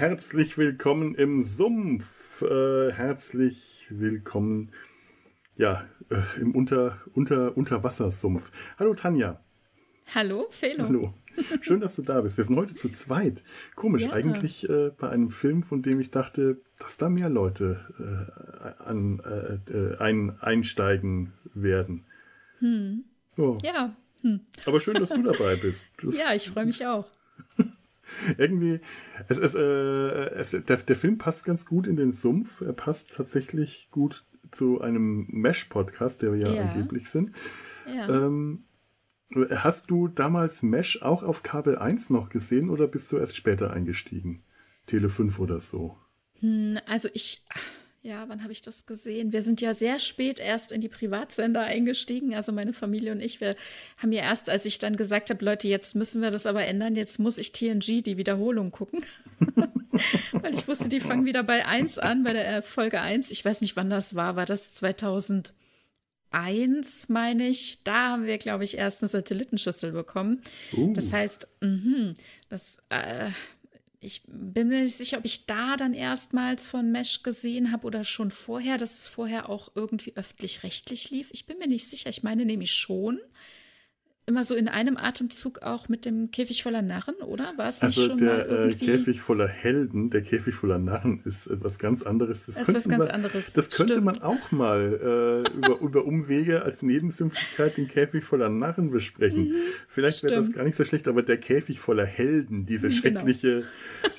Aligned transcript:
Herzlich 0.00 0.56
willkommen 0.56 1.14
im 1.14 1.42
Sumpf. 1.42 2.40
Äh, 2.40 2.90
herzlich 2.90 3.86
willkommen 3.90 4.72
ja, 5.56 5.84
äh, 6.08 6.40
im 6.40 6.54
Unter, 6.54 7.02
Unter, 7.12 7.54
Unterwassersumpf. 7.54 8.50
Hallo 8.78 8.94
Tanja. 8.94 9.44
Hallo, 10.14 10.46
Felo. 10.48 10.84
Hallo. 10.84 11.14
Schön, 11.60 11.80
dass 11.80 11.96
du 11.96 12.02
da 12.02 12.22
bist. 12.22 12.38
Wir 12.38 12.44
sind 12.44 12.56
heute 12.56 12.72
zu 12.72 12.88
zweit. 12.88 13.44
Komisch, 13.74 14.04
ja. 14.04 14.12
eigentlich 14.12 14.66
äh, 14.70 14.90
bei 14.96 15.10
einem 15.10 15.28
Film, 15.28 15.62
von 15.62 15.82
dem 15.82 16.00
ich 16.00 16.10
dachte, 16.10 16.62
dass 16.78 16.96
da 16.96 17.10
mehr 17.10 17.28
Leute 17.28 17.84
äh, 17.98 18.82
an, 18.82 19.20
äh, 19.20 19.70
äh 19.70 19.98
ein, 19.98 20.40
einsteigen 20.40 21.34
werden. 21.52 22.06
Hm. 22.60 23.04
Oh. 23.36 23.58
Ja. 23.62 23.94
Hm. 24.22 24.40
Aber 24.64 24.80
schön, 24.80 24.94
dass 24.94 25.10
du 25.10 25.22
dabei 25.22 25.56
bist. 25.56 25.84
Das 26.02 26.16
ja, 26.16 26.32
ich 26.32 26.48
freue 26.48 26.64
mich 26.64 26.86
auch. 26.86 27.06
Irgendwie, 28.38 28.80
es, 29.28 29.38
es, 29.38 29.54
äh, 29.54 29.60
es, 29.60 30.50
der, 30.50 30.76
der 30.76 30.96
Film 30.96 31.18
passt 31.18 31.44
ganz 31.44 31.66
gut 31.66 31.86
in 31.86 31.96
den 31.96 32.12
Sumpf. 32.12 32.60
Er 32.60 32.72
passt 32.72 33.14
tatsächlich 33.14 33.88
gut 33.90 34.24
zu 34.50 34.80
einem 34.80 35.26
Mesh-Podcast, 35.30 36.22
der 36.22 36.32
wir 36.32 36.40
ja, 36.40 36.52
ja. 36.52 36.62
angeblich 36.70 37.08
sind. 37.08 37.32
Ja. 37.86 38.08
Ähm, 38.08 38.64
hast 39.50 39.90
du 39.90 40.08
damals 40.08 40.62
Mesh 40.62 41.02
auch 41.02 41.22
auf 41.22 41.42
Kabel 41.42 41.78
1 41.78 42.10
noch 42.10 42.28
gesehen 42.30 42.70
oder 42.70 42.88
bist 42.88 43.12
du 43.12 43.16
erst 43.16 43.36
später 43.36 43.72
eingestiegen? 43.72 44.42
Tele 44.86 45.08
5 45.08 45.38
oder 45.38 45.60
so? 45.60 45.96
Hm, 46.40 46.78
also 46.86 47.08
ich 47.12 47.44
ja, 48.02 48.26
wann 48.28 48.42
habe 48.42 48.52
ich 48.52 48.62
das 48.62 48.86
gesehen? 48.86 49.32
Wir 49.32 49.42
sind 49.42 49.60
ja 49.60 49.74
sehr 49.74 49.98
spät 49.98 50.40
erst 50.40 50.72
in 50.72 50.80
die 50.80 50.88
Privatsender 50.88 51.60
eingestiegen, 51.60 52.34
also 52.34 52.50
meine 52.50 52.72
Familie 52.72 53.12
und 53.12 53.20
ich. 53.20 53.42
Wir 53.42 53.54
haben 53.98 54.12
ja 54.12 54.22
erst, 54.22 54.48
als 54.48 54.64
ich 54.64 54.78
dann 54.78 54.96
gesagt 54.96 55.28
habe, 55.28 55.44
Leute, 55.44 55.68
jetzt 55.68 55.94
müssen 55.94 56.22
wir 56.22 56.30
das 56.30 56.46
aber 56.46 56.64
ändern, 56.64 56.96
jetzt 56.96 57.18
muss 57.18 57.36
ich 57.36 57.52
TNG 57.52 58.02
die 58.02 58.16
Wiederholung 58.16 58.70
gucken. 58.70 59.04
Weil 60.32 60.54
ich 60.54 60.66
wusste, 60.66 60.88
die 60.88 61.00
fangen 61.00 61.26
wieder 61.26 61.42
bei 61.42 61.66
1 61.66 61.98
an, 61.98 62.22
bei 62.22 62.32
der 62.32 62.56
äh, 62.56 62.62
Folge 62.62 63.02
1. 63.02 63.30
Ich 63.32 63.44
weiß 63.44 63.60
nicht, 63.60 63.76
wann 63.76 63.90
das 63.90 64.14
war. 64.14 64.34
War 64.34 64.46
das 64.46 64.72
2001, 64.74 67.10
meine 67.10 67.48
ich? 67.48 67.84
Da 67.84 68.12
haben 68.12 68.24
wir, 68.24 68.38
glaube 68.38 68.64
ich, 68.64 68.78
erst 68.78 69.02
eine 69.02 69.10
Satellitenschüssel 69.10 69.92
bekommen. 69.92 70.40
Uh. 70.72 70.94
Das 70.94 71.12
heißt, 71.12 71.48
mh, 71.60 72.14
das 72.48 72.78
äh, 72.88 73.28
ich 74.00 74.22
bin 74.26 74.68
mir 74.68 74.82
nicht 74.82 74.96
sicher, 74.96 75.18
ob 75.18 75.26
ich 75.26 75.46
da 75.46 75.76
dann 75.76 75.92
erstmals 75.92 76.66
von 76.66 76.90
Mesh 76.90 77.22
gesehen 77.22 77.70
habe 77.70 77.86
oder 77.86 78.02
schon 78.02 78.30
vorher, 78.30 78.78
dass 78.78 78.98
es 78.98 79.08
vorher 79.08 79.50
auch 79.50 79.72
irgendwie 79.74 80.16
öffentlich-rechtlich 80.16 81.10
lief. 81.10 81.28
Ich 81.32 81.46
bin 81.46 81.58
mir 81.58 81.68
nicht 81.68 81.86
sicher. 81.86 82.08
Ich 82.08 82.22
meine 82.22 82.46
nämlich 82.46 82.72
schon 82.72 83.20
immer 84.30 84.44
so 84.44 84.54
in 84.54 84.68
einem 84.68 84.96
Atemzug 84.96 85.62
auch 85.62 85.88
mit 85.88 86.04
dem 86.04 86.30
Käfig 86.30 86.62
voller 86.62 86.82
Narren, 86.82 87.16
oder? 87.16 87.52
War 87.56 87.68
es 87.68 87.82
nicht 87.82 87.98
also 87.98 88.10
schon 88.10 88.18
der, 88.18 88.28
mal 88.28 88.40
äh, 88.40 88.54
irgendwie? 88.68 88.86
Käfig 88.86 89.20
voller 89.20 89.48
Helden, 89.48 90.10
der 90.10 90.22
Käfig 90.22 90.54
voller 90.54 90.78
Narren 90.78 91.20
ist 91.24 91.48
etwas 91.48 91.78
ganz 91.78 92.04
anderes. 92.04 92.46
Das, 92.46 92.56
ist 92.56 92.74
was 92.74 92.88
ganz 92.88 93.06
man, 93.06 93.14
anderes. 93.14 93.52
Das 93.52 93.68
könnte 93.70 93.94
Stimmt. 93.94 94.06
man 94.06 94.22
auch 94.22 94.52
mal 94.52 95.44
äh, 95.46 95.52
über, 95.52 95.80
über 95.80 96.04
Umwege 96.04 96.62
als 96.62 96.82
Nebensümpflichkeit 96.82 97.76
den 97.76 97.88
Käfig 97.88 98.24
voller 98.24 98.48
Narren 98.48 98.90
besprechen. 98.90 99.50
Mhm, 99.50 99.54
Vielleicht 99.88 100.22
wäre 100.22 100.36
das 100.36 100.52
gar 100.52 100.64
nicht 100.64 100.76
so 100.76 100.84
schlecht, 100.84 101.08
aber 101.08 101.22
der 101.22 101.38
Käfig 101.38 101.80
voller 101.80 102.06
Helden, 102.06 102.66
diese 102.66 102.88
genau. 102.88 103.00
schreckliche 103.00 103.64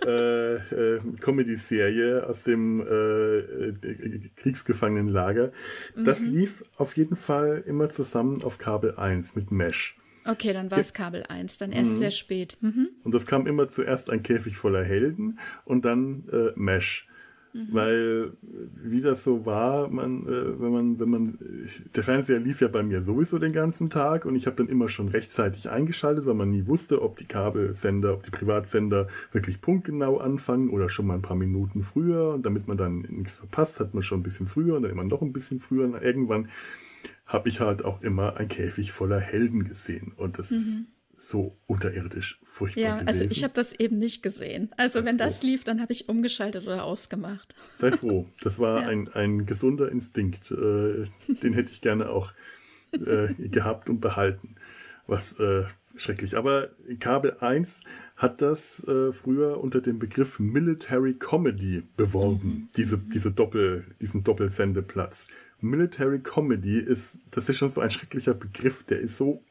äh, 0.05 0.55
äh, 0.55 0.99
Comedy-Serie 1.19 2.27
aus 2.27 2.43
dem 2.43 2.81
äh 2.81 4.31
Kriegsgefangenenlager, 4.35 5.51
mhm. 5.95 6.03
das 6.03 6.19
lief 6.19 6.63
auf 6.75 6.97
jeden 6.97 7.15
Fall 7.15 7.63
immer 7.65 7.89
zusammen 7.89 8.43
auf 8.43 8.57
Kabel 8.57 8.95
1 8.95 9.35
mit 9.35 9.51
Mesh. 9.51 9.95
Okay, 10.25 10.53
dann 10.53 10.69
war 10.69 10.77
es 10.77 10.93
Kabel 10.93 11.23
1, 11.27 11.57
dann 11.57 11.71
erst 11.71 11.93
mhm. 11.93 11.95
sehr 11.97 12.11
spät. 12.11 12.57
Mhm. 12.61 12.89
Und 13.03 13.13
das 13.13 13.25
kam 13.25 13.47
immer 13.47 13.67
zuerst 13.67 14.09
ein 14.09 14.23
Käfig 14.23 14.57
voller 14.57 14.83
Helden 14.83 15.39
und 15.65 15.85
dann 15.85 16.25
äh, 16.31 16.51
Mesh. 16.55 17.07
Mhm. 17.53 17.67
Weil, 17.71 18.31
wie 18.81 19.01
das 19.01 19.23
so 19.23 19.45
war, 19.45 19.89
man, 19.89 20.25
äh, 20.25 20.59
wenn 20.59 20.71
man, 20.71 20.99
wenn 20.99 21.09
man, 21.09 21.37
der 21.95 22.03
Fernseher 22.03 22.39
lief 22.39 22.61
ja 22.61 22.69
bei 22.69 22.81
mir 22.81 23.01
sowieso 23.01 23.39
den 23.39 23.51
ganzen 23.51 23.89
Tag 23.89 24.25
und 24.25 24.35
ich 24.35 24.45
habe 24.45 24.55
dann 24.55 24.69
immer 24.69 24.87
schon 24.87 25.09
rechtzeitig 25.09 25.69
eingeschaltet, 25.69 26.25
weil 26.25 26.33
man 26.33 26.49
nie 26.49 26.67
wusste, 26.67 27.01
ob 27.01 27.17
die 27.17 27.25
Kabelsender, 27.25 28.13
ob 28.13 28.23
die 28.23 28.31
Privatsender 28.31 29.07
wirklich 29.33 29.59
punktgenau 29.59 30.17
anfangen 30.17 30.69
oder 30.69 30.89
schon 30.89 31.07
mal 31.07 31.15
ein 31.15 31.21
paar 31.21 31.35
Minuten 31.35 31.83
früher. 31.83 32.35
Und 32.35 32.45
damit 32.45 32.67
man 32.67 32.77
dann 32.77 33.01
nichts 33.09 33.35
verpasst, 33.35 33.79
hat 33.79 33.93
man 33.93 34.03
schon 34.03 34.21
ein 34.21 34.23
bisschen 34.23 34.47
früher 34.47 34.77
und 34.77 34.83
dann 34.83 34.91
immer 34.91 35.03
noch 35.03 35.21
ein 35.21 35.33
bisschen 35.33 35.59
früher. 35.59 35.85
Und 35.85 36.01
irgendwann 36.01 36.47
habe 37.31 37.47
ich 37.47 37.61
halt 37.61 37.85
auch 37.85 38.01
immer 38.01 38.37
ein 38.37 38.49
Käfig 38.49 38.91
voller 38.91 39.19
Helden 39.19 39.63
gesehen. 39.63 40.11
Und 40.15 40.37
das 40.37 40.51
mhm. 40.51 40.57
ist 40.57 40.83
so 41.17 41.57
unterirdisch 41.65 42.41
furchtbar. 42.43 42.81
Ja, 42.81 42.93
gewesen. 42.95 43.07
also 43.07 43.25
ich 43.25 43.43
habe 43.43 43.53
das 43.53 43.73
eben 43.73 43.97
nicht 43.97 44.21
gesehen. 44.21 44.69
Also 44.75 44.99
Sei 44.99 45.05
wenn 45.05 45.17
froh. 45.17 45.23
das 45.23 45.43
lief, 45.43 45.63
dann 45.63 45.79
habe 45.79 45.93
ich 45.93 46.09
umgeschaltet 46.09 46.67
oder 46.67 46.83
ausgemacht. 46.83 47.55
Sei 47.77 47.91
froh. 47.91 48.27
Das 48.41 48.59
war 48.59 48.81
ja. 48.81 48.87
ein, 48.89 49.07
ein 49.09 49.45
gesunder 49.45 49.89
Instinkt. 49.89 50.51
Äh, 50.51 51.05
den 51.41 51.53
hätte 51.53 51.71
ich 51.71 51.81
gerne 51.81 52.09
auch 52.09 52.33
äh, 52.91 53.33
gehabt 53.35 53.89
und 53.89 54.01
behalten. 54.01 54.55
Was 55.07 55.33
äh, 55.39 55.63
schrecklich. 55.95 56.35
Aber 56.35 56.69
Kabel 56.99 57.37
1 57.39 57.81
hat 58.17 58.41
das 58.41 58.83
äh, 58.87 59.13
früher 59.13 59.59
unter 59.59 59.81
dem 59.81 59.99
Begriff 59.99 60.39
Military 60.39 61.15
Comedy 61.15 61.83
beworben, 61.97 62.47
mhm. 62.47 62.69
diese, 62.75 62.97
diese 62.97 63.31
Doppel, 63.31 63.95
diesen 63.99 64.23
Doppelsendeplatz. 64.23 65.27
Military 65.61 66.19
Comedy 66.19 66.79
ist, 66.79 67.19
das 67.31 67.49
ist 67.49 67.57
schon 67.57 67.69
so 67.69 67.81
ein 67.81 67.91
schrecklicher 67.91 68.33
Begriff, 68.33 68.83
der 68.83 68.99
ist 68.99 69.17
so 69.17 69.43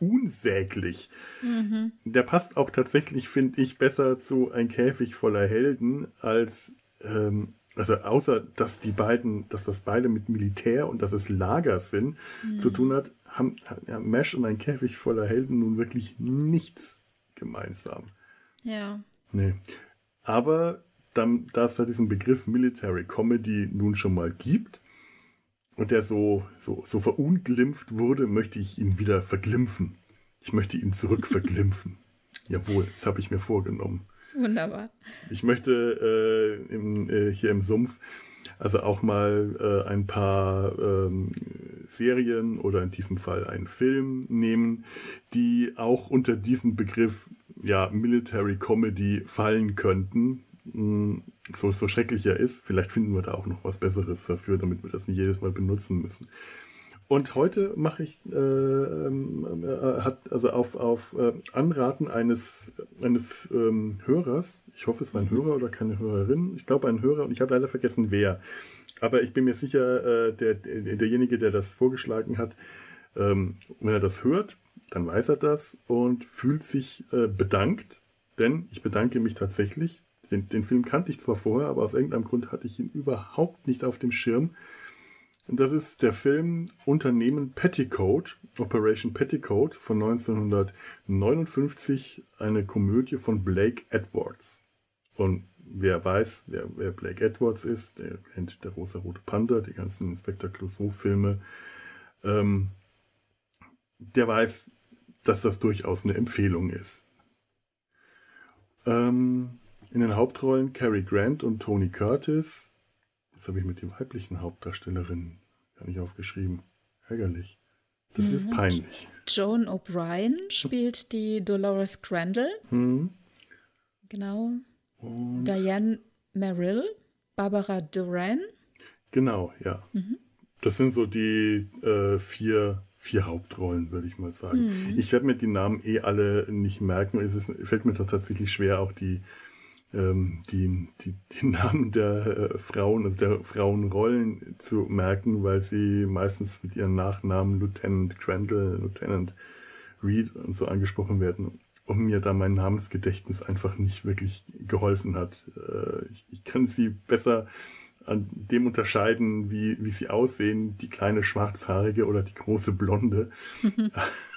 unsäglich. 0.00 1.08
Mhm. 1.42 1.92
Der 2.04 2.24
passt 2.24 2.56
auch 2.56 2.70
tatsächlich, 2.70 3.28
finde 3.28 3.62
ich, 3.62 3.78
besser 3.78 4.18
zu 4.18 4.50
ein 4.50 4.68
Käfig 4.68 5.14
voller 5.14 5.46
Helden 5.46 6.08
als, 6.20 6.72
ähm, 7.02 7.54
also 7.76 7.94
außer, 7.96 8.40
dass 8.40 8.80
die 8.80 8.90
beiden, 8.90 9.48
dass 9.48 9.64
das 9.64 9.80
beide 9.80 10.08
mit 10.08 10.28
Militär 10.28 10.88
und 10.88 11.02
dass 11.02 11.12
es 11.12 11.28
Lager 11.28 11.78
sind, 11.78 12.16
mhm. 12.42 12.58
zu 12.58 12.70
tun 12.70 12.92
hat, 12.92 13.12
haben 13.26 13.56
ja, 13.86 14.00
Mesh 14.00 14.34
und 14.34 14.44
ein 14.44 14.58
Käfig 14.58 14.96
voller 14.96 15.26
Helden 15.26 15.60
nun 15.60 15.78
wirklich 15.78 16.16
nichts 16.18 17.02
gemeinsam. 17.36 18.04
Ja. 18.64 19.02
Nee. 19.30 19.54
Aber 20.24 20.84
da 21.14 21.64
es 21.64 21.76
da 21.76 21.84
diesen 21.84 22.08
Begriff 22.08 22.46
Military 22.46 23.04
Comedy 23.04 23.68
nun 23.72 23.94
schon 23.94 24.14
mal 24.14 24.32
gibt, 24.32 24.80
und 25.76 25.90
der 25.90 26.02
so, 26.02 26.44
so, 26.58 26.82
so 26.86 27.00
verunglimpft 27.00 27.96
wurde, 27.96 28.26
möchte 28.26 28.58
ich 28.58 28.78
ihn 28.78 28.98
wieder 28.98 29.22
verglimpfen. 29.22 29.96
Ich 30.40 30.52
möchte 30.52 30.76
ihn 30.76 30.92
zurück 30.92 31.26
verglimpfen. 31.26 31.98
Jawohl, 32.48 32.84
das 32.84 33.06
habe 33.06 33.20
ich 33.20 33.30
mir 33.30 33.38
vorgenommen. 33.38 34.06
Wunderbar. 34.34 34.90
Ich 35.30 35.42
möchte 35.42 36.58
äh, 36.70 36.74
im, 36.74 37.10
äh, 37.10 37.32
hier 37.32 37.50
im 37.50 37.60
Sumpf 37.60 37.98
also 38.62 38.80
auch 38.80 39.02
mal 39.02 39.56
äh, 39.60 39.88
ein 39.88 40.06
paar 40.06 40.78
ähm, 40.78 41.28
Serien 41.86 42.58
oder 42.58 42.82
in 42.82 42.92
diesem 42.92 43.16
Fall 43.16 43.46
einen 43.46 43.66
Film 43.66 44.26
nehmen, 44.28 44.84
die 45.34 45.72
auch 45.76 46.10
unter 46.10 46.36
diesen 46.36 46.76
Begriff 46.76 47.28
ja 47.62 47.90
Military 47.92 48.56
Comedy 48.56 49.22
fallen 49.26 49.74
könnten. 49.74 50.44
Hm, 50.70 51.24
so, 51.54 51.72
so 51.72 51.88
schrecklich 51.88 52.24
er 52.26 52.38
ist, 52.38 52.64
vielleicht 52.64 52.92
finden 52.92 53.14
wir 53.14 53.22
da 53.22 53.34
auch 53.34 53.46
noch 53.46 53.64
was 53.64 53.78
Besseres 53.78 54.26
dafür, 54.26 54.58
damit 54.58 54.82
wir 54.82 54.90
das 54.90 55.08
nicht 55.08 55.16
jedes 55.16 55.40
Mal 55.40 55.50
benutzen 55.50 56.00
müssen. 56.00 56.28
Und 57.08 57.34
heute 57.34 57.74
mache 57.76 58.04
ich, 58.04 58.20
äh, 58.32 58.36
äh, 58.36 60.00
hat 60.00 60.32
also 60.32 60.50
auf, 60.50 60.76
auf 60.76 61.14
äh, 61.18 61.32
Anraten 61.52 62.08
eines, 62.08 62.72
eines 63.02 63.50
ähm, 63.52 63.98
Hörers, 64.06 64.64
ich 64.74 64.86
hoffe 64.86 65.04
es 65.04 65.12
war 65.12 65.20
ein 65.20 65.26
mhm. 65.26 65.44
Hörer 65.44 65.56
oder 65.56 65.68
keine 65.68 65.98
Hörerin, 65.98 66.54
ich 66.56 66.64
glaube 66.64 66.88
ein 66.88 67.02
Hörer 67.02 67.24
und 67.24 67.32
ich 67.32 67.40
habe 67.40 67.54
leider 67.54 67.68
vergessen 67.68 68.10
wer. 68.10 68.40
Aber 69.00 69.22
ich 69.22 69.34
bin 69.34 69.44
mir 69.44 69.52
sicher, 69.52 70.28
äh, 70.28 70.32
der, 70.32 70.54
der, 70.54 70.96
derjenige, 70.96 71.38
der 71.38 71.50
das 71.50 71.74
vorgeschlagen 71.74 72.38
hat, 72.38 72.56
ähm, 73.16 73.56
wenn 73.80 73.92
er 73.92 74.00
das 74.00 74.24
hört, 74.24 74.56
dann 74.90 75.06
weiß 75.06 75.28
er 75.30 75.36
das 75.36 75.76
und 75.86 76.24
fühlt 76.24 76.62
sich 76.62 77.04
äh, 77.12 77.26
bedankt, 77.26 78.00
denn 78.38 78.68
ich 78.70 78.82
bedanke 78.82 79.20
mich 79.20 79.34
tatsächlich 79.34 80.02
den, 80.32 80.48
den 80.48 80.64
Film 80.64 80.84
kannte 80.84 81.12
ich 81.12 81.20
zwar 81.20 81.36
vorher, 81.36 81.68
aber 81.68 81.82
aus 81.82 81.94
irgendeinem 81.94 82.24
Grund 82.24 82.50
hatte 82.50 82.66
ich 82.66 82.80
ihn 82.80 82.90
überhaupt 82.90 83.68
nicht 83.68 83.84
auf 83.84 83.98
dem 83.98 84.10
Schirm. 84.10 84.56
Und 85.46 85.60
das 85.60 85.70
ist 85.72 86.02
der 86.02 86.12
Film 86.12 86.66
Unternehmen 86.86 87.52
Petticoat, 87.52 88.38
Operation 88.58 89.12
Petticoat 89.12 89.74
von 89.74 90.02
1959, 90.02 92.24
eine 92.38 92.64
Komödie 92.64 93.18
von 93.18 93.44
Blake 93.44 93.82
Edwards. 93.90 94.64
Und 95.14 95.44
wer 95.58 96.04
weiß, 96.04 96.44
wer, 96.46 96.68
wer 96.76 96.92
Blake 96.92 97.24
Edwards 97.24 97.64
ist, 97.64 97.98
der 97.98 98.18
kennt 98.34 98.62
der 98.64 98.72
rosa-rote 98.72 99.20
Panther, 99.26 99.60
die 99.60 99.74
ganzen 99.74 100.10
Inspector 100.10 100.50
Clouseau-Filme, 100.50 101.40
ähm, 102.24 102.68
der 103.98 104.28
weiß, 104.28 104.70
dass 105.24 105.42
das 105.42 105.58
durchaus 105.58 106.04
eine 106.04 106.14
Empfehlung 106.14 106.70
ist. 106.70 107.04
Ähm, 108.86 109.58
in 109.92 110.00
den 110.00 110.16
Hauptrollen 110.16 110.72
Cary 110.72 111.02
Grant 111.02 111.42
und 111.42 111.60
Tony 111.60 111.88
Curtis. 111.88 112.72
Das 113.34 113.48
habe 113.48 113.58
ich 113.58 113.64
mit 113.64 113.82
den 113.82 113.90
weiblichen 113.90 114.40
Hauptdarstellerinnen 114.40 115.40
gar 115.76 115.86
nicht 115.86 116.00
aufgeschrieben. 116.00 116.62
Ärgerlich. 117.08 117.58
Das 118.14 118.28
mhm. 118.28 118.36
ist 118.36 118.50
peinlich. 118.50 119.08
Joan 119.26 119.68
O'Brien 119.68 120.36
spielt 120.48 121.12
die 121.12 121.44
Dolores 121.44 122.02
Crandall. 122.02 122.48
Mhm. 122.70 123.10
Genau. 124.08 124.52
Und 124.98 125.44
Diane 125.44 125.98
Merrill, 126.32 126.84
Barbara 127.36 127.80
Duran. 127.80 128.40
Genau, 129.10 129.52
ja. 129.64 129.82
Mhm. 129.92 130.18
Das 130.60 130.76
sind 130.76 130.90
so 130.90 131.06
die 131.06 131.68
äh, 131.82 132.18
vier, 132.18 132.82
vier 132.96 133.26
Hauptrollen, 133.26 133.90
würde 133.90 134.06
ich 134.06 134.18
mal 134.18 134.32
sagen. 134.32 134.66
Mhm. 134.66 134.98
Ich 134.98 135.12
werde 135.12 135.26
mir 135.26 135.34
die 135.34 135.48
Namen 135.48 135.80
eh 135.84 136.00
alle 136.00 136.46
nicht 136.50 136.80
merken. 136.80 137.20
Es 137.20 137.34
ist, 137.34 137.50
fällt 137.64 137.84
mir 137.84 137.94
doch 137.94 138.06
tatsächlich 138.06 138.52
schwer, 138.52 138.78
auch 138.80 138.92
die, 138.92 139.22
ähm, 139.92 140.42
die, 140.50 140.88
die, 141.00 141.14
die 141.32 141.46
Namen 141.50 141.92
der 141.92 142.26
äh, 142.26 142.58
Frauen, 142.58 143.04
also 143.04 143.16
der 143.16 143.44
Frauenrollen 143.44 144.56
zu 144.58 144.86
merken, 144.88 145.42
weil 145.42 145.60
sie 145.60 146.06
meistens 146.06 146.62
mit 146.62 146.76
ihren 146.76 146.94
Nachnamen 146.94 147.60
Lieutenant 147.60 148.18
Crandall, 148.18 148.78
Lieutenant 148.80 149.34
Reed 150.02 150.34
und 150.34 150.52
so 150.52 150.66
angesprochen 150.66 151.20
werden 151.20 151.60
und 151.84 151.98
mir 151.98 152.20
da 152.20 152.32
mein 152.32 152.54
Namensgedächtnis 152.54 153.42
einfach 153.42 153.76
nicht 153.76 154.04
wirklich 154.04 154.44
geholfen 154.66 155.16
hat. 155.16 155.44
Äh, 155.56 156.06
ich, 156.10 156.26
ich 156.30 156.44
kann 156.44 156.66
sie 156.66 156.88
besser 156.88 157.46
an 158.06 158.28
dem 158.32 158.66
unterscheiden, 158.66 159.50
wie, 159.50 159.76
wie 159.80 159.90
sie 159.90 160.08
aussehen, 160.08 160.76
die 160.78 160.88
kleine 160.88 161.22
schwarzhaarige 161.22 162.06
oder 162.06 162.22
die 162.22 162.34
große 162.34 162.72
blonde. 162.72 163.30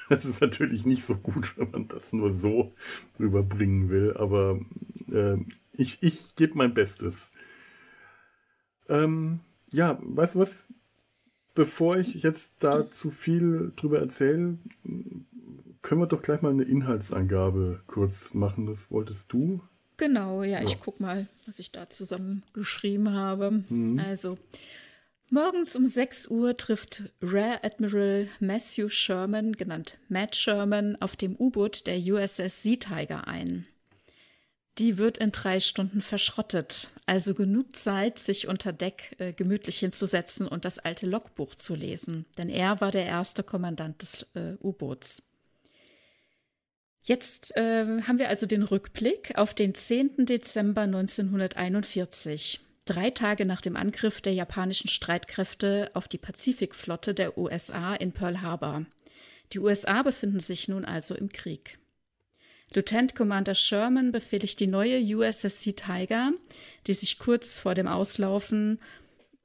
Das 0.08 0.24
ist 0.24 0.40
natürlich 0.40 0.86
nicht 0.86 1.04
so 1.04 1.16
gut, 1.16 1.58
wenn 1.58 1.72
man 1.72 1.88
das 1.88 2.14
nur 2.14 2.32
so 2.32 2.74
rüberbringen 3.20 3.90
will, 3.90 4.16
aber 4.16 4.60
äh, 5.12 5.38
ich, 5.74 6.04
ich 6.04 6.36
gebe 6.36 6.56
mein 6.56 6.76
Bestes. 6.76 7.32
Ähm, 8.88 9.40
ja, 9.72 9.98
weißt 10.02 10.36
du 10.36 10.40
was? 10.40 10.68
Bevor 11.56 11.98
ich 11.98 12.22
jetzt 12.22 12.52
da 12.60 12.90
zu 12.92 13.10
viel 13.10 13.72
drüber 13.78 14.00
erzähle, 14.00 14.60
können 15.82 16.02
wir 16.02 16.08
doch 16.08 16.22
gleich 16.22 16.42
mal 16.42 16.52
eine 16.52 16.64
Inhaltsangabe 16.64 17.82
kurz 17.88 18.34
machen. 18.34 18.66
Das 18.66 18.92
wolltest 18.92 19.32
du? 19.32 19.62
Genau, 19.98 20.44
ja, 20.44 20.62
ja. 20.62 20.64
ich 20.64 20.80
guck 20.80 21.00
mal, 21.00 21.28
was 21.46 21.60
ich 21.60 21.72
da 21.72 21.90
zusammengeschrieben 21.90 23.14
habe. 23.14 23.64
Mhm. 23.70 24.00
Also, 24.00 24.38
morgens 25.30 25.76
um 25.76 25.86
6 25.86 26.28
Uhr 26.28 26.58
trifft 26.58 27.04
Rear 27.22 27.60
Admiral 27.64 28.28
Matthew 28.40 28.90
Sherman, 28.90 29.54
genannt 29.54 29.98
Matt 30.10 30.36
Sherman, 30.36 30.98
auf 31.02 31.16
dem 31.16 31.36
U-Boot 31.38 31.88
der 31.88 31.98
USS 31.98 32.64
Sea 32.64 32.78
Tiger 32.78 33.28
ein. 33.28 33.66
Die 34.78 34.98
wird 34.98 35.20
in 35.20 35.32
drei 35.32 35.62
Stunden 35.62 36.02
verschrottet, 36.02 36.90
also 37.06 37.34
genug 37.34 37.78
Zeit, 37.78 38.20
sich 38.20 38.50
unter 38.50 38.74
Deck 38.74 39.16
äh, 39.20 39.32
gemütlich 39.32 39.78
hinzusetzen 39.78 40.50
und 40.50 40.66
das 40.66 40.80
alte 40.80 41.06
Logbuch 41.06 41.56
zu 41.56 41.76
lesen, 41.76 42.26
denn 42.38 42.50
er 42.50 42.82
war 42.82 42.92
der 42.92 43.06
erste 43.06 43.42
Kommandant 43.42 44.02
des 44.02 44.24
äh, 44.34 44.56
U-Boots. 44.62 45.24
Jetzt 47.08 47.56
äh, 47.56 48.02
haben 48.02 48.18
wir 48.18 48.30
also 48.30 48.48
den 48.48 48.64
Rückblick 48.64 49.38
auf 49.38 49.54
den 49.54 49.76
10. 49.76 50.26
Dezember 50.26 50.82
1941, 50.82 52.62
drei 52.86 53.12
Tage 53.12 53.46
nach 53.46 53.62
dem 53.62 53.76
Angriff 53.76 54.22
der 54.22 54.34
japanischen 54.34 54.88
Streitkräfte 54.88 55.92
auf 55.94 56.08
die 56.08 56.18
Pazifikflotte 56.18 57.14
der 57.14 57.38
USA 57.38 57.94
in 57.94 58.12
Pearl 58.12 58.42
Harbor. 58.42 58.88
Die 59.54 59.60
USA 59.60 60.02
befinden 60.02 60.40
sich 60.40 60.68
nun 60.68 60.84
also 60.84 61.14
im 61.14 61.30
Krieg. 61.30 61.78
Lieutenant 62.74 63.14
Commander 63.14 63.54
Sherman 63.54 64.12
befehligt 64.12 64.60
die 64.60 64.66
neue 64.66 65.00
USS 65.00 65.62
Sea 65.62 65.74
Tiger, 65.74 66.34
die 66.88 66.94
sich 66.94 67.20
kurz 67.20 67.60
vor 67.60 67.76
dem 67.76 67.88
Auslaufen 67.88 68.80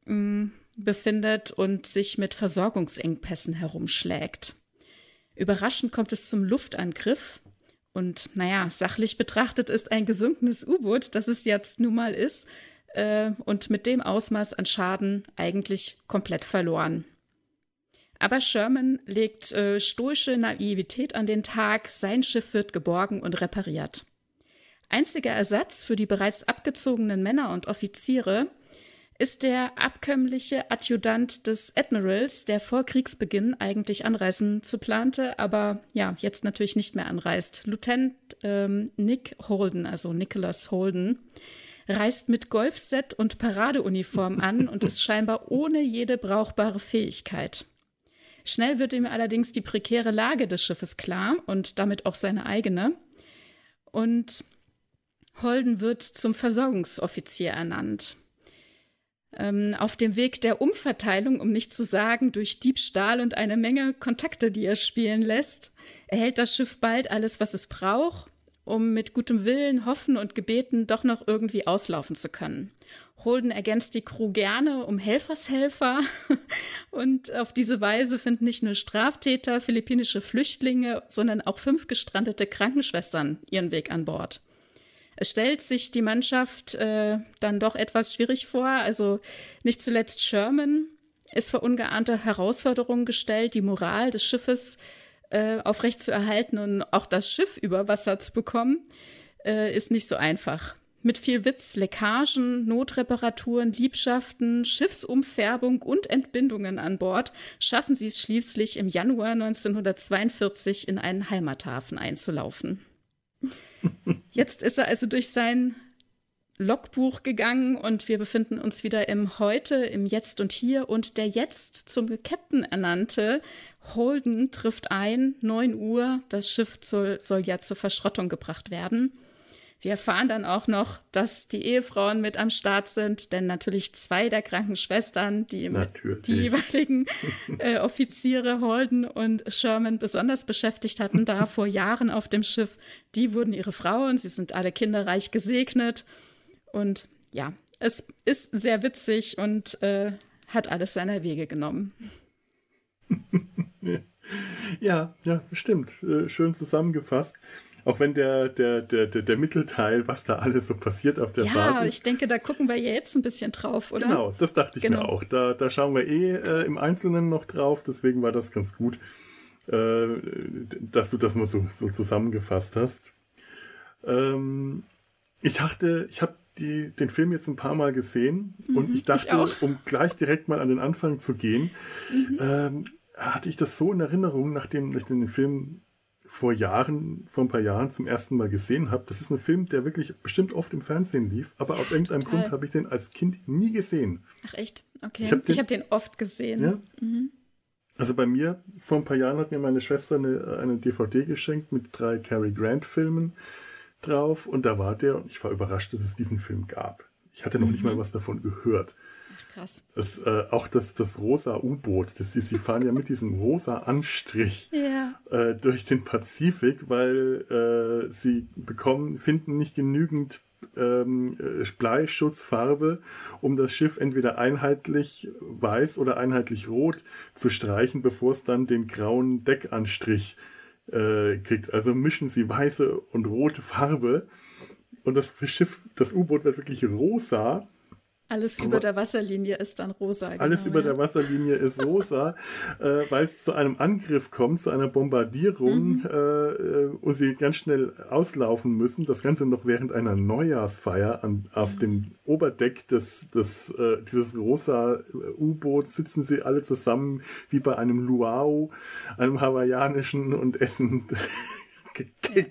mh, 0.06 0.14
mm, 0.14 0.52
befindet 0.76 1.50
und 1.50 1.84
sich 1.84 2.16
mit 2.16 2.32
Versorgungsengpässen 2.32 3.52
herumschlägt. 3.52 4.54
Überraschend 5.34 5.92
kommt 5.92 6.14
es 6.14 6.30
zum 6.30 6.42
Luftangriff, 6.44 7.40
und 7.92 8.30
naja, 8.34 8.68
sachlich 8.70 9.18
betrachtet 9.18 9.68
ist 9.68 9.90
ein 9.90 10.06
gesunkenes 10.06 10.66
U-Boot, 10.66 11.14
das 11.14 11.28
es 11.28 11.44
jetzt 11.44 11.80
nun 11.80 11.94
mal 11.94 12.14
ist, 12.14 12.48
äh, 12.94 13.32
und 13.44 13.70
mit 13.70 13.86
dem 13.86 14.00
Ausmaß 14.00 14.54
an 14.54 14.66
Schaden 14.66 15.24
eigentlich 15.36 15.98
komplett 16.06 16.44
verloren. 16.44 17.04
Aber 18.18 18.40
Sherman 18.40 19.00
legt 19.06 19.50
äh, 19.52 19.80
stoische 19.80 20.36
Naivität 20.36 21.14
an 21.14 21.26
den 21.26 21.42
Tag, 21.42 21.88
sein 21.88 22.22
Schiff 22.22 22.52
wird 22.52 22.72
geborgen 22.72 23.22
und 23.22 23.40
repariert. 23.40 24.04
Einziger 24.90 25.30
Ersatz 25.30 25.84
für 25.84 25.96
die 25.96 26.06
bereits 26.06 26.46
abgezogenen 26.46 27.22
Männer 27.22 27.50
und 27.50 27.66
Offiziere 27.66 28.48
ist 29.20 29.42
der 29.42 29.78
abkömmliche 29.78 30.70
Adjutant 30.70 31.46
des 31.46 31.76
Admirals, 31.76 32.46
der 32.46 32.58
vor 32.58 32.84
Kriegsbeginn 32.84 33.54
eigentlich 33.60 34.06
anreisen 34.06 34.62
zu 34.62 34.78
plante, 34.78 35.38
aber 35.38 35.82
ja, 35.92 36.14
jetzt 36.20 36.42
natürlich 36.42 36.74
nicht 36.74 36.96
mehr 36.96 37.06
anreist. 37.06 37.66
Lieutenant 37.66 38.14
ähm, 38.42 38.90
Nick 38.96 39.36
Holden, 39.46 39.84
also 39.84 40.14
Nicholas 40.14 40.70
Holden, 40.70 41.18
reist 41.86 42.30
mit 42.30 42.48
Golfset 42.48 43.12
und 43.12 43.36
Paradeuniform 43.36 44.40
an 44.40 44.68
und 44.68 44.84
ist 44.84 45.02
scheinbar 45.02 45.52
ohne 45.52 45.82
jede 45.82 46.16
brauchbare 46.16 46.80
Fähigkeit. 46.80 47.66
Schnell 48.46 48.78
wird 48.78 48.94
ihm 48.94 49.04
allerdings 49.04 49.52
die 49.52 49.60
prekäre 49.60 50.12
Lage 50.12 50.48
des 50.48 50.64
Schiffes 50.64 50.96
klar 50.96 51.36
und 51.44 51.78
damit 51.78 52.06
auch 52.06 52.14
seine 52.14 52.46
eigene. 52.46 52.94
Und 53.84 54.44
Holden 55.42 55.80
wird 55.80 56.02
zum 56.02 56.32
Versorgungsoffizier 56.32 57.50
ernannt. 57.50 58.16
Ähm, 59.36 59.76
auf 59.78 59.96
dem 59.96 60.16
Weg 60.16 60.40
der 60.40 60.60
Umverteilung, 60.60 61.40
um 61.40 61.50
nicht 61.50 61.72
zu 61.72 61.84
sagen 61.84 62.32
durch 62.32 62.58
Diebstahl 62.58 63.20
und 63.20 63.36
eine 63.36 63.56
Menge 63.56 63.94
Kontakte, 63.94 64.50
die 64.50 64.64
er 64.64 64.76
spielen 64.76 65.22
lässt, 65.22 65.72
erhält 66.08 66.38
das 66.38 66.56
Schiff 66.56 66.78
bald 66.78 67.10
alles, 67.10 67.38
was 67.38 67.54
es 67.54 67.68
braucht, 67.68 68.30
um 68.64 68.92
mit 68.92 69.14
gutem 69.14 69.44
Willen, 69.44 69.86
Hoffen 69.86 70.16
und 70.16 70.34
Gebeten 70.34 70.86
doch 70.86 71.04
noch 71.04 71.26
irgendwie 71.28 71.66
auslaufen 71.66 72.16
zu 72.16 72.28
können. 72.28 72.72
Holden 73.24 73.50
ergänzt 73.50 73.94
die 73.94 74.02
Crew 74.02 74.32
gerne 74.32 74.84
um 74.86 74.98
Helfershelfer 74.98 76.00
und 76.90 77.32
auf 77.34 77.52
diese 77.52 77.80
Weise 77.80 78.18
finden 78.18 78.44
nicht 78.44 78.62
nur 78.62 78.74
Straftäter, 78.74 79.60
philippinische 79.60 80.20
Flüchtlinge, 80.20 81.02
sondern 81.08 81.40
auch 81.40 81.58
fünf 81.58 81.86
gestrandete 81.86 82.46
Krankenschwestern 82.46 83.38
ihren 83.50 83.70
Weg 83.70 83.90
an 83.90 84.04
Bord. 84.04 84.40
Es 85.20 85.30
stellt 85.30 85.60
sich 85.60 85.90
die 85.90 86.00
Mannschaft 86.00 86.74
äh, 86.76 87.18
dann 87.40 87.60
doch 87.60 87.76
etwas 87.76 88.14
schwierig 88.14 88.46
vor. 88.46 88.66
Also 88.66 89.20
nicht 89.64 89.82
zuletzt 89.82 90.22
Sherman 90.22 90.86
ist 91.34 91.50
vor 91.50 91.62
ungeahnte 91.62 92.24
Herausforderungen 92.24 93.04
gestellt, 93.04 93.52
die 93.52 93.60
Moral 93.60 94.10
des 94.10 94.24
Schiffes 94.24 94.78
äh, 95.28 95.58
aufrechtzuerhalten 95.60 96.58
und 96.58 96.82
auch 96.94 97.04
das 97.04 97.30
Schiff 97.30 97.58
über 97.58 97.86
Wasser 97.86 98.18
zu 98.18 98.32
bekommen, 98.32 98.88
äh, 99.44 99.76
ist 99.76 99.90
nicht 99.90 100.08
so 100.08 100.16
einfach. 100.16 100.74
Mit 101.02 101.18
viel 101.18 101.44
Witz, 101.44 101.76
Leckagen, 101.76 102.64
Notreparaturen, 102.64 103.72
Liebschaften, 103.72 104.64
Schiffsumfärbung 104.64 105.82
und 105.82 106.08
Entbindungen 106.08 106.78
an 106.78 106.96
Bord 106.96 107.34
schaffen 107.58 107.94
sie 107.94 108.06
es 108.06 108.18
schließlich 108.18 108.78
im 108.78 108.88
Januar 108.88 109.32
1942 109.32 110.88
in 110.88 110.98
einen 110.98 111.28
Heimathafen 111.28 111.98
einzulaufen. 111.98 112.80
Jetzt 114.30 114.62
ist 114.62 114.78
er 114.78 114.88
also 114.88 115.06
durch 115.06 115.30
sein 115.30 115.74
Logbuch 116.60 117.22
gegangen 117.22 117.76
und 117.76 118.06
wir 118.08 118.18
befinden 118.18 118.58
uns 118.58 118.84
wieder 118.84 119.08
im 119.08 119.38
Heute, 119.38 119.76
im 119.76 120.04
Jetzt 120.04 120.42
und 120.42 120.52
Hier 120.52 120.90
und 120.90 121.16
der 121.16 121.26
jetzt 121.26 121.88
zum 121.88 122.06
Captain 122.22 122.64
ernannte 122.64 123.40
Holden 123.94 124.50
trifft 124.50 124.90
ein, 124.90 125.36
9 125.40 125.74
Uhr, 125.74 126.20
das 126.28 126.50
Schiff 126.50 126.78
soll, 126.82 127.18
soll 127.18 127.40
ja 127.40 127.58
zur 127.60 127.78
Verschrottung 127.78 128.28
gebracht 128.28 128.70
werden. 128.70 129.12
Wir 129.82 129.92
erfahren 129.92 130.28
dann 130.28 130.44
auch 130.44 130.66
noch, 130.66 131.00
dass 131.10 131.48
die 131.48 131.64
Ehefrauen 131.64 132.20
mit 132.20 132.36
am 132.36 132.50
Start 132.50 132.86
sind, 132.86 133.32
denn 133.32 133.46
natürlich 133.46 133.94
zwei 133.94 134.28
der 134.28 134.42
Krankenschwestern, 134.42 135.46
die 135.46 135.72
die 136.26 136.34
jeweiligen 136.34 137.06
äh, 137.58 137.78
Offiziere 137.78 138.60
Holden 138.60 139.06
und 139.06 139.42
Sherman 139.48 139.98
besonders 139.98 140.44
beschäftigt 140.44 141.00
hatten, 141.00 141.24
da 141.24 141.46
vor 141.46 141.66
Jahren 141.66 142.10
auf 142.10 142.28
dem 142.28 142.42
Schiff, 142.42 142.78
die 143.14 143.32
wurden 143.32 143.54
ihre 143.54 143.72
Frauen. 143.72 144.18
Sie 144.18 144.28
sind 144.28 144.54
alle 144.54 144.70
kinderreich 144.70 145.30
gesegnet. 145.30 146.04
Und 146.72 147.08
ja, 147.32 147.54
es 147.78 148.06
ist 148.26 148.50
sehr 148.52 148.82
witzig 148.82 149.38
und 149.38 149.82
äh, 149.82 150.12
hat 150.48 150.68
alles 150.68 150.92
seiner 150.92 151.22
Wege 151.22 151.46
genommen. 151.46 151.94
ja, 154.80 155.14
ja, 155.24 155.42
stimmt. 155.52 155.90
Äh, 156.02 156.28
schön 156.28 156.54
zusammengefasst. 156.54 157.34
Auch 157.84 158.00
wenn 158.00 158.14
der, 158.14 158.48
der, 158.48 158.82
der, 158.82 159.06
der, 159.06 159.22
der 159.22 159.36
Mittelteil, 159.36 160.06
was 160.06 160.24
da 160.24 160.36
alles 160.36 160.66
so 160.66 160.74
passiert 160.74 161.18
auf 161.18 161.32
der 161.32 161.44
ja, 161.44 161.50
Fahrt. 161.50 161.74
Ja, 161.76 161.84
ich 161.84 162.02
denke, 162.02 162.28
da 162.28 162.38
gucken 162.38 162.68
wir 162.68 162.76
ja 162.76 162.92
jetzt 162.92 163.14
ein 163.16 163.22
bisschen 163.22 163.52
drauf, 163.52 163.92
oder? 163.92 164.06
Genau, 164.06 164.34
das 164.38 164.52
dachte 164.52 164.78
ich 164.78 164.82
genau. 164.82 165.02
mir 165.02 165.08
auch. 165.08 165.24
Da, 165.24 165.54
da 165.54 165.70
schauen 165.70 165.94
wir 165.94 166.06
eh 166.06 166.32
äh, 166.32 166.66
im 166.66 166.78
Einzelnen 166.78 167.28
noch 167.28 167.44
drauf, 167.44 167.82
deswegen 167.86 168.22
war 168.22 168.32
das 168.32 168.52
ganz 168.52 168.76
gut, 168.76 168.98
äh, 169.68 170.06
dass 170.80 171.10
du 171.10 171.16
das 171.16 171.34
mal 171.34 171.46
so, 171.46 171.66
so 171.78 171.88
zusammengefasst 171.88 172.76
hast. 172.76 173.12
Ähm, 174.04 174.84
ich 175.42 175.54
dachte, 175.54 176.06
ich 176.10 176.22
habe 176.22 176.34
den 176.58 177.08
Film 177.08 177.32
jetzt 177.32 177.48
ein 177.48 177.56
paar 177.56 177.74
Mal 177.74 177.92
gesehen 177.92 178.54
mhm, 178.66 178.76
und 178.76 178.94
ich 178.94 179.04
dachte, 179.04 179.42
ich 179.46 179.62
um 179.62 179.78
gleich 179.86 180.14
direkt 180.14 180.48
mal 180.48 180.60
an 180.60 180.68
den 180.68 180.78
Anfang 180.78 181.18
zu 181.18 181.34
gehen, 181.34 181.70
mhm. 182.12 182.38
ähm, 182.38 182.84
hatte 183.16 183.48
ich 183.48 183.56
das 183.56 183.78
so 183.78 183.92
in 183.92 184.00
Erinnerung, 184.00 184.52
nachdem 184.52 184.94
ich 184.96 185.04
den 185.04 185.28
Film 185.28 185.80
vor 186.40 186.54
Jahren, 186.54 187.26
vor 187.30 187.44
ein 187.44 187.48
paar 187.48 187.60
Jahren 187.60 187.90
zum 187.90 188.06
ersten 188.06 188.34
Mal 188.38 188.48
gesehen 188.48 188.90
habe. 188.90 189.04
Das 189.06 189.20
ist 189.20 189.30
ein 189.30 189.38
Film, 189.38 189.66
der 189.66 189.84
wirklich 189.84 190.14
bestimmt 190.22 190.54
oft 190.54 190.72
im 190.72 190.80
Fernsehen 190.80 191.28
lief, 191.28 191.54
aber 191.58 191.78
aus 191.78 191.90
irgendeinem 191.90 192.22
Total. 192.22 192.40
Grund 192.40 192.52
habe 192.52 192.64
ich 192.64 192.70
den 192.70 192.86
als 192.86 193.10
Kind 193.10 193.46
nie 193.46 193.72
gesehen. 193.72 194.24
Ach 194.46 194.54
echt? 194.54 194.82
Okay. 195.02 195.24
Ich 195.24 195.32
habe 195.32 195.42
den, 195.42 195.58
hab 195.58 195.68
den, 195.68 195.84
oft 195.90 196.16
gesehen. 196.16 196.62
Ja? 196.62 196.78
Mhm. 197.02 197.30
Also 197.98 198.14
bei 198.14 198.24
mir, 198.24 198.64
vor 198.78 198.96
ein 198.96 199.04
paar 199.04 199.18
Jahren 199.18 199.36
hat 199.36 199.50
mir 199.50 199.58
meine 199.58 199.82
Schwester 199.82 200.14
eine, 200.14 200.56
eine 200.62 200.78
DVD 200.78 201.26
geschenkt 201.26 201.72
mit 201.72 201.88
drei 201.92 202.18
Cary 202.18 202.52
Grant-Filmen 202.52 203.34
drauf 204.00 204.46
und 204.46 204.64
da 204.64 204.78
war 204.78 204.96
der 204.96 205.16
und 205.16 205.30
ich 205.30 205.44
war 205.44 205.50
überrascht, 205.50 205.92
dass 205.92 206.00
es 206.00 206.16
diesen 206.16 206.38
Film 206.38 206.66
gab. 206.68 207.04
Ich 207.34 207.44
hatte 207.44 207.58
noch 207.58 207.66
mhm. 207.66 207.72
nicht 207.72 207.84
mal 207.84 207.98
was 207.98 208.12
davon 208.12 208.40
gehört. 208.40 208.94
Krass. 209.54 209.82
Das, 209.94 210.18
äh, 210.18 210.44
auch 210.50 210.68
das, 210.68 210.94
das 210.94 211.18
rosa 211.18 211.56
U-Boot, 211.56 212.18
das, 212.18 212.32
die, 212.32 212.40
sie 212.40 212.58
fahren 212.58 212.82
ja 212.82 212.92
mit 212.92 213.08
diesem 213.08 213.34
rosa 213.34 213.78
Anstrich 213.78 214.70
yeah. 214.72 215.14
äh, 215.30 215.54
durch 215.54 215.84
den 215.84 216.04
Pazifik, 216.04 216.88
weil 216.88 217.44
äh, 218.08 218.12
sie 218.12 218.46
bekommen, 218.54 219.18
finden 219.18 219.56
nicht 219.56 219.74
genügend 219.74 220.40
ähm, 220.76 221.36
äh, 221.38 221.64
Bleischutzfarbe, 221.78 223.00
um 223.40 223.56
das 223.56 223.72
Schiff 223.72 223.96
entweder 223.96 224.38
einheitlich 224.38 225.28
weiß 225.40 225.98
oder 225.98 226.16
einheitlich 226.16 226.68
rot 226.68 227.02
zu 227.34 227.50
streichen, 227.50 228.02
bevor 228.02 228.32
es 228.32 228.44
dann 228.44 228.66
den 228.66 228.86
grauen 228.86 229.44
Deckanstrich 229.44 230.36
äh, 230.92 231.38
kriegt. 231.38 231.72
Also 231.72 231.94
mischen 231.94 232.28
sie 232.28 232.48
weiße 232.48 232.98
und 232.98 233.26
rote 233.26 233.62
Farbe 233.62 234.26
und 235.02 235.14
das 235.14 235.32
Schiff, 235.44 235.88
das 235.94 236.12
U-Boot 236.12 236.44
wird 236.44 236.56
wirklich 236.56 236.84
rosa 236.84 237.66
alles 238.30 238.60
über 238.60 238.78
der 238.78 238.94
Wasserlinie 238.94 239.56
ist 239.56 239.80
dann 239.80 239.90
rosa. 239.90 240.30
Genau, 240.30 240.42
alles 240.42 240.64
über 240.64 240.78
ja. 240.80 240.86
der 240.86 240.98
Wasserlinie 240.98 241.56
ist 241.56 241.84
rosa, 241.84 242.36
äh, 242.78 243.02
weil 243.10 243.24
es 243.24 243.42
zu 243.42 243.52
einem 243.52 243.76
Angriff 243.78 244.30
kommt, 244.30 244.60
zu 244.60 244.70
einer 244.70 244.86
Bombardierung 244.86 246.02
mhm. 246.02 246.06
äh, 246.08 246.84
und 247.00 247.14
sie 247.14 247.34
ganz 247.34 247.56
schnell 247.56 247.92
auslaufen 248.08 248.76
müssen. 248.76 249.04
Das 249.04 249.22
Ganze 249.22 249.46
noch 249.46 249.66
während 249.66 249.92
einer 249.92 250.14
Neujahrsfeier 250.14 251.24
an, 251.24 251.48
auf 251.52 251.74
mhm. 251.76 251.80
dem 251.80 252.10
Oberdeck 252.24 252.86
des, 252.86 253.28
des, 253.34 253.70
äh, 253.70 254.02
dieses 254.10 254.36
rosa 254.36 255.00
U-Boots 255.36 255.94
sitzen 255.96 256.22
sie 256.22 256.42
alle 256.42 256.62
zusammen 256.62 257.22
wie 257.48 257.58
bei 257.58 257.76
einem 257.76 258.06
Luau, 258.06 258.70
einem 259.18 259.40
hawaiianischen 259.40 260.34
und 260.34 260.60
essen 260.60 261.08
ge 261.94 262.06
ge 262.22 262.46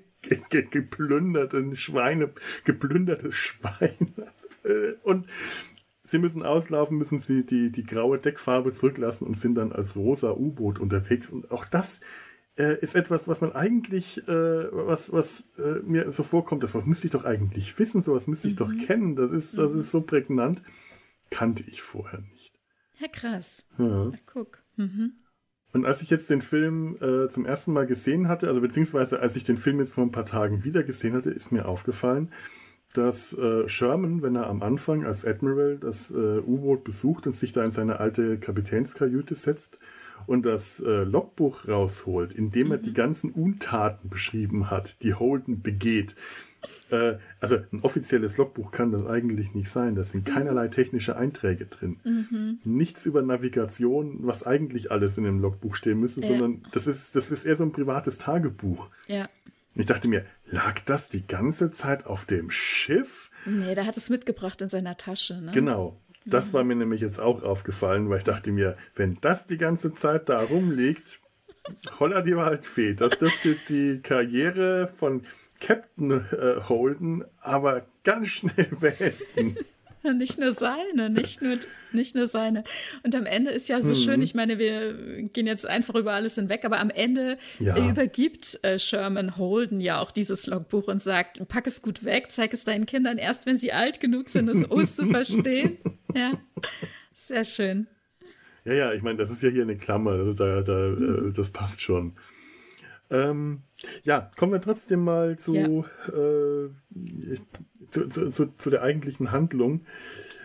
ge 0.49 0.63
geplünderten 0.69 1.75
Schweine, 1.77 2.31
geplündertes 2.65 3.35
Schwein. 3.35 4.13
Äh, 4.63 4.93
und 5.03 5.27
sie 6.03 6.19
müssen 6.19 6.43
auslaufen, 6.43 6.97
müssen 6.97 7.19
sie 7.19 7.45
die, 7.45 7.71
die 7.71 7.83
graue 7.83 8.17
Deckfarbe 8.17 8.71
zurücklassen 8.71 9.27
und 9.27 9.37
sind 9.37 9.55
dann 9.55 9.71
als 9.71 9.95
rosa 9.95 10.31
U-Boot 10.31 10.79
unterwegs. 10.79 11.29
Und 11.29 11.51
auch 11.51 11.65
das 11.65 11.99
äh, 12.57 12.77
ist 12.81 12.95
etwas, 12.95 13.27
was 13.27 13.41
man 13.41 13.53
eigentlich, 13.53 14.27
äh, 14.27 14.71
was, 14.71 15.11
was 15.13 15.43
äh, 15.57 15.81
mir 15.83 16.11
so 16.11 16.23
vorkommt, 16.23 16.63
das 16.63 16.75
was 16.75 16.85
müsste 16.85 17.07
ich 17.07 17.11
doch 17.11 17.25
eigentlich 17.25 17.77
wissen, 17.79 18.01
sowas 18.01 18.27
müsste 18.27 18.47
ich 18.47 18.55
mhm. 18.55 18.57
doch 18.57 18.71
kennen. 18.85 19.15
Das 19.15 19.31
ist, 19.31 19.57
das 19.57 19.71
mhm. 19.71 19.79
ist 19.79 19.91
so 19.91 20.01
prägnant. 20.01 20.61
Kannte 21.29 21.63
ich 21.67 21.81
vorher 21.81 22.21
nicht. 22.21 22.53
Ja, 22.99 23.07
krass. 23.07 23.65
Ja. 23.77 24.11
Ach, 24.13 24.19
guck. 24.25 24.59
Mhm. 24.75 25.13
Und 25.71 25.85
als 25.85 26.01
ich 26.01 26.09
jetzt 26.09 26.29
den 26.29 26.41
Film 26.41 26.97
äh, 26.99 27.29
zum 27.29 27.45
ersten 27.45 27.71
Mal 27.71 27.85
gesehen 27.85 28.27
hatte, 28.27 28.47
also 28.47 28.59
beziehungsweise 28.59 29.19
als 29.19 29.35
ich 29.35 29.43
den 29.43 29.57
Film 29.57 29.79
jetzt 29.79 29.93
vor 29.93 30.03
ein 30.03 30.11
paar 30.11 30.25
Tagen 30.25 30.63
wieder 30.63 30.83
gesehen 30.83 31.13
hatte, 31.13 31.29
ist 31.29 31.51
mir 31.51 31.69
aufgefallen, 31.69 32.31
dass 32.93 33.33
äh, 33.33 33.67
Sherman, 33.69 34.21
wenn 34.21 34.35
er 34.35 34.47
am 34.47 34.63
Anfang 34.63 35.05
als 35.05 35.25
Admiral 35.25 35.77
das 35.77 36.11
äh, 36.11 36.39
U-Boot 36.39 36.83
besucht 36.83 37.27
und 37.27 37.33
sich 37.33 37.53
da 37.53 37.63
in 37.63 37.71
seine 37.71 37.99
alte 37.99 38.39
Kapitänskajüte 38.39 39.35
setzt 39.35 39.79
und 40.25 40.45
das 40.45 40.79
äh, 40.79 41.03
Logbuch 41.03 41.67
rausholt, 41.67 42.33
in 42.33 42.51
dem 42.51 42.71
er 42.71 42.77
die 42.77 42.89
mhm. 42.89 42.95
ganzen 42.95 43.31
Untaten 43.31 44.09
beschrieben 44.09 44.69
hat, 44.71 45.01
die 45.03 45.13
Holden 45.13 45.61
begeht. 45.61 46.15
Äh, 46.89 47.15
also 47.39 47.57
ein 47.71 47.81
offizielles 47.81 48.37
Logbuch 48.37 48.71
kann 48.71 48.91
das 48.91 49.05
eigentlich 49.05 49.53
nicht 49.53 49.69
sein. 49.69 49.95
Da 49.95 50.03
sind 50.03 50.25
keinerlei 50.25 50.65
mhm. 50.65 50.71
technische 50.71 51.15
Einträge 51.15 51.65
drin. 51.65 51.99
Mhm. 52.03 52.59
Nichts 52.63 53.05
über 53.05 53.21
Navigation, 53.21 54.19
was 54.21 54.45
eigentlich 54.45 54.91
alles 54.91 55.17
in 55.17 55.23
dem 55.23 55.39
Logbuch 55.39 55.75
stehen 55.75 55.99
müsste, 55.99 56.21
ja. 56.21 56.27
sondern 56.27 56.63
das 56.71 56.87
ist, 56.87 57.15
das 57.15 57.31
ist 57.31 57.45
eher 57.45 57.55
so 57.55 57.63
ein 57.63 57.71
privates 57.71 58.17
Tagebuch. 58.17 58.89
Ja. 59.07 59.29
Ich 59.75 59.85
dachte 59.85 60.07
mir, 60.09 60.25
lag 60.51 60.79
das 60.85 61.09
die 61.09 61.25
ganze 61.25 61.71
Zeit 61.71 62.05
auf 62.05 62.25
dem 62.25 62.51
Schiff? 62.51 63.29
Nee, 63.45 63.75
der 63.75 63.85
hat 63.85 63.97
es 63.97 64.09
mitgebracht 64.09 64.61
in 64.61 64.67
seiner 64.67 64.97
Tasche. 64.97 65.41
Ne? 65.41 65.51
Genau. 65.53 65.99
Das 66.25 66.47
mhm. 66.47 66.53
war 66.53 66.63
mir 66.63 66.75
nämlich 66.75 67.01
jetzt 67.01 67.19
auch 67.19 67.43
aufgefallen, 67.43 68.09
weil 68.09 68.19
ich 68.19 68.23
dachte 68.23 68.51
mir, 68.51 68.77
wenn 68.95 69.17
das 69.21 69.47
die 69.47 69.57
ganze 69.57 69.93
Zeit 69.93 70.29
da 70.29 70.39
rumliegt, 70.39 71.19
holla 71.99 72.21
die 72.21 72.35
Waldfee, 72.35 72.93
das 72.93 73.17
dürfte 73.17 73.55
die 73.69 74.01
Karriere 74.01 74.87
von 74.87 75.23
Captain 75.59 76.11
äh, 76.11 76.61
Holden 76.67 77.25
aber 77.41 77.85
ganz 78.03 78.27
schnell 78.27 78.69
beenden. 78.79 79.57
nicht 80.15 80.39
nur 80.39 80.53
seine, 80.53 81.09
nicht 81.09 81.41
nur, 81.41 81.55
nicht 81.91 82.15
nur 82.15 82.27
seine. 82.27 82.63
Und 83.03 83.15
am 83.15 83.25
Ende 83.25 83.51
ist 83.51 83.69
ja 83.69 83.81
so 83.81 83.91
mhm. 83.91 83.95
schön, 83.95 84.21
ich 84.21 84.35
meine, 84.35 84.57
wir 84.57 85.23
gehen 85.23 85.47
jetzt 85.47 85.67
einfach 85.67 85.95
über 85.95 86.13
alles 86.13 86.35
hinweg, 86.35 86.65
aber 86.65 86.79
am 86.79 86.89
Ende 86.89 87.37
ja. 87.59 87.77
übergibt 87.77 88.59
äh, 88.63 88.79
Sherman 88.79 89.37
Holden 89.37 89.81
ja 89.81 89.99
auch 89.99 90.11
dieses 90.11 90.47
Logbuch 90.47 90.87
und 90.87 91.01
sagt, 91.01 91.45
pack 91.47 91.67
es 91.67 91.81
gut 91.81 92.03
weg, 92.03 92.29
zeig 92.29 92.53
es 92.53 92.63
deinen 92.63 92.85
Kindern 92.85 93.17
erst, 93.17 93.45
wenn 93.45 93.57
sie 93.57 93.73
alt 93.73 93.99
genug 93.99 94.29
sind, 94.29 94.47
es 94.49 94.63
uns 94.69 94.95
zu 94.95 95.07
verstehen. 95.07 95.77
Ja, 96.15 96.39
sehr 97.13 97.45
schön. 97.45 97.87
Ja, 98.65 98.73
ja, 98.73 98.93
ich 98.93 99.01
meine, 99.01 99.17
das 99.17 99.31
ist 99.31 99.41
ja 99.41 99.49
hier 99.49 99.63
eine 99.63 99.77
Klammer, 99.77 100.11
also 100.11 100.33
da, 100.33 100.61
da, 100.61 100.73
mhm. 100.73 101.29
äh, 101.29 101.33
das 101.33 101.51
passt 101.51 101.81
schon. 101.81 102.13
Ähm, 103.11 103.63
ja, 104.03 104.29
kommen 104.37 104.51
wir 104.51 104.61
trotzdem 104.61 105.03
mal 105.03 105.37
zu, 105.37 105.55
ja. 105.55 105.63
äh, 106.13 106.69
zu, 107.91 108.29
zu, 108.29 108.47
zu, 108.57 108.69
der 108.69 108.81
eigentlichen 108.81 109.31
Handlung. 109.31 109.81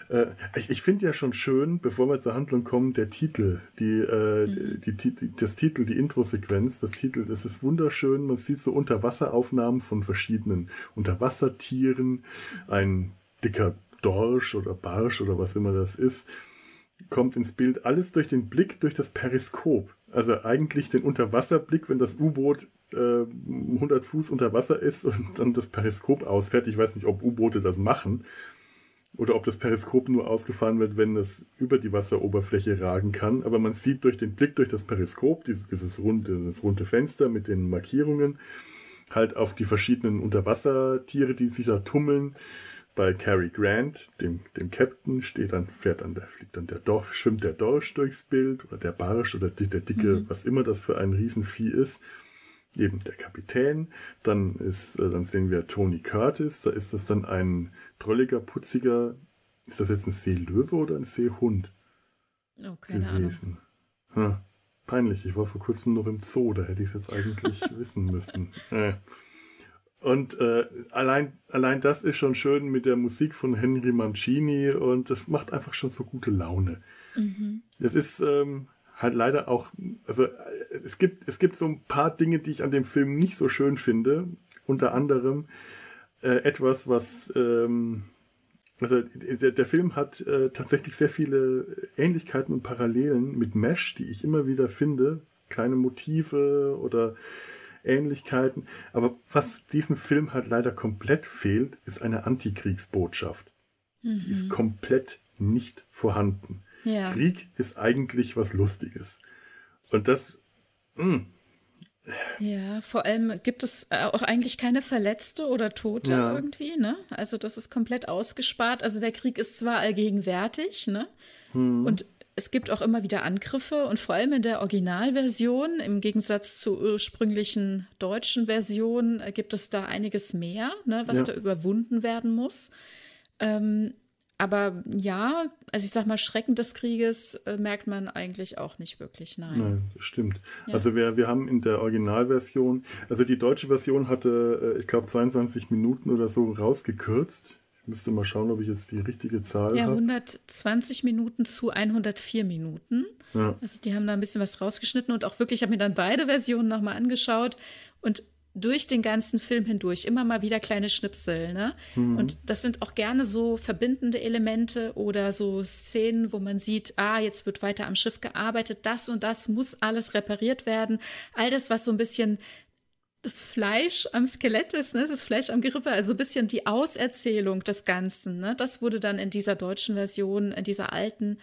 Äh, 0.09 0.27
ich, 0.57 0.71
ich 0.71 0.83
finde 0.83 1.07
ja 1.07 1.13
schon 1.13 1.33
schön, 1.33 1.81
bevor 1.81 2.09
wir 2.09 2.19
zur 2.19 2.35
Handlung 2.35 2.65
kommen, 2.65 2.93
der 2.93 3.11
Titel, 3.11 3.61
die, 3.79 4.01
äh, 4.01 4.47
mhm. 4.47 4.81
die, 4.81 4.97
die, 4.97 5.33
das 5.37 5.57
Titel, 5.57 5.85
die 5.85 5.99
Introsequenz, 5.99 6.81
das 6.81 6.93
Titel, 6.93 7.25
das 7.25 7.45
ist 7.45 7.63
wunderschön. 7.63 8.27
Man 8.27 8.37
sieht 8.37 8.61
so 8.61 8.73
Unterwasseraufnahmen 8.73 9.81
von 9.81 10.03
verschiedenen 10.03 10.71
Unterwassertieren, 10.95 12.25
ein 12.69 13.13
dicker 13.43 13.75
Dorsch 14.03 14.55
oder 14.55 14.75
Barsch 14.75 15.21
oder 15.21 15.39
was 15.39 15.57
immer 15.57 15.73
das 15.73 15.97
ist, 15.97 16.29
kommt 17.11 17.37
ins 17.37 17.53
Bild. 17.53 17.87
Alles 17.87 18.13
durch 18.13 18.29
den 18.29 18.49
Blick, 18.49 18.81
durch 18.81 18.95
das 18.95 19.11
Periskop. 19.11 19.95
Also 20.15 20.45
eigentlich 20.45 20.91
den 20.91 21.03
Unterwasserblick, 21.03 21.89
wenn 21.89 21.99
das 21.99 22.21
U-Boot 22.21 22.69
äh, 22.93 23.25
100 23.27 24.05
Fuß 24.05 24.31
unter 24.31 24.53
Wasser 24.53 24.81
ist 24.81 25.05
und 25.05 25.39
dann 25.39 25.55
das 25.55 25.67
Periskop 25.67 26.23
ausfährt. 26.23 26.69
Ich 26.69 26.79
weiß 26.79 26.95
nicht, 26.95 27.05
ob 27.05 27.21
U-Boote 27.23 27.61
das 27.61 27.79
machen 27.79 28.25
oder 29.17 29.35
ob 29.35 29.43
das 29.43 29.59
Periskop 29.59 30.09
nur 30.09 30.29
ausgefahren 30.29 30.79
wird, 30.79 30.97
wenn 30.97 31.17
es 31.17 31.47
über 31.59 31.79
die 31.79 31.93
Wasseroberfläche 31.93 32.81
ragen 32.81 33.11
kann. 33.11 33.43
Aber 33.43 33.59
man 33.59 33.73
sieht 33.73 34.05
durch 34.05 34.17
den 34.17 34.37
Blick 34.37 34.55
durch 34.55 34.69
das 34.69 34.85
Periskop, 34.85 35.45
dieses, 35.47 35.67
dieses 35.67 35.99
runde, 35.99 36.45
das 36.47 36.63
runde 36.63 36.85
Fenster 36.85 37.29
mit 37.29 37.49
den 37.49 37.69
Markierungen, 37.69 38.39
halt 39.11 39.37
auf 39.37 39.57
die 39.57 39.65
verschiedenen 39.65 40.21
Unterwassertiere, 40.21 41.35
die 41.35 41.49
sich 41.49 41.67
da 41.67 41.81
tummeln 41.81 42.37
bei 42.95 43.13
Cary 43.13 43.49
Grant, 43.49 44.11
dem, 44.21 44.41
dem 44.57 44.71
Captain, 44.71 45.21
steht 45.23 45.53
dann, 45.53 45.67
fährt 45.67 46.01
dann, 46.01 46.15
der 46.15 46.27
fliegt 46.27 46.57
dann 46.57 46.67
der 46.67 46.79
Dorf, 46.79 47.13
schwimmt 47.13 47.43
der 47.43 47.53
Dorsch 47.53 47.95
durchs 47.95 48.23
Bild 48.23 48.65
oder 48.65 48.79
der 48.79 48.93
Barsch 48.93 49.35
oder 49.35 49.51
der, 49.51 49.81
dicke, 49.81 50.21
mhm. 50.21 50.29
was 50.29 50.45
immer 50.45 50.63
das 50.63 50.85
für 50.85 50.99
ein 50.99 51.13
Riesenvieh 51.13 51.71
ist. 51.71 52.01
Eben 52.77 53.01
der 53.05 53.15
Kapitän. 53.15 53.89
Dann 54.23 54.57
ist, 54.57 54.99
äh, 54.99 55.09
dann 55.09 55.25
sehen 55.25 55.51
wir 55.51 55.67
Tony 55.67 56.01
Curtis. 56.01 56.63
Da 56.63 56.71
ist 56.71 56.93
das 56.93 57.07
dann 57.07 57.25
ein 57.25 57.73
drolliger, 58.01 58.41
putziger, 58.41 59.15
ist 59.67 59.81
das 59.81 59.89
jetzt 59.89 60.07
ein 60.07 60.13
Seelöwe 60.13 60.75
oder 60.75 60.97
ein 60.97 61.05
Seehund? 61.05 61.73
Oh, 62.59 62.77
keine 62.81 63.07
gewesen? 63.07 63.59
Ahnung. 64.15 64.33
Hm. 64.33 64.37
Peinlich, 64.87 65.25
ich 65.25 65.35
war 65.35 65.47
vor 65.47 65.61
kurzem 65.61 65.95
noch 65.95 66.07
im 66.07 66.21
Zoo, 66.23 66.53
da 66.53 66.63
hätte 66.63 66.83
ich 66.83 66.95
es 66.95 66.95
jetzt 66.95 67.13
eigentlich 67.13 67.61
wissen 67.79 68.05
müssen. 68.07 68.53
Äh. 68.71 68.95
Und 70.05 70.39
äh, 70.39 70.67
allein, 70.91 71.33
allein 71.49 71.81
das 71.81 72.05
ist 72.05 72.19
schon 72.19 72.35
schön 72.35 72.67
mit 72.69 72.85
der 72.85 72.95
Musik 72.95 73.35
von 73.35 73.55
Henry 73.55 73.91
Mancini 73.91 74.71
und 74.71 75.09
das 75.09 75.29
macht 75.29 75.51
einfach 75.51 75.73
schon 75.73 75.89
so 75.89 76.05
gute 76.05 76.31
Laune. 76.31 76.83
Mhm. 77.17 77.63
Das 77.79 77.95
ist 77.95 78.21
ähm, 78.21 78.69
halt 78.99 79.15
leider 79.15 79.49
auch, 79.49 79.73
also 80.07 80.29
es 80.85 80.99
gibt, 80.99 81.27
es 81.27 81.39
gibt 81.39 81.57
so 81.57 81.65
ein 81.65 81.85
paar 81.89 82.15
Dinge, 82.15 82.39
die 82.39 82.51
ich 82.51 82.63
an 82.63 82.71
dem 82.71 82.85
Film 82.85 83.15
nicht 83.15 83.39
so 83.39 83.49
schön 83.49 83.79
finde. 83.79 84.29
Unter 84.67 84.93
anderem 84.93 85.47
äh, 86.21 86.45
etwas, 86.45 86.87
was, 86.87 87.33
ähm, 87.35 88.03
also 88.81 89.01
der, 89.01 89.53
der 89.53 89.65
Film 89.65 89.97
hat 89.97 90.21
äh, 90.21 90.51
tatsächlich 90.51 90.97
sehr 90.97 91.09
viele 91.09 91.67
Ähnlichkeiten 91.97 92.53
und 92.53 92.63
Parallelen 92.63 93.39
mit 93.39 93.55
Mesh, 93.55 93.95
die 93.95 94.11
ich 94.11 94.23
immer 94.23 94.47
wieder 94.47 94.69
finde. 94.69 95.23
Kleine 95.49 95.77
Motive 95.77 96.79
oder 96.79 97.15
Ähnlichkeiten. 97.85 98.67
Aber 98.93 99.17
was 99.31 99.67
diesem 99.67 99.97
Film 99.97 100.33
halt 100.33 100.47
leider 100.49 100.73
komplett 100.73 101.27
fehlt, 101.27 101.79
ist 101.85 102.03
eine 102.03 102.25
Antikriegsbotschaft. 102.25 103.53
Mhm. 104.03 104.21
Die 104.21 104.31
ist 104.31 104.45
mhm. 104.45 104.49
komplett 104.49 105.21
nicht 105.39 105.85
vorhanden. 105.91 106.63
Ja. 106.85 107.13
Krieg 107.13 107.49
ist 107.57 107.77
eigentlich 107.77 108.37
was 108.37 108.53
Lustiges. 108.53 109.21
Und 109.91 110.09
das, 110.09 110.39
mh, 110.97 111.05
hm, 111.05 111.27
Ja, 112.39 112.81
vor 112.83 113.07
allem 113.07 113.41
gibt 113.43 113.63
es 113.63 113.87
äh, 113.91 114.05
auch 114.05 114.23
eigentlich 114.23 114.59
keine 114.59 114.83
Verletzte 114.83 115.47
oder 115.47 115.71
Tote 115.71 116.13
ja. 116.13 116.35
irgendwie, 116.35 116.77
ne? 116.77 116.97
Also 117.11 117.39
das 117.39 117.57
ist 117.57 117.71
komplett 117.71 118.09
ausgespart. 118.09 118.83
Also 118.83 119.01
der 119.01 119.13
Krieg 119.13 119.39
ist 119.39 119.59
zwar 119.59 119.79
allgegenwärtig, 119.79 120.87
ne? 120.87 121.09
Hm. 121.53 121.87
Und 121.87 122.05
es 122.37 122.51
gibt 122.51 122.71
auch 122.71 122.81
immer 122.81 123.03
wieder 123.03 123.23
Angriffe 123.23 123.87
und 123.87 124.01
vor 124.01 124.17
allem 124.17 124.33
in 124.33 124.43
der 124.43 124.61
Originalversion, 124.61 125.79
im 125.81 126.01
Gegensatz 126.01 126.61
zur 126.61 126.81
ursprünglichen 126.81 127.87
deutschen 127.99 128.47
Version, 128.47 129.21
äh, 129.21 129.33
gibt 129.33 129.53
es 129.53 129.71
da 129.71 129.85
einiges 129.85 130.35
mehr, 130.35 130.73
ne, 130.85 131.05
was 131.07 131.19
ja. 131.19 131.25
da 131.25 131.35
überwunden 131.35 132.03
werden 132.03 132.35
muss. 132.35 132.71
Ähm, 133.39 133.95
aber 134.37 134.83
ja, 134.87 135.47
also 135.71 135.85
ich 135.85 135.93
sag 135.93 136.07
mal, 136.07 136.19
Schrecken 136.19 136.57
des 136.57 136.75
Krieges 136.75 137.37
äh, 137.47 137.57
merkt 137.57 137.87
man 137.87 138.09
eigentlich 138.09 138.59
auch 138.59 138.81
nicht 138.81 138.99
wirklich, 138.99 139.39
nein. 139.39 139.59
Nein, 139.59 139.91
das 139.95 140.05
stimmt. 140.05 140.41
Ja. 140.67 140.75
Also 140.75 140.97
wir, 140.97 141.17
wir 141.17 141.29
haben 141.29 141.47
in 141.47 141.61
der 141.61 141.81
Originalversion, 141.81 142.85
also 143.09 143.23
die 143.23 143.39
deutsche 143.39 143.69
Version 143.69 144.09
hatte, 144.09 144.75
äh, 144.77 144.81
ich 144.81 144.89
glaube, 144.89 145.07
22 145.07 145.71
Minuten 145.71 146.11
oder 146.11 146.29
so 146.29 146.51
rausgekürzt. 146.51 147.57
Ich 147.85 147.89
müsste 147.89 148.11
mal 148.11 148.25
schauen, 148.25 148.51
ob 148.51 148.63
ich 148.63 148.69
jetzt 148.69 148.93
die 148.93 149.01
richtige 149.01 149.43
Zahl 149.43 149.65
habe. 149.65 149.77
Ja, 149.77 149.89
120 149.89 151.05
Minuten 151.05 151.45
zu 151.45 151.69
104 151.69 152.43
Minuten. 152.43 153.05
Ja. 153.35 153.59
Also 153.61 153.79
die 153.79 153.95
haben 153.95 154.07
da 154.07 154.15
ein 154.15 154.21
bisschen 154.21 154.41
was 154.41 154.63
rausgeschnitten 154.63 155.13
und 155.13 155.27
auch 155.27 155.39
wirklich, 155.39 155.59
ich 155.59 155.63
habe 155.63 155.73
mir 155.73 155.79
dann 155.79 155.93
beide 155.93 156.25
Versionen 156.25 156.69
nochmal 156.69 156.97
angeschaut 156.97 157.59
und 158.01 158.23
durch 158.55 158.87
den 158.87 159.03
ganzen 159.03 159.39
Film 159.39 159.67
hindurch 159.67 160.07
immer 160.07 160.25
mal 160.25 160.41
wieder 160.41 160.61
kleine 160.61 160.89
Schnipsel, 160.89 161.53
ne? 161.53 161.75
Mhm. 161.97 162.17
Und 162.17 162.39
das 162.47 162.63
sind 162.63 162.81
auch 162.81 162.95
gerne 162.95 163.25
so 163.25 163.57
verbindende 163.57 164.21
Elemente 164.21 164.93
oder 164.95 165.33
so 165.33 165.63
Szenen, 165.65 166.33
wo 166.33 166.39
man 166.39 166.61
sieht, 166.61 166.95
ah, 166.97 167.19
jetzt 167.19 167.47
wird 167.47 167.63
weiter 167.63 167.87
am 167.87 167.97
Schiff 167.97 168.21
gearbeitet, 168.21 168.79
das 168.83 169.09
und 169.09 169.25
das 169.25 169.49
muss 169.49 169.83
alles 169.83 170.15
repariert 170.15 170.67
werden. 170.67 171.01
All 171.35 171.51
das, 171.51 171.69
was 171.69 171.85
so 171.85 171.91
ein 171.91 171.97
bisschen 171.97 172.39
das 173.25 173.43
Fleisch 173.43 174.07
am 174.13 174.27
Skelett 174.27 174.73
ist, 174.75 174.95
ne, 174.95 175.07
das 175.09 175.25
Fleisch 175.25 175.51
am 175.51 175.61
Gerippe, 175.61 175.91
also 175.91 176.13
ein 176.13 176.17
bisschen 176.17 176.47
die 176.47 176.67
Auserzählung 176.67 177.65
des 177.65 177.85
Ganzen, 177.85 178.39
ne, 178.39 178.55
das 178.55 178.83
wurde 178.83 179.01
dann 179.01 179.19
in 179.19 179.31
dieser 179.31 179.57
deutschen 179.57 179.95
Version, 179.95 180.53
in 180.53 180.65
dieser 180.65 180.93
alten 180.93 181.39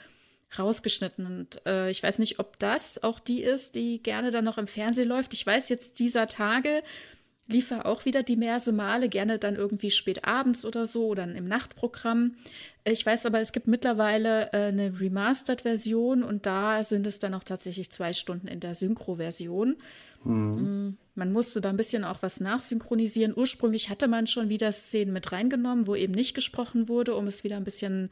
rausgeschnitten. 0.58 1.26
Und 1.26 1.66
äh, 1.66 1.90
ich 1.90 2.04
weiß 2.04 2.20
nicht, 2.20 2.40
ob 2.40 2.60
das 2.60 3.04
auch 3.04 3.20
die 3.20 3.42
ist, 3.42 3.76
die 3.76 4.04
gerne 4.04 4.32
dann 4.32 4.46
noch 4.46 4.58
im 4.58 4.68
Fernsehen 4.68 5.08
läuft. 5.08 5.34
Ich 5.34 5.46
weiß 5.46 5.70
jetzt 5.70 6.00
dieser 6.00 6.28
Tage 6.28 6.84
lief 7.52 7.72
er 7.72 7.86
auch 7.86 8.06
wieder 8.06 8.24
diverse 8.24 8.72
Male, 8.72 9.10
gerne 9.10 9.38
dann 9.38 9.56
irgendwie 9.56 9.92
spät 9.92 10.26
abends 10.26 10.66
oder 10.66 10.88
so 10.88 11.08
oder 11.08 11.24
im 11.24 11.48
Nachtprogramm. 11.48 12.36
Ich 12.84 13.06
weiß 13.06 13.26
aber, 13.26 13.40
es 13.40 13.52
gibt 13.52 13.68
mittlerweile 13.68 14.52
äh, 14.54 14.68
eine 14.68 15.00
Remastered-Version 15.00 16.24
und 16.24 16.46
da 16.46 16.82
sind 16.84 17.06
es 17.06 17.20
dann 17.20 17.34
auch 17.34 17.44
tatsächlich 17.44 17.92
zwei 17.92 18.14
Stunden 18.14 18.48
in 18.48 18.60
der 18.60 18.74
Synchro-Version. 18.74 19.76
Mhm. 20.24 20.98
Man 21.14 21.32
musste 21.34 21.62
da 21.62 21.70
ein 21.70 21.78
bisschen 21.78 22.04
auch 22.04 22.22
was 22.22 22.40
nachsynchronisieren. 22.40 23.34
Ursprünglich 23.36 23.90
hatte 23.90 24.08
man 24.08 24.28
schon 24.28 24.50
wieder 24.50 24.72
Szenen 24.72 25.14
mit 25.14 25.32
reingenommen, 25.32 25.88
wo 25.88 25.96
eben 25.96 26.14
nicht 26.14 26.34
gesprochen 26.34 26.88
wurde, 26.88 27.16
um 27.16 27.28
es 27.28 27.44
wieder 27.44 27.58
ein 27.58 27.64
bisschen 27.64 28.06
äh, 28.06 28.10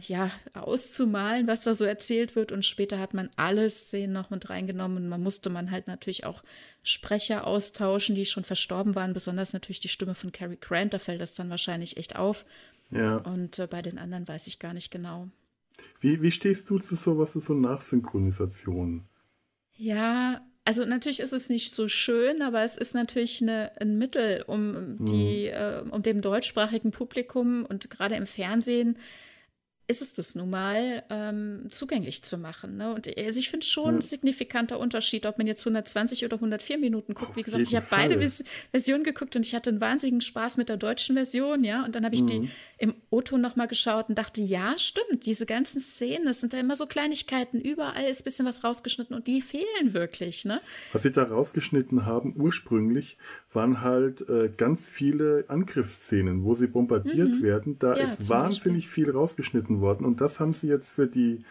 ja, 0.00 0.30
auszumalen, 0.54 1.46
was 1.46 1.62
da 1.62 1.74
so 1.74 1.84
erzählt 1.84 2.36
wird. 2.36 2.52
Und 2.52 2.64
später 2.64 2.98
hat 2.98 3.14
man 3.14 3.30
alle 3.36 3.68
Szenen 3.68 4.12
noch 4.12 4.30
mit 4.30 4.48
reingenommen. 4.48 4.98
Und 4.98 5.08
man 5.08 5.22
musste 5.22 5.50
man 5.50 5.70
halt 5.70 5.88
natürlich 5.88 6.24
auch 6.24 6.42
Sprecher 6.82 7.46
austauschen, 7.46 8.14
die 8.14 8.26
schon 8.26 8.44
verstorben 8.44 8.94
waren. 8.94 9.12
Besonders 9.12 9.52
natürlich 9.52 9.80
die 9.80 9.88
Stimme 9.88 10.14
von 10.14 10.32
Cary 10.32 10.56
Grant. 10.60 10.94
Da 10.94 10.98
fällt 10.98 11.20
das 11.20 11.34
dann 11.34 11.50
wahrscheinlich 11.50 11.96
echt 11.96 12.16
auf. 12.16 12.44
Ja. 12.90 13.16
Und 13.16 13.58
äh, 13.58 13.66
bei 13.66 13.82
den 13.82 13.98
anderen 13.98 14.28
weiß 14.28 14.46
ich 14.46 14.58
gar 14.58 14.72
nicht 14.72 14.90
genau. 14.90 15.28
Wie, 16.00 16.22
wie 16.22 16.30
stehst 16.30 16.70
du 16.70 16.78
zu 16.78 16.94
sowas, 16.94 17.32
so 17.32 17.54
Nachsynchronisation? 17.54 19.04
Ja, 19.74 20.46
also 20.64 20.84
natürlich 20.84 21.20
ist 21.20 21.32
es 21.32 21.48
nicht 21.48 21.74
so 21.74 21.88
schön, 21.88 22.42
aber 22.42 22.62
es 22.62 22.76
ist 22.76 22.94
natürlich 22.94 23.42
eine, 23.42 23.72
ein 23.80 23.98
Mittel, 23.98 24.42
um 24.46 25.04
die, 25.04 25.48
mhm. 25.48 25.88
äh, 25.88 25.90
um 25.90 26.02
dem 26.02 26.20
deutschsprachigen 26.20 26.90
Publikum 26.90 27.64
und 27.64 27.90
gerade 27.90 28.16
im 28.16 28.26
Fernsehen 28.26 28.96
ist 29.88 30.02
es 30.02 30.14
das 30.14 30.34
nun 30.34 30.50
mal, 30.50 31.04
ähm, 31.10 31.66
zugänglich 31.70 32.22
zu 32.24 32.38
machen. 32.38 32.76
Ne? 32.76 32.92
Und 32.92 33.06
also 33.16 33.38
ich 33.38 33.50
finde 33.50 33.64
schon 33.64 33.92
ja. 33.92 33.98
ein 33.98 34.00
signifikanter 34.00 34.80
Unterschied, 34.80 35.26
ob 35.26 35.38
man 35.38 35.46
jetzt 35.46 35.64
120 35.64 36.24
oder 36.24 36.36
104 36.36 36.78
Minuten 36.78 37.14
guckt. 37.14 37.30
Auf 37.30 37.36
Wie 37.36 37.42
gesagt, 37.42 37.62
ich 37.62 37.76
habe 37.76 37.86
beide 37.88 38.18
Vers 38.18 38.42
Versionen 38.70 39.04
geguckt 39.04 39.36
und 39.36 39.46
ich 39.46 39.54
hatte 39.54 39.70
einen 39.70 39.80
wahnsinnigen 39.80 40.20
Spaß 40.20 40.56
mit 40.56 40.68
der 40.68 40.76
deutschen 40.76 41.14
Version, 41.14 41.62
ja. 41.62 41.84
Und 41.84 41.94
dann 41.94 42.04
habe 42.04 42.14
ich 42.14 42.22
mhm. 42.22 42.26
die 42.26 42.50
im 42.78 42.94
O-Ton 43.10 43.40
nochmal 43.40 43.68
geschaut 43.68 44.08
und 44.08 44.18
dachte, 44.18 44.40
ja, 44.40 44.76
stimmt, 44.76 45.24
diese 45.24 45.46
ganzen 45.46 45.80
Szenen, 45.80 46.24
das 46.24 46.40
sind 46.40 46.52
da 46.52 46.58
immer 46.58 46.74
so 46.74 46.86
Kleinigkeiten, 46.86 47.60
überall 47.60 48.04
ist 48.04 48.22
ein 48.22 48.24
bisschen 48.24 48.46
was 48.46 48.64
rausgeschnitten 48.64 49.14
und 49.14 49.28
die 49.28 49.40
fehlen 49.40 49.94
wirklich, 49.94 50.44
ne? 50.44 50.60
Was 50.92 51.02
sie 51.04 51.12
da 51.12 51.22
rausgeschnitten 51.22 52.06
haben, 52.06 52.34
ursprünglich, 52.36 53.18
waren 53.56 53.80
halt 53.80 54.28
äh, 54.28 54.48
ganz 54.56 54.88
viele 54.88 55.46
Angriffsszenen, 55.48 56.44
wo 56.44 56.54
sie 56.54 56.68
bombardiert 56.68 57.40
mhm. 57.40 57.42
werden. 57.42 57.76
Da 57.80 57.96
ja, 57.96 58.04
ist 58.04 58.30
wahnsinnig 58.30 58.86
Beispiel. 58.86 59.06
viel 59.06 59.12
rausgeschnitten 59.12 59.80
worden. 59.80 60.06
Und 60.06 60.20
das 60.20 60.38
haben 60.38 60.52
sie 60.52 60.68
jetzt 60.68 60.92
für 60.92 61.08
die 61.08 61.42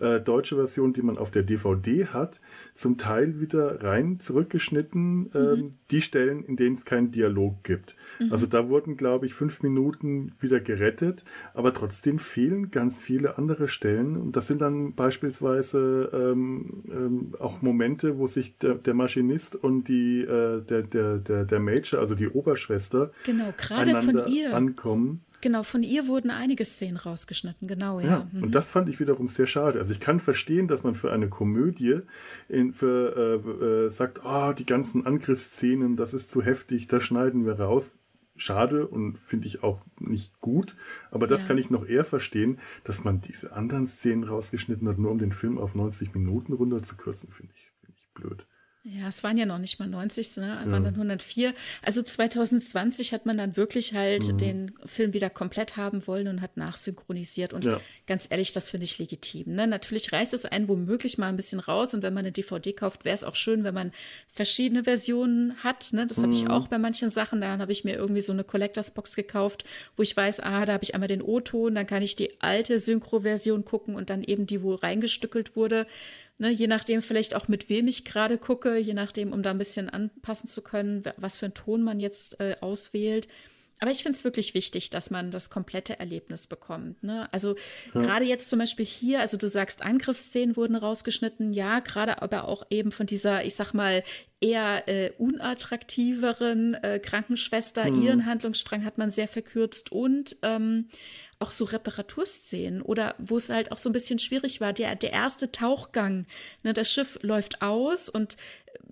äh, 0.00 0.20
deutsche 0.20 0.56
Version, 0.56 0.92
die 0.92 1.02
man 1.02 1.18
auf 1.18 1.30
der 1.30 1.42
DVD 1.42 2.06
hat, 2.06 2.40
zum 2.74 2.98
Teil 2.98 3.40
wieder 3.40 3.82
rein 3.82 4.20
zurückgeschnitten, 4.20 5.30
ähm, 5.34 5.42
mhm. 5.42 5.70
die 5.90 6.00
Stellen, 6.00 6.44
in 6.44 6.56
denen 6.56 6.74
es 6.74 6.84
keinen 6.84 7.10
Dialog 7.10 7.62
gibt. 7.64 7.94
Mhm. 8.18 8.32
Also 8.32 8.46
da 8.46 8.68
wurden, 8.68 8.96
glaube 8.96 9.26
ich, 9.26 9.34
fünf 9.34 9.62
Minuten 9.62 10.32
wieder 10.40 10.60
gerettet, 10.60 11.24
aber 11.54 11.72
trotzdem 11.74 12.18
fehlen 12.18 12.70
ganz 12.70 13.00
viele 13.00 13.38
andere 13.38 13.68
Stellen. 13.68 14.16
Und 14.16 14.36
das 14.36 14.46
sind 14.46 14.60
dann 14.60 14.94
beispielsweise 14.94 16.10
ähm, 16.12 16.82
ähm, 16.90 17.34
auch 17.38 17.62
Momente, 17.62 18.18
wo 18.18 18.26
sich 18.26 18.58
der, 18.58 18.74
der 18.74 18.94
Maschinist 18.94 19.56
und 19.56 19.88
die, 19.88 20.20
äh, 20.22 20.62
der, 20.62 20.82
der, 20.82 21.18
der, 21.18 21.44
der 21.44 21.60
Major, 21.60 22.00
also 22.00 22.14
die 22.14 22.28
Oberschwester, 22.28 23.12
genau, 23.24 23.52
gerade 23.56 23.94
von 23.96 24.26
ihr 24.26 24.54
ankommen. 24.54 25.22
Genau, 25.40 25.62
von 25.62 25.82
ihr 25.82 26.06
wurden 26.06 26.30
einige 26.30 26.64
Szenen 26.64 26.96
rausgeschnitten, 26.96 27.66
genau, 27.66 28.00
ja. 28.00 28.06
ja 28.06 28.28
mhm. 28.32 28.42
Und 28.44 28.54
das 28.54 28.70
fand 28.70 28.88
ich 28.88 29.00
wiederum 29.00 29.28
sehr 29.28 29.46
schade. 29.46 29.78
Also 29.78 29.92
ich 29.92 30.00
kann 30.00 30.20
verstehen, 30.20 30.68
dass 30.68 30.84
man 30.84 30.94
für 30.94 31.12
eine 31.12 31.28
Komödie 31.28 32.00
in, 32.48 32.72
für, 32.72 33.42
äh, 33.44 33.64
äh, 33.86 33.90
sagt, 33.90 34.20
oh, 34.24 34.52
die 34.52 34.66
ganzen 34.66 35.06
Angriffsszenen, 35.06 35.96
das 35.96 36.14
ist 36.14 36.30
zu 36.30 36.42
heftig, 36.42 36.88
das 36.88 37.02
schneiden 37.02 37.46
wir 37.46 37.58
raus. 37.58 37.96
Schade 38.36 38.86
und 38.86 39.18
finde 39.18 39.48
ich 39.48 39.62
auch 39.62 39.82
nicht 39.98 40.40
gut. 40.40 40.74
Aber 41.10 41.26
das 41.26 41.42
ja. 41.42 41.48
kann 41.48 41.58
ich 41.58 41.68
noch 41.68 41.86
eher 41.86 42.04
verstehen, 42.04 42.58
dass 42.84 43.04
man 43.04 43.20
diese 43.20 43.52
anderen 43.52 43.86
Szenen 43.86 44.24
rausgeschnitten 44.24 44.88
hat, 44.88 44.98
nur 44.98 45.10
um 45.10 45.18
den 45.18 45.32
Film 45.32 45.58
auf 45.58 45.74
90 45.74 46.14
Minuten 46.14 46.54
runterzukürzen, 46.54 47.30
finde 47.30 47.52
ich, 47.54 47.70
find 47.84 47.98
ich 47.98 48.14
blöd. 48.14 48.46
Ja, 48.82 49.08
es 49.08 49.22
waren 49.22 49.36
ja 49.36 49.44
noch 49.44 49.58
nicht 49.58 49.78
mal 49.78 49.88
90, 49.88 50.38
ne? 50.38 50.58
Es 50.64 50.70
waren 50.70 50.84
dann 50.84 50.94
104. 50.94 51.52
Also 51.82 52.02
2020 52.02 53.12
hat 53.12 53.26
man 53.26 53.36
dann 53.36 53.58
wirklich 53.58 53.92
halt 53.92 54.26
mhm. 54.26 54.38
den 54.38 54.72
Film 54.86 55.12
wieder 55.12 55.28
komplett 55.28 55.76
haben 55.76 56.06
wollen 56.06 56.28
und 56.28 56.40
hat 56.40 56.56
nachsynchronisiert. 56.56 57.52
Und 57.52 57.66
ja. 57.66 57.78
ganz 58.06 58.26
ehrlich, 58.30 58.54
das 58.54 58.70
finde 58.70 58.84
ich 58.84 58.98
legitim. 58.98 59.54
Ne? 59.54 59.66
Natürlich 59.66 60.10
reißt 60.10 60.32
es 60.32 60.46
einen 60.46 60.66
womöglich 60.66 61.18
mal 61.18 61.28
ein 61.28 61.36
bisschen 61.36 61.60
raus. 61.60 61.92
Und 61.92 62.02
wenn 62.02 62.14
man 62.14 62.24
eine 62.24 62.32
DVD 62.32 62.72
kauft, 62.72 63.04
wäre 63.04 63.12
es 63.12 63.22
auch 63.22 63.34
schön, 63.34 63.64
wenn 63.64 63.74
man 63.74 63.92
verschiedene 64.28 64.84
Versionen 64.84 65.62
hat. 65.62 65.92
Ne? 65.92 66.06
Das 66.06 66.16
mhm. 66.16 66.22
habe 66.22 66.32
ich 66.32 66.48
auch 66.48 66.68
bei 66.68 66.78
manchen 66.78 67.10
Sachen. 67.10 67.42
Da 67.42 67.58
habe 67.58 67.72
ich 67.72 67.84
mir 67.84 67.96
irgendwie 67.96 68.22
so 68.22 68.32
eine 68.32 68.44
Collectors 68.44 68.92
Box 68.92 69.14
gekauft, 69.14 69.64
wo 69.96 70.02
ich 70.02 70.16
weiß, 70.16 70.40
ah, 70.40 70.64
da 70.64 70.72
habe 70.72 70.84
ich 70.84 70.94
einmal 70.94 71.08
den 71.08 71.20
O-Ton, 71.20 71.74
dann 71.74 71.86
kann 71.86 72.02
ich 72.02 72.16
die 72.16 72.40
alte 72.40 72.78
Synchro-Version 72.78 73.66
gucken 73.66 73.94
und 73.94 74.08
dann 74.08 74.24
eben 74.24 74.46
die, 74.46 74.62
wo 74.62 74.74
reingestückelt 74.74 75.54
wurde. 75.54 75.86
Ne, 76.40 76.48
je 76.48 76.68
nachdem 76.68 77.02
vielleicht 77.02 77.36
auch 77.36 77.48
mit 77.48 77.68
wem 77.68 77.86
ich 77.86 78.06
gerade 78.06 78.38
gucke, 78.38 78.78
je 78.78 78.94
nachdem, 78.94 79.34
um 79.34 79.42
da 79.42 79.50
ein 79.50 79.58
bisschen 79.58 79.90
anpassen 79.90 80.48
zu 80.48 80.62
können, 80.62 81.02
was 81.18 81.36
für 81.36 81.44
einen 81.44 81.54
Ton 81.54 81.82
man 81.82 82.00
jetzt 82.00 82.40
äh, 82.40 82.56
auswählt. 82.62 83.26
Aber 83.80 83.90
ich 83.90 84.02
finde 84.02 84.16
es 84.16 84.24
wirklich 84.24 84.54
wichtig, 84.54 84.90
dass 84.90 85.10
man 85.10 85.30
das 85.30 85.48
komplette 85.48 85.98
Erlebnis 85.98 86.46
bekommt. 86.46 87.02
Ne? 87.02 87.32
Also 87.32 87.56
ja. 87.94 88.00
gerade 88.00 88.26
jetzt 88.26 88.50
zum 88.50 88.58
Beispiel 88.58 88.84
hier, 88.84 89.20
also 89.20 89.38
du 89.38 89.48
sagst, 89.48 89.82
Angriffsszenen 89.82 90.54
wurden 90.56 90.76
rausgeschnitten, 90.76 91.54
ja, 91.54 91.80
gerade 91.80 92.20
aber 92.20 92.46
auch 92.46 92.66
eben 92.68 92.92
von 92.92 93.06
dieser, 93.06 93.44
ich 93.44 93.54
sag 93.54 93.72
mal, 93.72 94.02
eher 94.40 94.88
äh, 94.88 95.12
unattraktiveren 95.18 96.74
äh, 96.74 96.98
Krankenschwester. 96.98 97.90
Mhm. 97.90 98.02
Ihren 98.02 98.26
Handlungsstrang 98.26 98.84
hat 98.84 98.98
man 98.98 99.10
sehr 99.10 99.28
verkürzt 99.28 99.92
und 99.92 100.36
ähm, 100.42 100.88
auch 101.38 101.50
so 101.50 101.64
Reparaturszenen 101.64 102.82
oder 102.82 103.14
wo 103.18 103.38
es 103.38 103.48
halt 103.48 103.72
auch 103.72 103.78
so 103.78 103.88
ein 103.88 103.94
bisschen 103.94 104.18
schwierig 104.18 104.60
war. 104.60 104.72
Der, 104.72 104.94
der 104.94 105.12
erste 105.12 105.52
Tauchgang, 105.52 106.26
ne, 106.62 106.74
das 106.74 106.90
Schiff 106.92 107.18
läuft 107.22 107.62
aus 107.62 108.08
und 108.08 108.36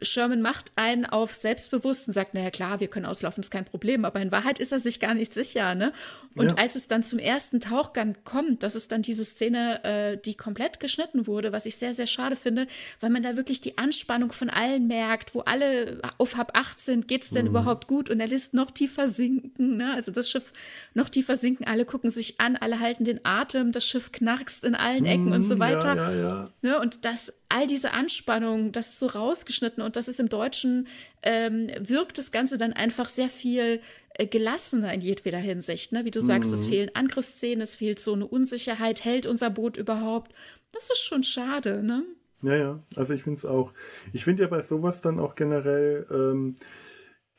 Sherman 0.02 0.42
macht 0.42 0.72
einen 0.76 1.06
auf 1.06 1.34
selbstbewusst 1.34 2.08
und 2.08 2.14
sagt, 2.14 2.34
naja 2.34 2.50
klar, 2.50 2.80
wir 2.80 2.88
können 2.88 3.06
auslaufen, 3.06 3.40
ist 3.40 3.50
kein 3.50 3.64
Problem. 3.64 4.04
Aber 4.04 4.20
in 4.20 4.32
Wahrheit 4.32 4.58
ist 4.58 4.72
er 4.72 4.80
sich 4.80 5.00
gar 5.00 5.14
nicht 5.14 5.34
sicher. 5.34 5.74
Ne? 5.74 5.92
Und 6.36 6.52
ja. 6.52 6.58
als 6.58 6.74
es 6.74 6.88
dann 6.88 7.02
zum 7.02 7.18
ersten 7.18 7.60
Tauchgang 7.60 8.16
kommt, 8.24 8.62
das 8.62 8.74
ist 8.74 8.92
dann 8.92 9.02
diese 9.02 9.24
Szene, 9.24 9.84
äh, 9.84 10.16
die 10.16 10.34
komplett 10.34 10.80
geschnitten 10.80 11.26
wurde, 11.26 11.52
was 11.52 11.66
ich 11.66 11.76
sehr, 11.76 11.94
sehr 11.94 12.06
schade 12.06 12.36
finde, 12.36 12.66
weil 13.00 13.10
man 13.10 13.22
da 13.22 13.36
wirklich 13.36 13.60
die 13.60 13.78
Anspannung 13.78 14.32
von 14.32 14.50
allen 14.50 14.86
merkt, 14.86 15.34
wo 15.34 15.40
alle 15.40 16.00
auf 16.18 16.36
Hab 16.36 16.56
8 16.56 16.78
sind, 16.78 17.08
geht 17.08 17.24
es 17.24 17.30
denn 17.30 17.46
mhm. 17.46 17.50
überhaupt 17.50 17.88
gut? 17.88 18.10
Und 18.10 18.20
er 18.20 18.28
lässt 18.28 18.54
noch 18.54 18.70
tiefer 18.70 19.08
sinken. 19.08 19.76
Ne? 19.76 19.94
Also 19.94 20.12
das 20.12 20.30
Schiff 20.30 20.52
noch 20.94 21.08
tiefer 21.08 21.36
sinken, 21.36 21.66
alle 21.66 21.84
gucken 21.84 22.10
sich 22.10 22.40
an, 22.40 22.56
alle 22.56 22.80
halten 22.80 23.04
den 23.04 23.24
Atem, 23.24 23.72
das 23.72 23.84
Schiff 23.86 24.12
knarkst 24.12 24.64
in 24.64 24.74
allen 24.74 25.06
Ecken 25.06 25.26
mhm, 25.26 25.32
und 25.32 25.42
so 25.42 25.58
weiter. 25.58 25.96
Ja, 25.96 26.10
ja, 26.10 26.20
ja. 26.20 26.44
Ne? 26.62 26.78
Und 26.78 27.04
das 27.04 27.32
all 27.48 27.66
diese 27.66 27.92
Anspannung, 27.92 28.72
das 28.72 28.90
ist 28.90 28.98
so 28.98 29.06
rausgeschnitten 29.06 29.82
und 29.82 29.96
das 29.96 30.08
ist 30.08 30.20
im 30.20 30.28
Deutschen, 30.28 30.88
ähm, 31.22 31.70
wirkt 31.78 32.18
das 32.18 32.32
Ganze 32.32 32.58
dann 32.58 32.72
einfach 32.72 33.08
sehr 33.08 33.28
viel 33.28 33.80
äh, 34.14 34.26
gelassener 34.26 34.92
in 34.92 35.00
jedweder 35.00 35.38
Hinsicht. 35.38 35.92
Ne? 35.92 36.04
Wie 36.04 36.10
du 36.10 36.20
sagst, 36.20 36.50
mhm. 36.50 36.54
es 36.54 36.66
fehlen 36.66 36.90
Angriffsszenen, 36.94 37.62
es 37.62 37.76
fehlt 37.76 37.98
so 37.98 38.14
eine 38.14 38.26
Unsicherheit, 38.26 39.04
hält 39.04 39.26
unser 39.26 39.50
Boot 39.50 39.76
überhaupt? 39.76 40.34
Das 40.72 40.90
ist 40.90 41.02
schon 41.02 41.22
schade, 41.22 41.82
ne? 41.82 42.04
Ja, 42.42 42.54
ja, 42.54 42.82
also 42.94 43.14
ich 43.14 43.24
finde 43.24 43.38
es 43.38 43.44
auch. 43.44 43.72
Ich 44.12 44.24
finde 44.24 44.44
ja 44.44 44.48
bei 44.48 44.60
sowas 44.60 45.00
dann 45.00 45.18
auch 45.18 45.34
generell, 45.34 46.06
ähm, 46.10 46.56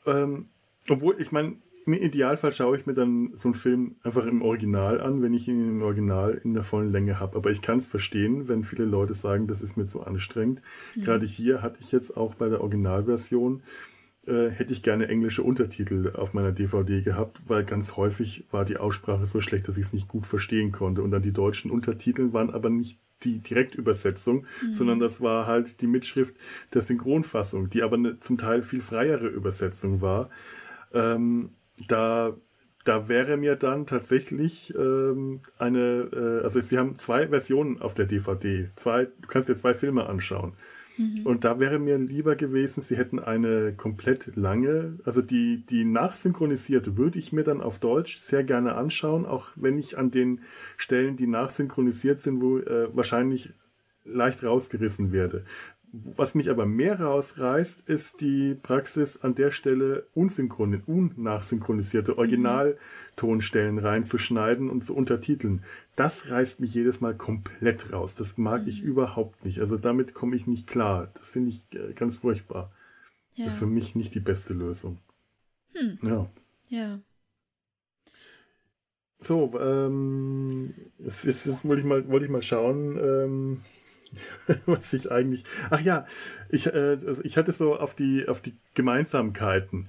ähm, 0.04 0.50
obwohl, 0.88 1.20
ich 1.20 1.32
meine, 1.32 1.56
im 1.86 1.94
Idealfall 1.94 2.52
schaue 2.52 2.76
ich 2.76 2.86
mir 2.86 2.94
dann 2.94 3.30
so 3.34 3.48
einen 3.48 3.54
Film 3.54 3.96
einfach 4.02 4.26
im 4.26 4.42
Original 4.42 5.00
an, 5.00 5.22
wenn 5.22 5.34
ich 5.34 5.48
ihn 5.48 5.68
im 5.68 5.82
Original 5.82 6.40
in 6.44 6.54
der 6.54 6.62
vollen 6.62 6.92
Länge 6.92 7.18
habe. 7.18 7.36
Aber 7.36 7.50
ich 7.50 7.62
kann 7.62 7.78
es 7.78 7.86
verstehen, 7.86 8.48
wenn 8.48 8.64
viele 8.64 8.84
Leute 8.84 9.14
sagen, 9.14 9.46
das 9.46 9.62
ist 9.62 9.76
mir 9.76 9.86
zu 9.86 10.02
anstrengend. 10.02 10.60
Mhm. 10.94 11.02
Gerade 11.02 11.26
hier 11.26 11.62
hatte 11.62 11.78
ich 11.80 11.92
jetzt 11.92 12.16
auch 12.16 12.34
bei 12.34 12.48
der 12.48 12.60
Originalversion, 12.60 13.62
äh, 14.26 14.48
hätte 14.50 14.72
ich 14.72 14.82
gerne 14.82 15.08
englische 15.08 15.42
Untertitel 15.42 16.12
auf 16.14 16.34
meiner 16.34 16.52
DVD 16.52 17.02
gehabt, 17.02 17.40
weil 17.46 17.64
ganz 17.64 17.96
häufig 17.96 18.44
war 18.50 18.64
die 18.64 18.76
Aussprache 18.76 19.24
so 19.24 19.40
schlecht, 19.40 19.66
dass 19.66 19.78
ich 19.78 19.86
es 19.86 19.92
nicht 19.92 20.08
gut 20.08 20.26
verstehen 20.26 20.72
konnte. 20.72 21.02
Und 21.02 21.10
dann 21.10 21.22
die 21.22 21.32
deutschen 21.32 21.70
Untertitel 21.70 22.32
waren 22.32 22.50
aber 22.50 22.68
nicht 22.68 22.98
die 23.24 23.38
Direktübersetzung, 23.38 24.46
mhm. 24.62 24.74
sondern 24.74 24.98
das 24.98 25.20
war 25.20 25.46
halt 25.46 25.80
die 25.80 25.86
Mitschrift 25.86 26.34
der 26.72 26.82
Synchronfassung, 26.82 27.70
die 27.70 27.82
aber 27.82 27.96
eine 27.96 28.20
zum 28.20 28.38
Teil 28.38 28.62
viel 28.62 28.80
freiere 28.80 29.26
Übersetzung 29.26 30.00
war. 30.00 30.30
Ähm, 30.92 31.50
da, 31.88 32.36
da 32.84 33.08
wäre 33.08 33.36
mir 33.36 33.56
dann 33.56 33.86
tatsächlich 33.86 34.74
ähm, 34.76 35.40
eine, 35.58 36.08
äh, 36.12 36.42
also 36.44 36.60
sie 36.60 36.78
haben 36.78 36.98
zwei 36.98 37.28
Versionen 37.28 37.80
auf 37.80 37.94
der 37.94 38.06
DVD. 38.06 38.70
Zwei, 38.76 39.06
du 39.06 39.28
kannst 39.28 39.48
dir 39.48 39.56
zwei 39.56 39.74
Filme 39.74 40.06
anschauen. 40.06 40.54
Mhm. 41.00 41.26
Und 41.26 41.44
da 41.44 41.58
wäre 41.58 41.78
mir 41.78 41.98
lieber 41.98 42.36
gewesen, 42.36 42.80
sie 42.82 42.96
hätten 42.96 43.18
eine 43.18 43.72
komplett 43.72 44.36
lange, 44.36 44.98
also 45.04 45.22
die, 45.22 45.64
die 45.66 45.84
nachsynchronisierte 45.84 46.96
würde 46.96 47.18
ich 47.18 47.32
mir 47.32 47.44
dann 47.44 47.62
auf 47.62 47.78
Deutsch 47.78 48.18
sehr 48.18 48.44
gerne 48.44 48.74
anschauen, 48.74 49.24
auch 49.24 49.48
wenn 49.56 49.78
ich 49.78 49.96
an 49.96 50.10
den 50.10 50.40
Stellen, 50.76 51.16
die 51.16 51.26
nachsynchronisiert 51.26 52.18
sind, 52.18 52.42
wo 52.42 52.58
äh, 52.58 52.88
wahrscheinlich 52.94 53.50
leicht 54.04 54.44
rausgerissen 54.44 55.12
werde. 55.12 55.44
Was 55.92 56.36
mich 56.36 56.50
aber 56.50 56.66
mehr 56.66 57.00
rausreißt, 57.00 57.88
ist 57.88 58.20
die 58.20 58.54
Praxis 58.54 59.22
an 59.22 59.34
der 59.34 59.50
Stelle 59.50 60.06
unsynchron 60.14 60.82
unnachsynchronisierte 60.86 62.16
Originaltonstellen 62.16 63.78
reinzuschneiden 63.78 64.70
und 64.70 64.84
zu 64.84 64.94
untertiteln. 64.94 65.64
Das 65.96 66.30
reißt 66.30 66.60
mich 66.60 66.74
jedes 66.74 67.00
Mal 67.00 67.16
komplett 67.16 67.92
raus. 67.92 68.14
Das 68.14 68.38
mag 68.38 68.68
ich 68.68 68.82
mhm. 68.82 68.88
überhaupt 68.88 69.44
nicht. 69.44 69.58
Also 69.58 69.78
damit 69.78 70.14
komme 70.14 70.36
ich 70.36 70.46
nicht 70.46 70.68
klar. 70.68 71.10
Das 71.14 71.30
finde 71.30 71.50
ich 71.50 71.66
äh, 71.72 71.92
ganz 71.94 72.18
furchtbar. 72.18 72.70
Ja. 73.34 73.46
Das 73.46 73.54
ist 73.54 73.58
für 73.58 73.66
mich 73.66 73.96
nicht 73.96 74.14
die 74.14 74.20
beste 74.20 74.54
Lösung. 74.54 74.98
Hm. 75.72 75.98
Ja. 76.02 76.30
Ja. 76.68 77.00
So, 79.18 79.52
ähm, 79.60 80.72
jetzt, 80.98 81.24
jetzt, 81.24 81.46
jetzt 81.46 81.64
wollte 81.64 81.80
ich 81.80 81.86
mal, 81.86 82.08
wollte 82.08 82.24
ich 82.24 82.30
mal 82.30 82.42
schauen, 82.42 82.96
ähm, 82.96 83.60
was 84.66 84.92
ich 84.92 85.10
eigentlich. 85.10 85.44
Ach 85.70 85.80
ja, 85.80 86.06
ich, 86.48 86.66
äh, 86.66 86.98
also 87.06 87.22
ich 87.24 87.36
hatte 87.36 87.52
so 87.52 87.76
auf 87.76 87.94
die, 87.94 88.28
auf 88.28 88.40
die 88.40 88.54
Gemeinsamkeiten 88.74 89.88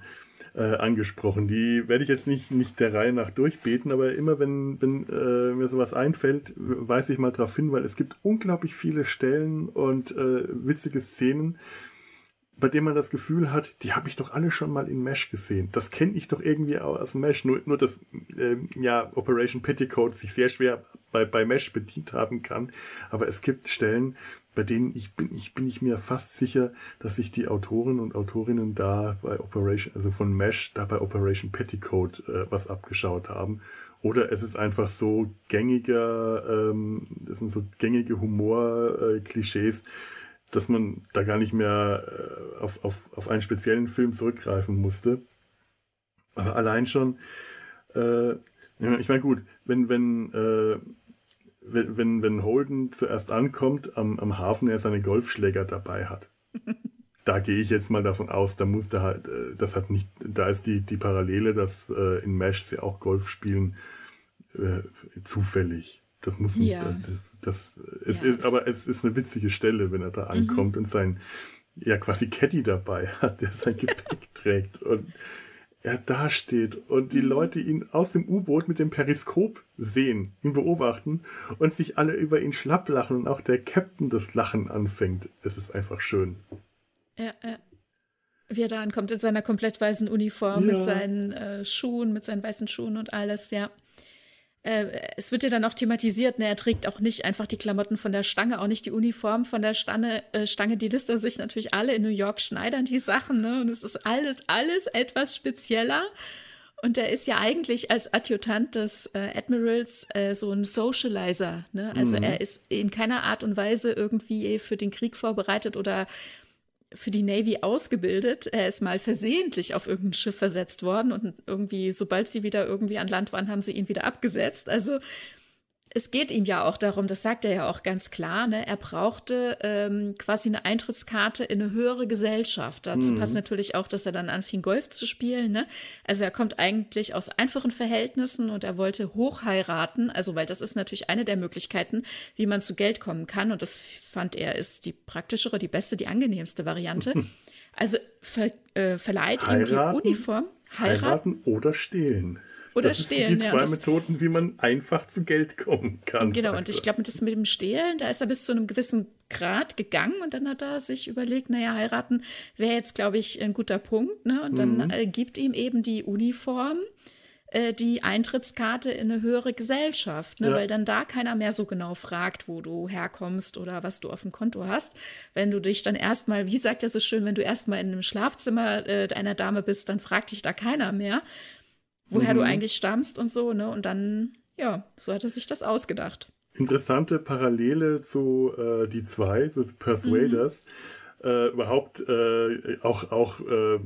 äh, 0.54 0.76
angesprochen. 0.76 1.48
Die 1.48 1.88
werde 1.88 2.02
ich 2.02 2.08
jetzt 2.08 2.26
nicht, 2.26 2.50
nicht 2.50 2.78
der 2.80 2.92
Reihe 2.92 3.12
nach 3.12 3.30
durchbeten, 3.30 3.92
aber 3.92 4.14
immer 4.14 4.38
wenn, 4.38 4.80
wenn 4.80 5.08
äh, 5.08 5.54
mir 5.54 5.68
sowas 5.68 5.94
einfällt, 5.94 6.52
weise 6.56 7.12
ich 7.12 7.18
mal 7.18 7.32
darauf 7.32 7.56
hin, 7.56 7.72
weil 7.72 7.84
es 7.84 7.96
gibt 7.96 8.16
unglaublich 8.22 8.74
viele 8.74 9.04
Stellen 9.04 9.68
und 9.68 10.10
äh, 10.12 10.44
witzige 10.48 11.00
Szenen, 11.00 11.58
bei 12.62 12.68
dem 12.68 12.84
man 12.84 12.94
das 12.94 13.10
Gefühl 13.10 13.50
hat, 13.50 13.82
die 13.82 13.92
habe 13.92 14.08
ich 14.08 14.14
doch 14.14 14.30
alle 14.30 14.52
schon 14.52 14.70
mal 14.70 14.88
in 14.88 15.02
Mesh 15.02 15.32
gesehen. 15.32 15.70
Das 15.72 15.90
kenne 15.90 16.12
ich 16.12 16.28
doch 16.28 16.40
irgendwie 16.40 16.78
aus 16.78 17.16
Mesh. 17.16 17.44
Nur, 17.44 17.60
nur 17.64 17.76
dass 17.76 17.98
äh, 18.36 18.54
ja, 18.76 19.10
Operation 19.16 19.62
Petticoat 19.62 20.14
sich 20.14 20.32
sehr 20.32 20.48
schwer 20.48 20.84
bei, 21.10 21.24
bei 21.24 21.44
Mesh 21.44 21.72
bedient 21.72 22.12
haben 22.12 22.42
kann. 22.42 22.70
Aber 23.10 23.26
es 23.26 23.40
gibt 23.40 23.68
Stellen, 23.68 24.16
bei 24.54 24.62
denen 24.62 24.94
ich 24.94 25.16
bin, 25.16 25.34
ich 25.34 25.54
bin 25.54 25.66
ich 25.66 25.82
mir 25.82 25.98
fast 25.98 26.36
sicher, 26.36 26.72
dass 27.00 27.16
sich 27.16 27.32
die 27.32 27.48
Autoren 27.48 27.98
und 27.98 28.14
Autorinnen 28.14 28.76
da 28.76 29.18
bei 29.22 29.40
Operation, 29.40 29.92
also 29.96 30.12
von 30.12 30.32
Mesh, 30.32 30.72
da 30.72 30.84
bei 30.84 31.00
Operation 31.00 31.50
Petticoat 31.50 32.22
äh, 32.28 32.48
was 32.48 32.68
abgeschaut 32.68 33.28
haben. 33.28 33.60
Oder 34.02 34.30
es 34.30 34.44
ist 34.44 34.56
einfach 34.56 34.88
so 34.88 35.34
gängiger, 35.48 36.44
ähm, 36.48 37.08
das 37.10 37.40
sind 37.40 37.50
so 37.50 37.64
gängige 37.78 38.20
Humor-Klischees, 38.20 39.80
äh, 39.80 39.84
dass 40.52 40.68
man 40.68 41.02
da 41.12 41.24
gar 41.24 41.38
nicht 41.38 41.52
mehr 41.52 42.04
äh, 42.06 42.62
auf, 42.62 42.84
auf, 42.84 43.10
auf 43.16 43.28
einen 43.28 43.42
speziellen 43.42 43.88
Film 43.88 44.12
zurückgreifen 44.12 44.76
musste. 44.76 45.22
Aber 46.34 46.54
allein 46.54 46.86
schon, 46.86 47.18
äh, 47.94 48.32
ich 48.78 49.08
meine, 49.08 49.20
gut, 49.20 49.42
wenn, 49.64 49.88
wenn, 49.88 50.32
äh, 50.32 50.78
wenn, 51.62 52.22
wenn 52.22 52.42
Holden 52.42 52.92
zuerst 52.92 53.30
ankommt 53.30 53.96
am, 53.96 54.18
am 54.20 54.38
Hafen, 54.38 54.68
er 54.68 54.78
seine 54.78 55.00
Golfschläger 55.00 55.64
dabei 55.64 56.06
hat. 56.06 56.28
da 57.24 57.38
gehe 57.38 57.60
ich 57.60 57.70
jetzt 57.70 57.90
mal 57.90 58.02
davon 58.02 58.28
aus, 58.28 58.56
da 58.56 58.66
muss 58.66 58.88
der 58.88 59.02
halt, 59.02 59.28
äh, 59.28 59.56
das 59.56 59.74
hat 59.74 59.90
nicht, 59.90 60.08
da 60.20 60.48
ist 60.48 60.66
die, 60.66 60.82
die 60.82 60.96
Parallele, 60.98 61.54
dass 61.54 61.88
äh, 61.88 62.22
in 62.24 62.36
Mesh 62.36 62.62
sie 62.62 62.78
auch 62.78 63.00
Golf 63.00 63.28
spielen, 63.28 63.76
äh, 64.54 64.82
zufällig. 65.24 66.01
Das 66.22 66.38
muss 66.38 66.56
nicht, 66.56 66.70
ja. 66.70 66.96
Das, 67.42 67.74
es 68.06 68.22
ja, 68.22 68.28
ist, 68.28 68.46
aber 68.46 68.66
es 68.66 68.86
ist 68.86 69.04
eine 69.04 69.16
witzige 69.16 69.50
Stelle, 69.50 69.90
wenn 69.90 70.02
er 70.02 70.12
da 70.12 70.24
mhm. 70.24 70.30
ankommt 70.30 70.76
mhm. 70.76 70.82
und 70.82 70.88
sein, 70.88 71.20
ja, 71.76 71.98
quasi 71.98 72.28
Caddy 72.28 72.62
dabei 72.62 73.08
hat, 73.08 73.40
der 73.40 73.52
sein 73.52 73.76
Gepäck 73.76 74.32
trägt 74.34 74.82
und 74.82 75.12
er 75.82 75.98
dasteht 75.98 76.76
und 76.88 77.12
die 77.12 77.22
mhm. 77.22 77.28
Leute 77.28 77.58
ihn 77.58 77.88
aus 77.90 78.12
dem 78.12 78.28
U-Boot 78.28 78.68
mit 78.68 78.78
dem 78.78 78.90
Periskop 78.90 79.64
sehen, 79.76 80.36
ihn 80.44 80.52
beobachten 80.52 81.22
und 81.58 81.72
sich 81.72 81.98
alle 81.98 82.14
über 82.14 82.40
ihn 82.40 82.52
schlapp 82.52 82.88
lachen 82.88 83.16
und 83.16 83.28
auch 83.28 83.40
der 83.40 83.58
Captain 83.58 84.08
das 84.08 84.34
Lachen 84.34 84.70
anfängt. 84.70 85.28
Es 85.42 85.58
ist 85.58 85.74
einfach 85.74 86.00
schön. 86.00 86.36
Ja, 87.18 87.34
ja. 87.42 87.58
Wie 88.48 88.62
er 88.62 88.68
da 88.68 88.82
ankommt 88.82 89.10
in 89.10 89.18
seiner 89.18 89.42
komplett 89.42 89.80
weißen 89.80 90.08
Uniform, 90.08 90.68
ja. 90.68 90.74
mit 90.74 90.82
seinen 90.82 91.32
äh, 91.32 91.64
Schuhen, 91.64 92.12
mit 92.12 92.24
seinen 92.24 92.42
weißen 92.42 92.68
Schuhen 92.68 92.96
und 92.96 93.12
alles, 93.12 93.50
ja 93.50 93.70
äh, 94.64 94.86
es 95.16 95.32
wird 95.32 95.42
ja 95.42 95.48
dann 95.48 95.64
auch 95.64 95.74
thematisiert, 95.74 96.38
ne, 96.38 96.46
er 96.46 96.56
trägt 96.56 96.86
auch 96.86 97.00
nicht 97.00 97.24
einfach 97.24 97.46
die 97.46 97.56
Klamotten 97.56 97.96
von 97.96 98.12
der 98.12 98.22
Stange, 98.22 98.60
auch 98.60 98.68
nicht 98.68 98.86
die 98.86 98.92
Uniform 98.92 99.44
von 99.44 99.62
der 99.62 99.74
Stange, 99.74 100.22
äh, 100.32 100.46
Stange, 100.46 100.76
die 100.76 100.88
lässt 100.88 101.10
er 101.10 101.18
sich 101.18 101.38
natürlich 101.38 101.74
alle 101.74 101.94
in 101.94 102.02
New 102.02 102.08
York 102.08 102.40
schneidern, 102.40 102.84
die 102.84 102.98
Sachen, 102.98 103.40
ne, 103.40 103.60
und 103.60 103.68
es 103.68 103.82
ist 103.82 104.06
alles, 104.06 104.36
alles 104.46 104.86
etwas 104.88 105.34
spezieller. 105.36 106.04
Und 106.84 106.98
er 106.98 107.10
ist 107.10 107.28
ja 107.28 107.38
eigentlich 107.38 107.92
als 107.92 108.12
Adjutant 108.12 108.74
des 108.74 109.06
äh, 109.14 109.30
Admirals 109.36 110.04
äh, 110.14 110.34
so 110.34 110.50
ein 110.50 110.64
Socializer. 110.64 111.64
Ne? 111.72 111.92
Also 111.94 112.16
mhm. 112.16 112.24
er 112.24 112.40
ist 112.40 112.72
in 112.72 112.90
keiner 112.90 113.22
Art 113.22 113.44
und 113.44 113.56
Weise 113.56 113.92
irgendwie 113.92 114.58
für 114.58 114.76
den 114.76 114.90
Krieg 114.90 115.14
vorbereitet 115.14 115.76
oder 115.76 116.08
für 116.94 117.10
die 117.10 117.22
Navy 117.22 117.58
ausgebildet. 117.62 118.46
Er 118.46 118.68
ist 118.68 118.80
mal 118.80 118.98
versehentlich 118.98 119.74
auf 119.74 119.86
irgendein 119.86 120.12
Schiff 120.12 120.36
versetzt 120.36 120.82
worden 120.82 121.12
und 121.12 121.34
irgendwie, 121.46 121.92
sobald 121.92 122.28
sie 122.28 122.42
wieder 122.42 122.66
irgendwie 122.66 122.98
an 122.98 123.08
Land 123.08 123.32
waren, 123.32 123.48
haben 123.48 123.62
sie 123.62 123.72
ihn 123.72 123.88
wieder 123.88 124.04
abgesetzt. 124.04 124.68
Also 124.68 124.98
es 125.94 126.10
geht 126.10 126.30
ihm 126.30 126.44
ja 126.44 126.64
auch 126.64 126.76
darum, 126.76 127.06
das 127.06 127.22
sagt 127.22 127.44
er 127.44 127.52
ja 127.52 127.68
auch 127.68 127.82
ganz 127.82 128.10
klar, 128.10 128.46
ne? 128.46 128.66
er 128.66 128.76
brauchte 128.76 129.58
ähm, 129.60 130.14
quasi 130.18 130.48
eine 130.48 130.64
Eintrittskarte 130.64 131.44
in 131.44 131.60
eine 131.60 131.72
höhere 131.72 132.06
Gesellschaft. 132.06 132.86
Dazu 132.86 133.12
mhm. 133.12 133.18
passt 133.18 133.34
natürlich 133.34 133.74
auch, 133.74 133.86
dass 133.86 134.06
er 134.06 134.12
dann 134.12 134.30
anfing, 134.30 134.62
Golf 134.62 134.88
zu 134.88 135.06
spielen. 135.06 135.52
Ne? 135.52 135.66
Also 136.04 136.24
er 136.24 136.30
kommt 136.30 136.58
eigentlich 136.58 137.14
aus 137.14 137.28
einfachen 137.28 137.70
Verhältnissen 137.70 138.48
und 138.48 138.64
er 138.64 138.78
wollte 138.78 139.14
hochheiraten, 139.14 140.10
also 140.10 140.34
weil 140.34 140.46
das 140.46 140.60
ist 140.60 140.76
natürlich 140.76 141.10
eine 141.10 141.24
der 141.24 141.36
Möglichkeiten, 141.36 142.04
wie 142.36 142.46
man 142.46 142.60
zu 142.60 142.74
Geld 142.74 143.00
kommen 143.00 143.26
kann. 143.26 143.52
Und 143.52 143.60
das 143.60 143.76
fand 143.76 144.34
er 144.34 144.56
ist 144.56 144.86
die 144.86 144.92
praktischere, 144.92 145.58
die 145.58 145.68
beste, 145.68 145.96
die 145.96 146.06
angenehmste 146.06 146.64
Variante. 146.64 147.12
Also 147.74 147.96
ver, 148.20 148.50
äh, 148.74 148.98
verleiht 148.98 149.46
heiraten, 149.46 149.60
ihm 149.60 150.02
die 150.02 150.08
Uniform. 150.08 150.44
Heiraten, 150.78 151.02
heiraten 151.02 151.40
oder 151.44 151.72
stehlen. 151.72 152.38
Oder 152.74 152.90
das 152.90 153.02
stehlen. 153.02 153.30
Sind 153.30 153.42
die 153.42 153.48
zwei 153.48 153.64
ja, 153.64 153.70
Methoden, 153.70 154.20
wie 154.20 154.28
man 154.28 154.58
einfach 154.58 155.06
zu 155.06 155.24
Geld 155.24 155.56
kommen 155.56 156.00
kann. 156.04 156.32
Genau, 156.32 156.56
und 156.56 156.68
ich 156.68 156.82
glaube, 156.82 157.02
das 157.02 157.20
mit 157.20 157.34
dem 157.34 157.44
Stehlen, 157.44 157.98
da 157.98 158.08
ist 158.08 158.20
er 158.20 158.26
bis 158.26 158.44
zu 158.44 158.52
einem 158.52 158.66
gewissen 158.66 159.06
Grad 159.28 159.76
gegangen 159.76 160.14
und 160.22 160.34
dann 160.34 160.48
hat 160.48 160.62
er 160.62 160.80
sich 160.80 161.08
überlegt, 161.08 161.50
naja, 161.50 161.74
heiraten 161.74 162.22
wäre 162.56 162.74
jetzt, 162.74 162.94
glaube 162.94 163.18
ich, 163.18 163.42
ein 163.42 163.54
guter 163.54 163.78
Punkt. 163.78 164.26
Ne? 164.26 164.42
Und 164.42 164.58
dann 164.58 164.76
mhm. 164.76 164.90
äh, 164.90 165.06
gibt 165.06 165.38
ihm 165.38 165.54
eben 165.54 165.82
die 165.82 166.02
Uniform 166.02 166.78
äh, 167.52 167.74
die 167.74 168.02
Eintrittskarte 168.02 168.90
in 168.90 169.12
eine 169.12 169.20
höhere 169.20 169.52
Gesellschaft, 169.52 170.40
ne? 170.40 170.48
Ja. 170.48 170.54
weil 170.54 170.66
dann 170.66 170.86
da 170.86 171.04
keiner 171.04 171.34
mehr 171.34 171.52
so 171.52 171.66
genau 171.66 171.94
fragt, 171.94 172.48
wo 172.48 172.62
du 172.62 172.88
herkommst 172.88 173.58
oder 173.58 173.82
was 173.82 174.00
du 174.00 174.10
auf 174.10 174.22
dem 174.22 174.32
Konto 174.32 174.66
hast. 174.66 174.96
Wenn 175.34 175.50
du 175.50 175.60
dich 175.60 175.82
dann 175.82 175.94
erstmal, 175.94 176.46
wie 176.46 176.56
sagt 176.56 176.82
er 176.82 176.88
so 176.88 176.98
schön, 176.98 177.26
wenn 177.26 177.34
du 177.34 177.42
erstmal 177.42 177.80
in 177.80 177.92
einem 177.92 178.02
Schlafzimmer 178.02 178.86
äh, 178.86 179.08
einer 179.14 179.34
Dame 179.34 179.62
bist, 179.62 179.90
dann 179.90 179.98
fragt 179.98 180.30
dich 180.30 180.40
da 180.40 180.54
keiner 180.54 180.92
mehr 180.92 181.22
woher 182.12 182.34
mhm. 182.34 182.38
du 182.38 182.44
eigentlich 182.44 182.72
stammst 182.72 183.18
und 183.18 183.30
so, 183.30 183.52
ne? 183.52 183.68
Und 183.68 183.86
dann, 183.86 184.32
ja, 184.56 184.84
so 184.96 185.12
hat 185.12 185.24
er 185.24 185.30
sich 185.30 185.46
das 185.46 185.62
ausgedacht. 185.62 186.32
interessante 186.54 187.18
Parallele 187.18 188.02
zu 188.02 188.52
äh, 188.56 188.88
die 188.88 189.04
zwei, 189.04 189.48
so 189.48 189.64
Persuaders. 189.78 190.64
Mhm. 191.22 191.28
Äh, 191.28 191.48
überhaupt 191.48 192.00
äh, 192.08 192.78
auch, 192.82 193.12
auch 193.12 193.40
äh, 193.40 193.78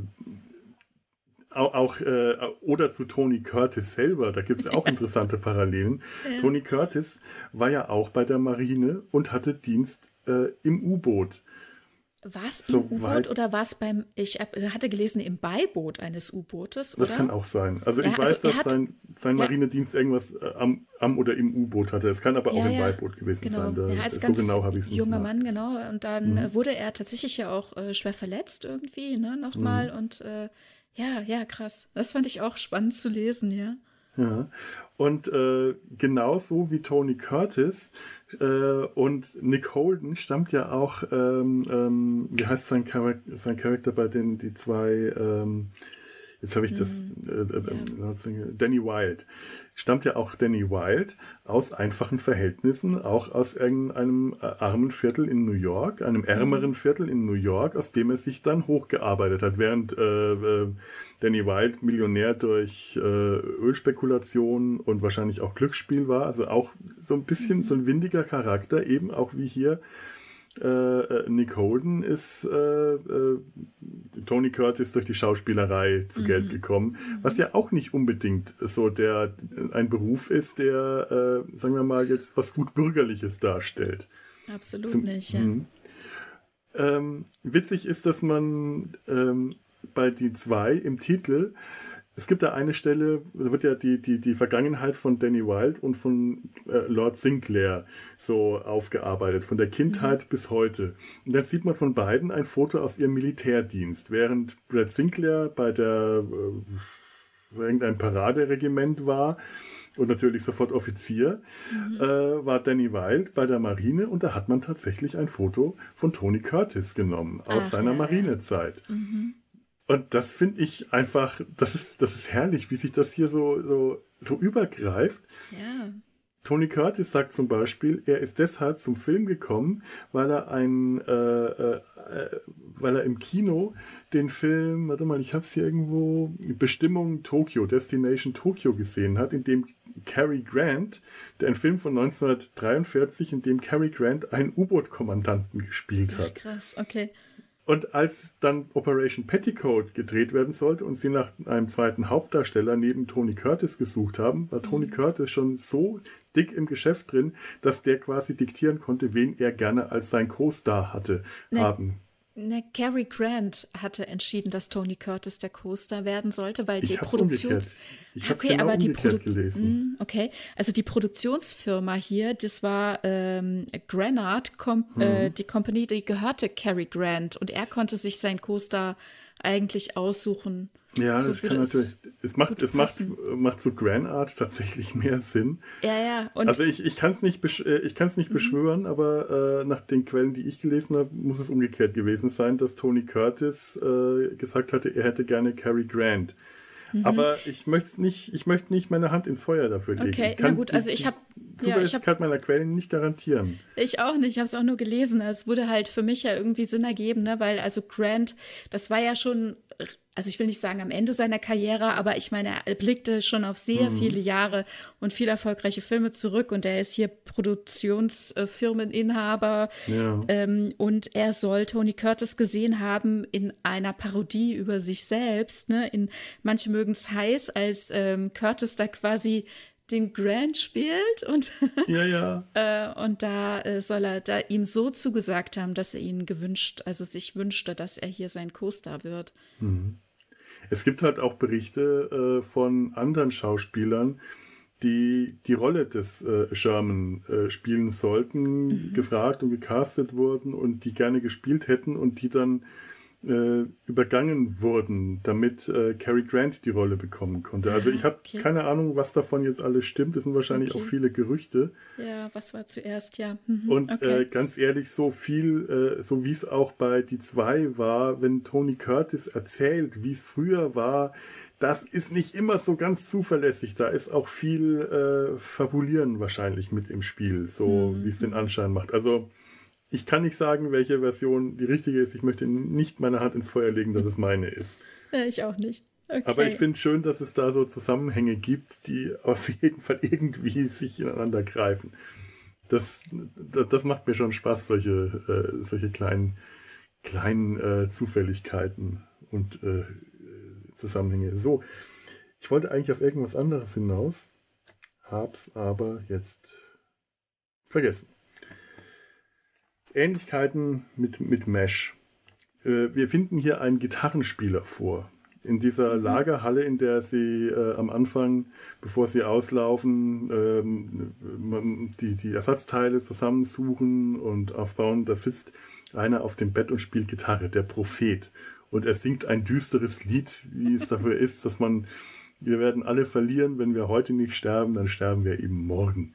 auch, 1.57 1.75
auch 1.75 2.01
äh, 2.01 2.37
oder 2.61 2.91
zu 2.91 3.05
Tony 3.05 3.41
Curtis 3.41 3.95
selber, 3.95 4.33
da 4.33 4.43
gibt 4.43 4.61
es 4.61 4.67
ja 4.67 4.73
auch 4.73 4.87
interessante 4.87 5.39
Parallelen. 5.39 6.03
Ja. 6.31 6.41
Tony 6.41 6.61
Curtis 6.61 7.21
war 7.53 7.71
ja 7.71 7.89
auch 7.89 8.11
bei 8.11 8.25
der 8.25 8.39
Marine 8.39 9.03
und 9.11 9.33
hatte 9.33 9.55
Dienst 9.55 10.11
äh, 10.27 10.49
im 10.63 10.85
U-Boot. 10.85 11.43
War 12.35 12.49
es 12.49 12.69
im 12.69 12.81
U-Boot 12.91 13.31
oder 13.31 13.53
war 13.53 13.63
es 13.63 13.77
beim, 13.77 14.05
ich 14.17 14.41
hatte 14.41 14.89
gelesen, 14.89 15.21
im 15.21 15.39
Beiboot 15.39 16.01
eines 16.01 16.33
U-Bootes, 16.33 16.97
Das 16.99 17.15
kann 17.15 17.31
auch 17.31 17.45
sein. 17.45 17.83
Also 17.85 18.03
ja, 18.03 18.09
ich 18.09 18.19
weiß, 18.19 18.29
also 18.29 18.49
dass 18.49 18.57
hat, 18.57 18.71
sein, 18.71 18.95
sein 19.21 19.37
Marinedienst 19.37 19.95
ja. 19.95 20.01
irgendwas 20.01 20.33
äh, 20.35 20.53
am, 20.59 20.87
am, 20.99 21.19
oder 21.19 21.37
im 21.37 21.55
U-Boot 21.55 21.93
hatte. 21.93 22.09
Es 22.09 22.21
kann 22.21 22.37
aber 22.37 22.53
auch 22.53 22.65
im 22.65 22.79
Beiboot 22.79 23.17
gewesen 23.17 23.45
genau. 23.45 23.59
sein. 23.59 23.75
Da, 23.77 23.89
ja, 23.89 24.03
als 24.03 24.17
so 24.17 24.21
ganz 24.21 24.39
genau 24.41 24.65
habe 24.65 24.79
ich 24.79 24.85
es 24.87 24.91
nicht 24.91 24.99
junger 24.99 25.21
Mann, 25.21 25.45
genau. 25.45 25.79
Und 25.89 26.03
dann 26.03 26.35
mhm. 26.35 26.55
wurde 26.55 26.75
er 26.75 26.93
tatsächlich 26.93 27.37
ja 27.37 27.51
auch 27.53 27.77
äh, 27.77 27.95
schwer 27.95 28.13
verletzt 28.13 28.65
irgendwie, 28.65 29.19
ne, 29.19 29.37
nochmal. 29.37 29.93
Mhm. 29.93 29.99
Und 29.99 30.21
äh, 30.23 30.49
ja, 30.95 31.21
ja, 31.27 31.45
krass. 31.45 31.91
Das 31.95 32.13
fand 32.13 32.27
ich 32.27 32.41
auch 32.41 32.57
spannend 32.57 32.97
zu 32.97 33.09
lesen, 33.09 33.53
ja. 33.53 33.77
Ja, 34.17 34.49
und 34.97 35.29
äh, 35.29 35.75
genauso 35.99 36.71
wie 36.71 36.81
Tony 36.81 37.17
Curtis 37.17 37.93
und 38.95 39.43
Nick 39.43 39.75
Holden 39.75 40.17
stammt 40.17 40.53
ja 40.53 40.73
auch, 40.73 41.05
ähm, 41.13 41.67
ähm, 41.71 42.29
wie 42.33 42.47
heißt 42.47 42.67
sein, 42.67 42.85
Charak 42.85 43.21
sein 43.27 43.57
Charakter 43.57 43.93
bei 43.93 44.09
den 44.09 44.39
die 44.39 44.53
zwei, 44.53 45.13
ähm, 45.17 45.69
jetzt 46.43 46.57
habe 46.57 46.67
ich 46.67 46.75
das, 46.75 46.91
mm, 46.91 47.29
äh, 47.29 48.31
äh, 48.31 48.39
ja. 48.39 48.47
Danny 48.57 48.83
Wild 48.83 49.27
stammt 49.75 50.05
ja 50.05 50.17
auch 50.17 50.35
Danny 50.35 50.71
Wild 50.71 51.17
aus 51.45 51.73
einfachen 51.73 52.19
Verhältnissen, 52.19 53.01
auch 53.01 53.33
aus 53.33 53.55
irgendeinem 53.55 54.35
äh, 54.41 54.47
armen 54.47 54.91
Viertel 54.91 55.29
in 55.29 55.45
New 55.45 55.53
York, 55.53 56.03
einem 56.03 56.23
mhm. 56.23 56.29
ärmeren 56.29 56.75
Viertel 56.75 57.09
in 57.09 57.27
New 57.27 57.35
York, 57.35 57.77
aus 57.77 57.93
dem 57.93 58.11
er 58.11 58.17
sich 58.17 58.43
dann 58.43 58.67
hochgearbeitet 58.67 59.43
hat, 59.43 59.59
während 59.59 59.97
äh, 59.97 60.33
äh, 60.33 60.69
Danny 61.21 61.45
Wild 61.45 61.83
Millionär 61.83 62.35
durch 62.35 62.97
äh, 62.97 63.01
Ölspekulation 63.01 64.81
und 64.81 65.03
wahrscheinlich 65.03 65.41
auch 65.41 65.55
Glücksspiel 65.55 66.09
war, 66.09 66.27
also 66.27 66.49
auch 66.49 66.71
so 66.99 67.15
ein 67.15 67.25
bisschen 67.25 67.59
mhm. 67.59 67.63
so 67.63 67.75
ein 67.75 67.87
windiger 67.87 68.25
Charakter, 68.25 68.87
eben 68.87 69.11
auch 69.11 69.35
wie 69.35 69.47
hier 69.47 69.81
äh, 70.61 70.67
äh, 70.67 71.29
Nick 71.29 71.57
Holden 71.57 72.03
ist 72.03 72.45
äh, 72.45 72.95
äh, 72.95 73.39
Tony 74.25 74.51
Curtis 74.51 74.93
durch 74.93 75.05
die 75.05 75.15
Schauspielerei 75.15 76.07
zu 76.09 76.23
mhm. 76.23 76.27
Geld 76.27 76.51
gekommen, 76.51 76.93
mhm. 76.93 77.19
was 77.23 77.37
ja 77.37 77.55
auch 77.55 77.73
nicht 77.73 77.93
unbedingt 77.93 78.55
so 78.61 78.89
der 78.89 79.35
ein 79.73 79.89
Beruf 79.89 80.31
ist, 80.31 80.59
der, 80.59 81.45
äh, 81.51 81.57
sagen 81.57 81.75
wir 81.75 81.83
mal, 81.83 82.09
jetzt 82.09 82.37
was 82.37 82.55
gut 82.55 82.75
Bürgerliches 82.75 83.39
darstellt. 83.39 84.09
Absolut 84.53 84.91
Zum, 84.91 85.03
nicht, 85.03 85.33
ja. 85.33 85.41
Mhm. 85.41 85.67
Ähm, 86.75 87.25
witzig 87.43 87.87
ist, 87.87 88.07
dass 88.07 88.23
man 88.23 88.95
ähm, 89.09 89.57
bei 89.95 90.11
die 90.11 90.33
zwei 90.33 90.73
im 90.73 91.01
Titel 91.01 91.55
es 92.17 92.27
gibt 92.27 92.43
da 92.43 92.55
eine 92.55 92.73
Stelle, 92.73 93.23
da 93.35 93.53
wird 93.53 93.63
ja 93.63 93.75
die, 93.75 94.01
die, 94.01 94.19
die 94.19 94.35
Vergangenheit 94.35 94.97
von 94.97 95.19
Danny 95.19 95.47
Wilde 95.47 95.81
und 95.83 95.97
von 95.97 96.49
äh, 96.67 96.79
Lord 96.89 97.19
Sinclair 97.19 97.85
so 98.17 98.59
aufgearbeitet, 98.59 99.45
von 99.45 99.59
der 99.59 99.69
Kindheit 99.69 100.25
mhm. 100.25 100.29
bis 100.31 100.49
heute. 100.49 100.95
Und 101.27 101.35
dann 101.35 101.43
sieht 101.43 101.67
man 101.67 101.75
von 101.75 101.93
beiden 101.93 102.31
ein 102.31 102.47
Foto 102.47 102.81
aus 102.81 102.99
ihrem 102.99 103.13
Militärdienst, 103.13 104.11
während 104.11 104.57
Brad 104.69 104.91
Sinclair 104.91 105.51
bei 105.55 105.73
der 105.73 106.25
äh, 107.55 107.61
irgendein 107.61 107.99
Paraderegiment 107.99 109.05
war 109.05 109.37
und 109.99 110.09
natürlich 110.09 110.43
sofort 110.43 110.73
Offizier, 110.73 111.43
mhm. 111.71 111.97
äh, 111.97 112.47
war 112.47 112.63
Danny 112.63 112.95
Wilde 112.95 113.33
bei 113.35 113.45
der 113.45 113.59
Marine 113.59 114.09
und 114.09 114.23
da 114.23 114.35
hat 114.35 114.49
man 114.49 114.63
tatsächlich 114.63 115.19
ein 115.19 115.29
Foto 115.29 115.77
von 115.95 116.15
Tony 116.15 116.41
Curtis 116.41 116.95
genommen 116.95 117.43
aus 117.43 117.67
Ach, 117.67 117.71
seiner 117.73 117.93
ja, 117.93 117.97
Marinezeit. 117.99 118.83
Mhm. 118.89 119.35
Und 119.87 120.15
das 120.15 120.33
finde 120.33 120.63
ich 120.63 120.93
einfach, 120.93 121.41
das 121.57 121.75
ist, 121.75 122.03
das 122.03 122.15
ist 122.15 122.33
herrlich, 122.33 122.71
wie 122.71 122.77
sich 122.77 122.93
das 122.93 123.13
hier 123.13 123.29
so, 123.29 123.61
so, 123.63 124.03
so 124.21 124.37
übergreift. 124.37 125.23
Ja. 125.53 125.93
Tony 126.47 126.69
Curtis 126.69 127.11
sagt 127.11 127.33
zum 127.33 127.49
Beispiel, 127.49 128.05
er 128.07 128.21
ist 128.21 128.39
deshalb 128.39 128.79
zum 128.79 128.95
Film 128.95 129.27
gekommen, 129.27 129.83
weil 130.13 130.31
er 130.31 130.49
ein, 130.49 131.01
äh, 131.01 131.13
äh, 131.13 131.81
weil 132.77 132.97
er 132.97 133.03
im 133.03 133.19
Kino 133.19 133.75
den 134.13 134.29
Film, 134.29 134.89
warte 134.89 135.05
mal, 135.05 135.21
ich 135.21 135.35
habe 135.35 135.43
es 135.43 135.53
hier 135.53 135.65
irgendwo, 135.65 136.33
Bestimmung 136.57 137.25
Tokio, 137.25 137.67
Destination 137.67 138.33
Tokio 138.33 138.75
gesehen 138.75 139.19
hat, 139.19 139.33
in 139.33 139.43
dem 139.43 139.67
Cary 140.05 140.43
Grant, 140.43 141.01
der 141.41 141.49
ein 141.49 141.57
Film 141.57 141.79
von 141.79 141.99
1943, 141.99 143.33
in 143.33 143.43
dem 143.43 143.61
Cary 143.61 143.91
Grant 143.91 144.33
einen 144.33 144.53
U-Boot-Kommandanten 144.57 145.67
gespielt 145.67 146.17
hat. 146.17 146.33
Ach, 146.37 146.43
krass, 146.43 146.77
okay. 146.79 147.11
Und 147.67 147.95
als 147.95 148.33
dann 148.39 148.71
Operation 148.75 149.27
Petticoat 149.27 149.93
gedreht 149.93 150.33
werden 150.33 150.53
sollte 150.53 150.85
und 150.85 150.95
sie 150.95 151.09
nach 151.09 151.33
einem 151.47 151.67
zweiten 151.67 152.09
Hauptdarsteller 152.09 152.77
neben 152.77 153.09
Tony 153.09 153.35
Curtis 153.35 153.77
gesucht 153.77 154.21
haben, 154.21 154.51
war 154.53 154.63
Tony 154.63 154.87
mhm. 154.87 154.93
Curtis 154.93 155.31
schon 155.31 155.59
so 155.59 156.01
dick 156.37 156.53
im 156.53 156.67
Geschäft 156.67 157.11
drin, 157.11 157.35
dass 157.63 157.83
der 157.83 157.99
quasi 157.99 158.37
diktieren 158.37 158.79
konnte, 158.79 159.15
wen 159.15 159.37
er 159.39 159.51
gerne 159.51 159.91
als 159.91 160.11
sein 160.11 160.29
Co-Star 160.29 160.93
hatte 160.93 161.25
nee. 161.51 161.59
haben. 161.59 162.01
Ne, 162.39 162.63
Cary 162.75 163.05
Grant 163.05 163.67
hatte 163.81 164.07
entschieden, 164.07 164.51
dass 164.51 164.69
Tony 164.69 164.95
Curtis 164.95 165.39
der 165.39 165.49
Co-Star 165.49 166.05
werden 166.05 166.31
sollte, 166.31 166.69
weil 166.69 166.83
die 166.83 166.99
Produktions 166.99 167.75
ich 168.15 168.31
okay, 168.31 168.49
genau 168.49 168.65
aber 168.65 168.77
die 168.77 168.91
Produ 168.91 169.19
gelesen. 169.19 169.63
Hm, 169.63 169.97
okay, 170.01 170.31
also 170.55 170.71
die 170.71 170.83
Produktionsfirma 170.83 171.95
hier, 171.95 172.35
das 172.35 172.63
war 172.63 173.01
ähm, 173.05 173.65
Granard, 173.89 174.59
Com 174.59 174.85
äh, 174.99 174.99
mhm. 174.99 175.03
äh, 175.03 175.31
die 175.31 175.45
Company, 175.45 175.87
die 175.87 176.05
gehörte 176.05 176.51
Cary 176.51 176.85
Grant 176.85 177.39
und 177.39 177.51
er 177.51 177.65
konnte 177.67 177.97
sich 177.97 178.19
seinen 178.19 178.43
Co-Star 178.43 178.97
eigentlich 179.43 179.97
aussuchen. 179.97 180.71
Ja, 180.99 181.19
so 181.21 181.31
das 181.31 181.43
kann 181.43 181.61
natürlich. 181.61 181.97
Es 182.23 182.37
macht, 182.37 182.63
es 182.63 182.75
macht, 182.75 183.03
macht 183.37 183.61
so 183.61 183.73
Grand 183.73 184.07
Art 184.07 184.37
tatsächlich 184.37 184.95
mehr 184.95 185.19
Sinn. 185.19 185.59
Ja, 185.83 185.99
ja. 185.99 186.31
Und 186.35 186.49
also 186.49 186.63
ich, 186.63 186.85
ich 186.85 186.97
kann 186.97 187.11
es 187.11 187.23
nicht, 187.23 187.41
besch 187.41 187.61
äh, 187.61 187.79
ich 187.79 187.95
kann's 187.95 188.17
nicht 188.17 188.31
mhm. 188.31 188.35
beschwören, 188.35 188.87
aber 188.87 189.61
äh, 189.61 189.65
nach 189.65 189.81
den 189.81 190.05
Quellen, 190.05 190.33
die 190.33 190.47
ich 190.47 190.61
gelesen 190.61 190.97
habe, 190.97 191.11
muss 191.13 191.39
es 191.39 191.51
umgekehrt 191.51 191.95
gewesen 191.95 192.31
sein, 192.31 192.59
dass 192.59 192.75
Tony 192.75 193.05
Curtis 193.05 193.77
äh, 193.77 194.35
gesagt 194.37 194.73
hatte, 194.73 194.89
er 194.89 195.05
hätte 195.05 195.25
gerne 195.25 195.55
Cary 195.55 195.85
Grant. 195.85 196.35
Mhm. 196.93 197.07
Aber 197.07 197.37
ich 197.47 197.67
möchte 197.67 198.01
nicht, 198.01 198.33
ich 198.35 198.47
möchte 198.47 198.73
nicht 198.73 198.91
meine 198.91 199.11
Hand 199.11 199.27
ins 199.27 199.43
Feuer 199.43 199.69
dafür 199.69 199.95
legen. 199.95 200.09
Okay, 200.09 200.31
ich 200.31 200.37
kann 200.37 200.53
na 200.53 200.57
gut, 200.57 200.73
also 200.73 200.91
ich 200.91 201.07
habe 201.07 201.17
Zuverlässigkeit 201.59 202.07
ja, 202.07 202.13
hab, 202.13 202.21
meiner 202.21 202.39
Quellen 202.39 202.75
nicht 202.75 202.91
garantieren. 202.91 203.59
Ich 203.77 203.99
auch 204.01 204.17
nicht, 204.17 204.31
ich 204.31 204.39
habe 204.39 204.47
es 204.47 204.55
auch 204.55 204.63
nur 204.63 204.77
gelesen. 204.77 205.21
Es 205.21 205.47
würde 205.47 205.69
halt 205.69 205.89
für 205.89 206.03
mich 206.03 206.23
ja 206.23 206.35
irgendwie 206.35 206.65
Sinn 206.65 206.85
ergeben, 206.85 207.23
ne? 207.23 207.41
weil 207.41 207.59
also 207.59 207.83
Grant, 207.83 208.37
das 208.71 208.91
war 208.91 208.99
ja 208.99 209.15
schon 209.15 209.57
also 210.17 210.29
ich 210.31 210.39
will 210.39 210.47
nicht 210.47 210.63
sagen 210.63 210.81
am 210.81 210.91
Ende 210.91 211.13
seiner 211.13 211.39
Karriere, 211.39 211.93
aber 211.93 212.17
ich 212.17 212.33
meine, 212.33 212.55
er 212.65 212.75
blickte 212.75 213.21
schon 213.21 213.45
auf 213.45 213.59
sehr 213.59 213.91
mhm. 213.91 213.99
viele 213.99 214.19
Jahre 214.19 214.65
und 214.99 215.13
viele 215.13 215.33
erfolgreiche 215.33 215.83
Filme 215.83 216.11
zurück 216.11 216.53
und 216.53 216.65
er 216.65 216.81
ist 216.81 216.95
hier 216.95 217.09
Produktionsfirmeninhaber 217.09 219.69
ja. 219.87 220.23
ähm, 220.29 220.73
und 220.79 221.15
er 221.15 221.33
soll 221.33 221.67
Tony 221.67 221.93
Curtis 221.93 222.39
gesehen 222.39 222.81
haben 222.81 223.25
in 223.25 223.53
einer 223.63 223.93
Parodie 223.93 224.55
über 224.55 224.81
sich 224.81 225.05
selbst. 225.05 225.69
Ne? 225.69 225.87
In 225.89 226.09
manche 226.43 226.71
mögen 226.71 226.93
es 226.93 227.11
heiß, 227.11 227.51
als 227.51 227.91
ähm, 227.93 228.33
Curtis 228.33 228.77
da 228.77 228.89
quasi 228.89 229.45
den 229.91 230.13
Grant 230.13 230.57
spielt 230.57 231.23
und 231.29 231.53
ja 231.87 232.05
ja 232.05 232.45
äh, 232.55 233.05
und 233.05 233.23
da 233.23 233.61
äh, 233.61 233.81
soll 233.81 234.05
er 234.05 234.21
da 234.21 234.41
ihm 234.49 234.65
so 234.65 234.91
zugesagt 234.91 235.57
haben, 235.57 235.75
dass 235.75 235.95
er 235.95 236.01
ihn 236.01 236.27
gewünscht, 236.27 236.83
also 236.87 237.05
sich 237.05 237.37
wünschte, 237.37 237.75
dass 237.75 237.99
er 237.99 238.09
hier 238.09 238.29
sein 238.29 238.53
Co-Star 238.53 239.05
wird. 239.05 239.33
Mhm. 239.61 239.99
Es 240.69 240.85
gibt 240.85 241.03
halt 241.03 241.21
auch 241.21 241.35
Berichte 241.35 242.41
äh, 242.41 242.43
von 242.43 242.95
anderen 242.95 243.31
Schauspielern, 243.31 244.21
die 244.83 245.39
die 245.47 245.55
Rolle 245.55 245.87
des 245.87 246.23
äh, 246.23 246.55
Sherman 246.55 247.23
äh, 247.29 247.51
spielen 247.51 247.91
sollten, 247.91 248.67
mhm. 248.67 248.93
gefragt 248.93 249.43
und 249.43 249.51
gecastet 249.51 250.15
wurden 250.15 250.55
und 250.55 250.85
die 250.85 250.93
gerne 250.93 251.21
gespielt 251.21 251.69
hätten 251.69 251.97
und 251.97 252.21
die 252.21 252.29
dann 252.29 252.65
äh, 253.27 253.67
übergangen 253.87 254.61
wurden, 254.61 255.21
damit 255.23 255.69
äh, 255.69 255.95
Cary 255.95 256.23
Grant 256.23 256.65
die 256.65 256.71
Rolle 256.71 256.97
bekommen 256.97 257.43
konnte. 257.43 257.73
Also 257.73 257.91
ich 257.91 258.05
habe 258.05 258.19
okay. 258.19 258.39
keine 258.39 258.65
Ahnung, 258.65 258.97
was 258.97 259.13
davon 259.13 259.43
jetzt 259.43 259.61
alles 259.61 259.85
stimmt. 259.85 260.17
Es 260.17 260.25
sind 260.25 260.35
wahrscheinlich 260.35 260.75
okay. 260.75 260.83
auch 260.83 260.87
viele 260.87 261.11
Gerüchte. 261.11 261.73
Ja, 261.99 262.31
was 262.33 262.55
war 262.55 262.67
zuerst, 262.67 263.19
ja. 263.19 263.39
Mhm. 263.47 263.69
Und 263.69 263.93
okay. 263.93 264.23
äh, 264.23 264.25
ganz 264.27 264.57
ehrlich, 264.57 264.91
so 264.91 265.11
viel, 265.11 265.97
äh, 265.99 266.03
so 266.03 266.25
wie 266.25 266.31
es 266.31 266.47
auch 266.47 266.73
bei 266.73 267.03
die 267.03 267.19
zwei 267.19 267.77
war, 267.77 268.23
wenn 268.23 268.45
Tony 268.45 268.77
Curtis 268.77 269.27
erzählt, 269.27 270.05
wie 270.05 270.13
es 270.13 270.23
früher 270.23 270.75
war, 270.75 271.13
das 271.59 271.83
ist 271.83 272.13
nicht 272.13 272.35
immer 272.35 272.59
so 272.59 272.77
ganz 272.77 273.09
zuverlässig. 273.11 273.75
Da 273.75 273.89
ist 273.89 274.11
auch 274.11 274.29
viel 274.29 274.81
äh, 274.83 275.39
Fabulieren 275.39 276.21
wahrscheinlich 276.21 276.71
mit 276.71 276.91
im 276.91 277.03
Spiel, 277.03 277.49
so 277.49 277.93
mhm. 277.93 278.05
wie 278.05 278.09
es 278.09 278.19
den 278.19 278.35
Anschein 278.35 278.73
macht. 278.73 278.93
Also 278.93 279.31
ich 279.91 280.07
kann 280.07 280.23
nicht 280.23 280.37
sagen, 280.37 280.73
welche 280.73 281.01
Version 281.01 281.57
die 281.57 281.65
richtige 281.65 282.01
ist. 282.01 282.15
Ich 282.15 282.23
möchte 282.23 282.47
nicht 282.47 283.01
meine 283.01 283.21
Hand 283.21 283.35
ins 283.35 283.51
Feuer 283.51 283.71
legen, 283.71 283.95
dass 283.95 284.05
es 284.05 284.19
meine 284.19 284.49
ist. 284.49 284.79
Ja, 285.13 285.25
ich 285.25 285.43
auch 285.45 285.57
nicht. 285.57 285.85
Okay. 286.09 286.23
Aber 286.25 286.47
ich 286.47 286.57
finde 286.57 286.79
schön, 286.79 287.03
dass 287.03 287.21
es 287.21 287.35
da 287.35 287.51
so 287.51 287.65
Zusammenhänge 287.65 288.37
gibt, 288.37 288.87
die 288.87 289.15
auf 289.23 289.49
jeden 289.63 289.81
Fall 289.81 289.99
irgendwie 290.03 290.69
sich 290.69 291.01
ineinander 291.01 291.43
greifen. 291.43 291.93
das, 292.69 293.01
das, 293.13 293.69
das, 293.69 293.85
macht 293.85 294.07
mir 294.07 294.15
schon 294.15 294.33
Spaß, 294.33 294.67
solche, 294.67 294.91
äh, 295.29 295.65
solche 295.65 295.91
kleinen, 295.91 296.39
kleinen 297.03 297.59
äh, 297.59 297.89
Zufälligkeiten 297.89 299.03
und 299.31 299.63
äh, 299.63 299.85
Zusammenhänge. 300.75 301.37
So, 301.37 301.63
ich 302.41 302.51
wollte 302.51 302.71
eigentlich 302.71 302.93
auf 302.93 303.01
irgendwas 303.01 303.35
anderes 303.35 303.75
hinaus, 303.75 304.29
hab's 305.05 305.55
aber 305.55 306.03
jetzt 306.09 306.47
vergessen. 307.69 308.09
Ähnlichkeiten 309.97 310.85
mit, 310.95 311.21
mit 311.21 311.47
Mesh. 311.47 311.97
Äh, 312.65 312.95
wir 312.95 313.09
finden 313.09 313.39
hier 313.39 313.61
einen 313.61 313.79
Gitarrenspieler 313.79 314.63
vor. 314.63 315.11
In 315.43 315.61
dieser 315.61 315.97
mhm. 315.97 316.03
Lagerhalle, 316.03 316.65
in 316.65 316.77
der 316.77 317.03
sie 317.03 317.49
äh, 317.49 317.75
am 317.77 317.89
Anfang, 317.89 318.47
bevor 318.81 319.07
sie 319.07 319.23
auslaufen, 319.23 320.29
ähm, 320.31 321.91
die, 322.01 322.17
die 322.17 322.33
Ersatzteile 322.33 323.01
zusammensuchen 323.01 324.19
und 324.21 324.55
aufbauen, 324.55 325.05
da 325.05 325.15
sitzt 325.15 325.53
einer 325.95 326.23
auf 326.23 326.37
dem 326.37 326.53
Bett 326.53 326.71
und 326.71 326.81
spielt 326.81 327.09
Gitarre, 327.09 327.49
der 327.49 327.63
Prophet. 327.63 328.31
Und 328.71 328.85
er 328.85 328.95
singt 328.95 329.25
ein 329.25 329.45
düsteres 329.45 330.05
Lied, 330.05 330.43
wie 330.53 330.75
es 330.75 330.89
dafür 330.89 331.17
ist, 331.19 331.45
dass 331.45 331.61
man, 331.61 331.87
wir 332.41 332.59
werden 332.59 332.83
alle 332.83 333.07
verlieren, 333.07 333.59
wenn 333.59 333.75
wir 333.75 333.89
heute 333.89 334.13
nicht 334.13 334.35
sterben, 334.35 334.75
dann 334.75 334.89
sterben 334.89 335.25
wir 335.25 335.41
eben 335.41 335.65
morgen. 335.67 336.15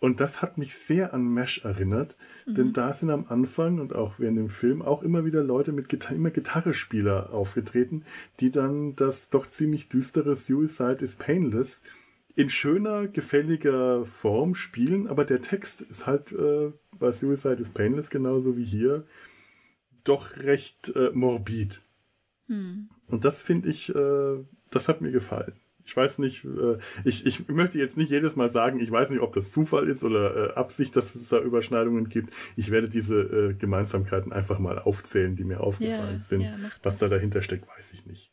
Und 0.00 0.20
das 0.20 0.40
hat 0.40 0.56
mich 0.56 0.74
sehr 0.74 1.12
an 1.12 1.22
Mesh 1.22 1.62
erinnert, 1.62 2.16
mhm. 2.46 2.54
denn 2.54 2.72
da 2.72 2.92
sind 2.92 3.10
am 3.10 3.26
Anfang 3.28 3.78
und 3.78 3.94
auch 3.94 4.14
während 4.18 4.38
dem 4.38 4.48
Film 4.48 4.80
auch 4.80 5.02
immer 5.02 5.26
wieder 5.26 5.44
Leute 5.44 5.72
mit 5.72 5.90
Gitar 5.90 6.16
immer 6.16 6.30
Gitarrespieler 6.30 7.32
aufgetreten, 7.32 8.04
die 8.40 8.50
dann 8.50 8.96
das 8.96 9.28
doch 9.28 9.46
ziemlich 9.46 9.90
düstere 9.90 10.36
Suicide 10.36 11.04
is 11.04 11.16
Painless 11.16 11.82
in 12.34 12.48
schöner, 12.48 13.08
gefälliger 13.08 14.06
Form 14.06 14.54
spielen, 14.54 15.06
aber 15.06 15.26
der 15.26 15.42
Text 15.42 15.82
ist 15.82 16.06
halt 16.06 16.32
äh, 16.32 16.72
bei 16.98 17.12
Suicide 17.12 17.56
is 17.56 17.70
Painless 17.70 18.08
genauso 18.08 18.56
wie 18.56 18.64
hier 18.64 19.04
doch 20.04 20.36
recht 20.38 20.94
äh, 20.96 21.10
morbid. 21.12 21.82
Mhm. 22.46 22.88
Und 23.08 23.26
das 23.26 23.42
finde 23.42 23.68
ich, 23.68 23.94
äh, 23.94 24.44
das 24.70 24.88
hat 24.88 25.02
mir 25.02 25.10
gefallen. 25.10 25.52
Ich 25.84 25.96
weiß 25.96 26.18
nicht, 26.18 26.44
äh, 26.44 26.78
ich, 27.04 27.26
ich 27.26 27.48
möchte 27.48 27.78
jetzt 27.78 27.96
nicht 27.96 28.10
jedes 28.10 28.36
Mal 28.36 28.48
sagen, 28.48 28.80
ich 28.80 28.90
weiß 28.90 29.10
nicht, 29.10 29.20
ob 29.20 29.32
das 29.32 29.50
Zufall 29.50 29.88
ist 29.88 30.04
oder 30.04 30.50
äh, 30.50 30.54
Absicht, 30.54 30.96
dass 30.96 31.14
es 31.14 31.28
da 31.28 31.38
Überschneidungen 31.38 32.08
gibt. 32.08 32.32
Ich 32.56 32.70
werde 32.70 32.88
diese 32.88 33.20
äh, 33.20 33.54
Gemeinsamkeiten 33.54 34.32
einfach 34.32 34.58
mal 34.58 34.78
aufzählen, 34.78 35.36
die 35.36 35.44
mir 35.44 35.60
aufgefallen 35.60 36.12
ja, 36.12 36.18
sind. 36.18 36.40
Ja, 36.42 36.56
Was 36.82 36.98
da 36.98 37.08
dahinter 37.08 37.42
steckt, 37.42 37.68
weiß 37.68 37.92
ich 37.92 38.06
nicht. 38.06 38.32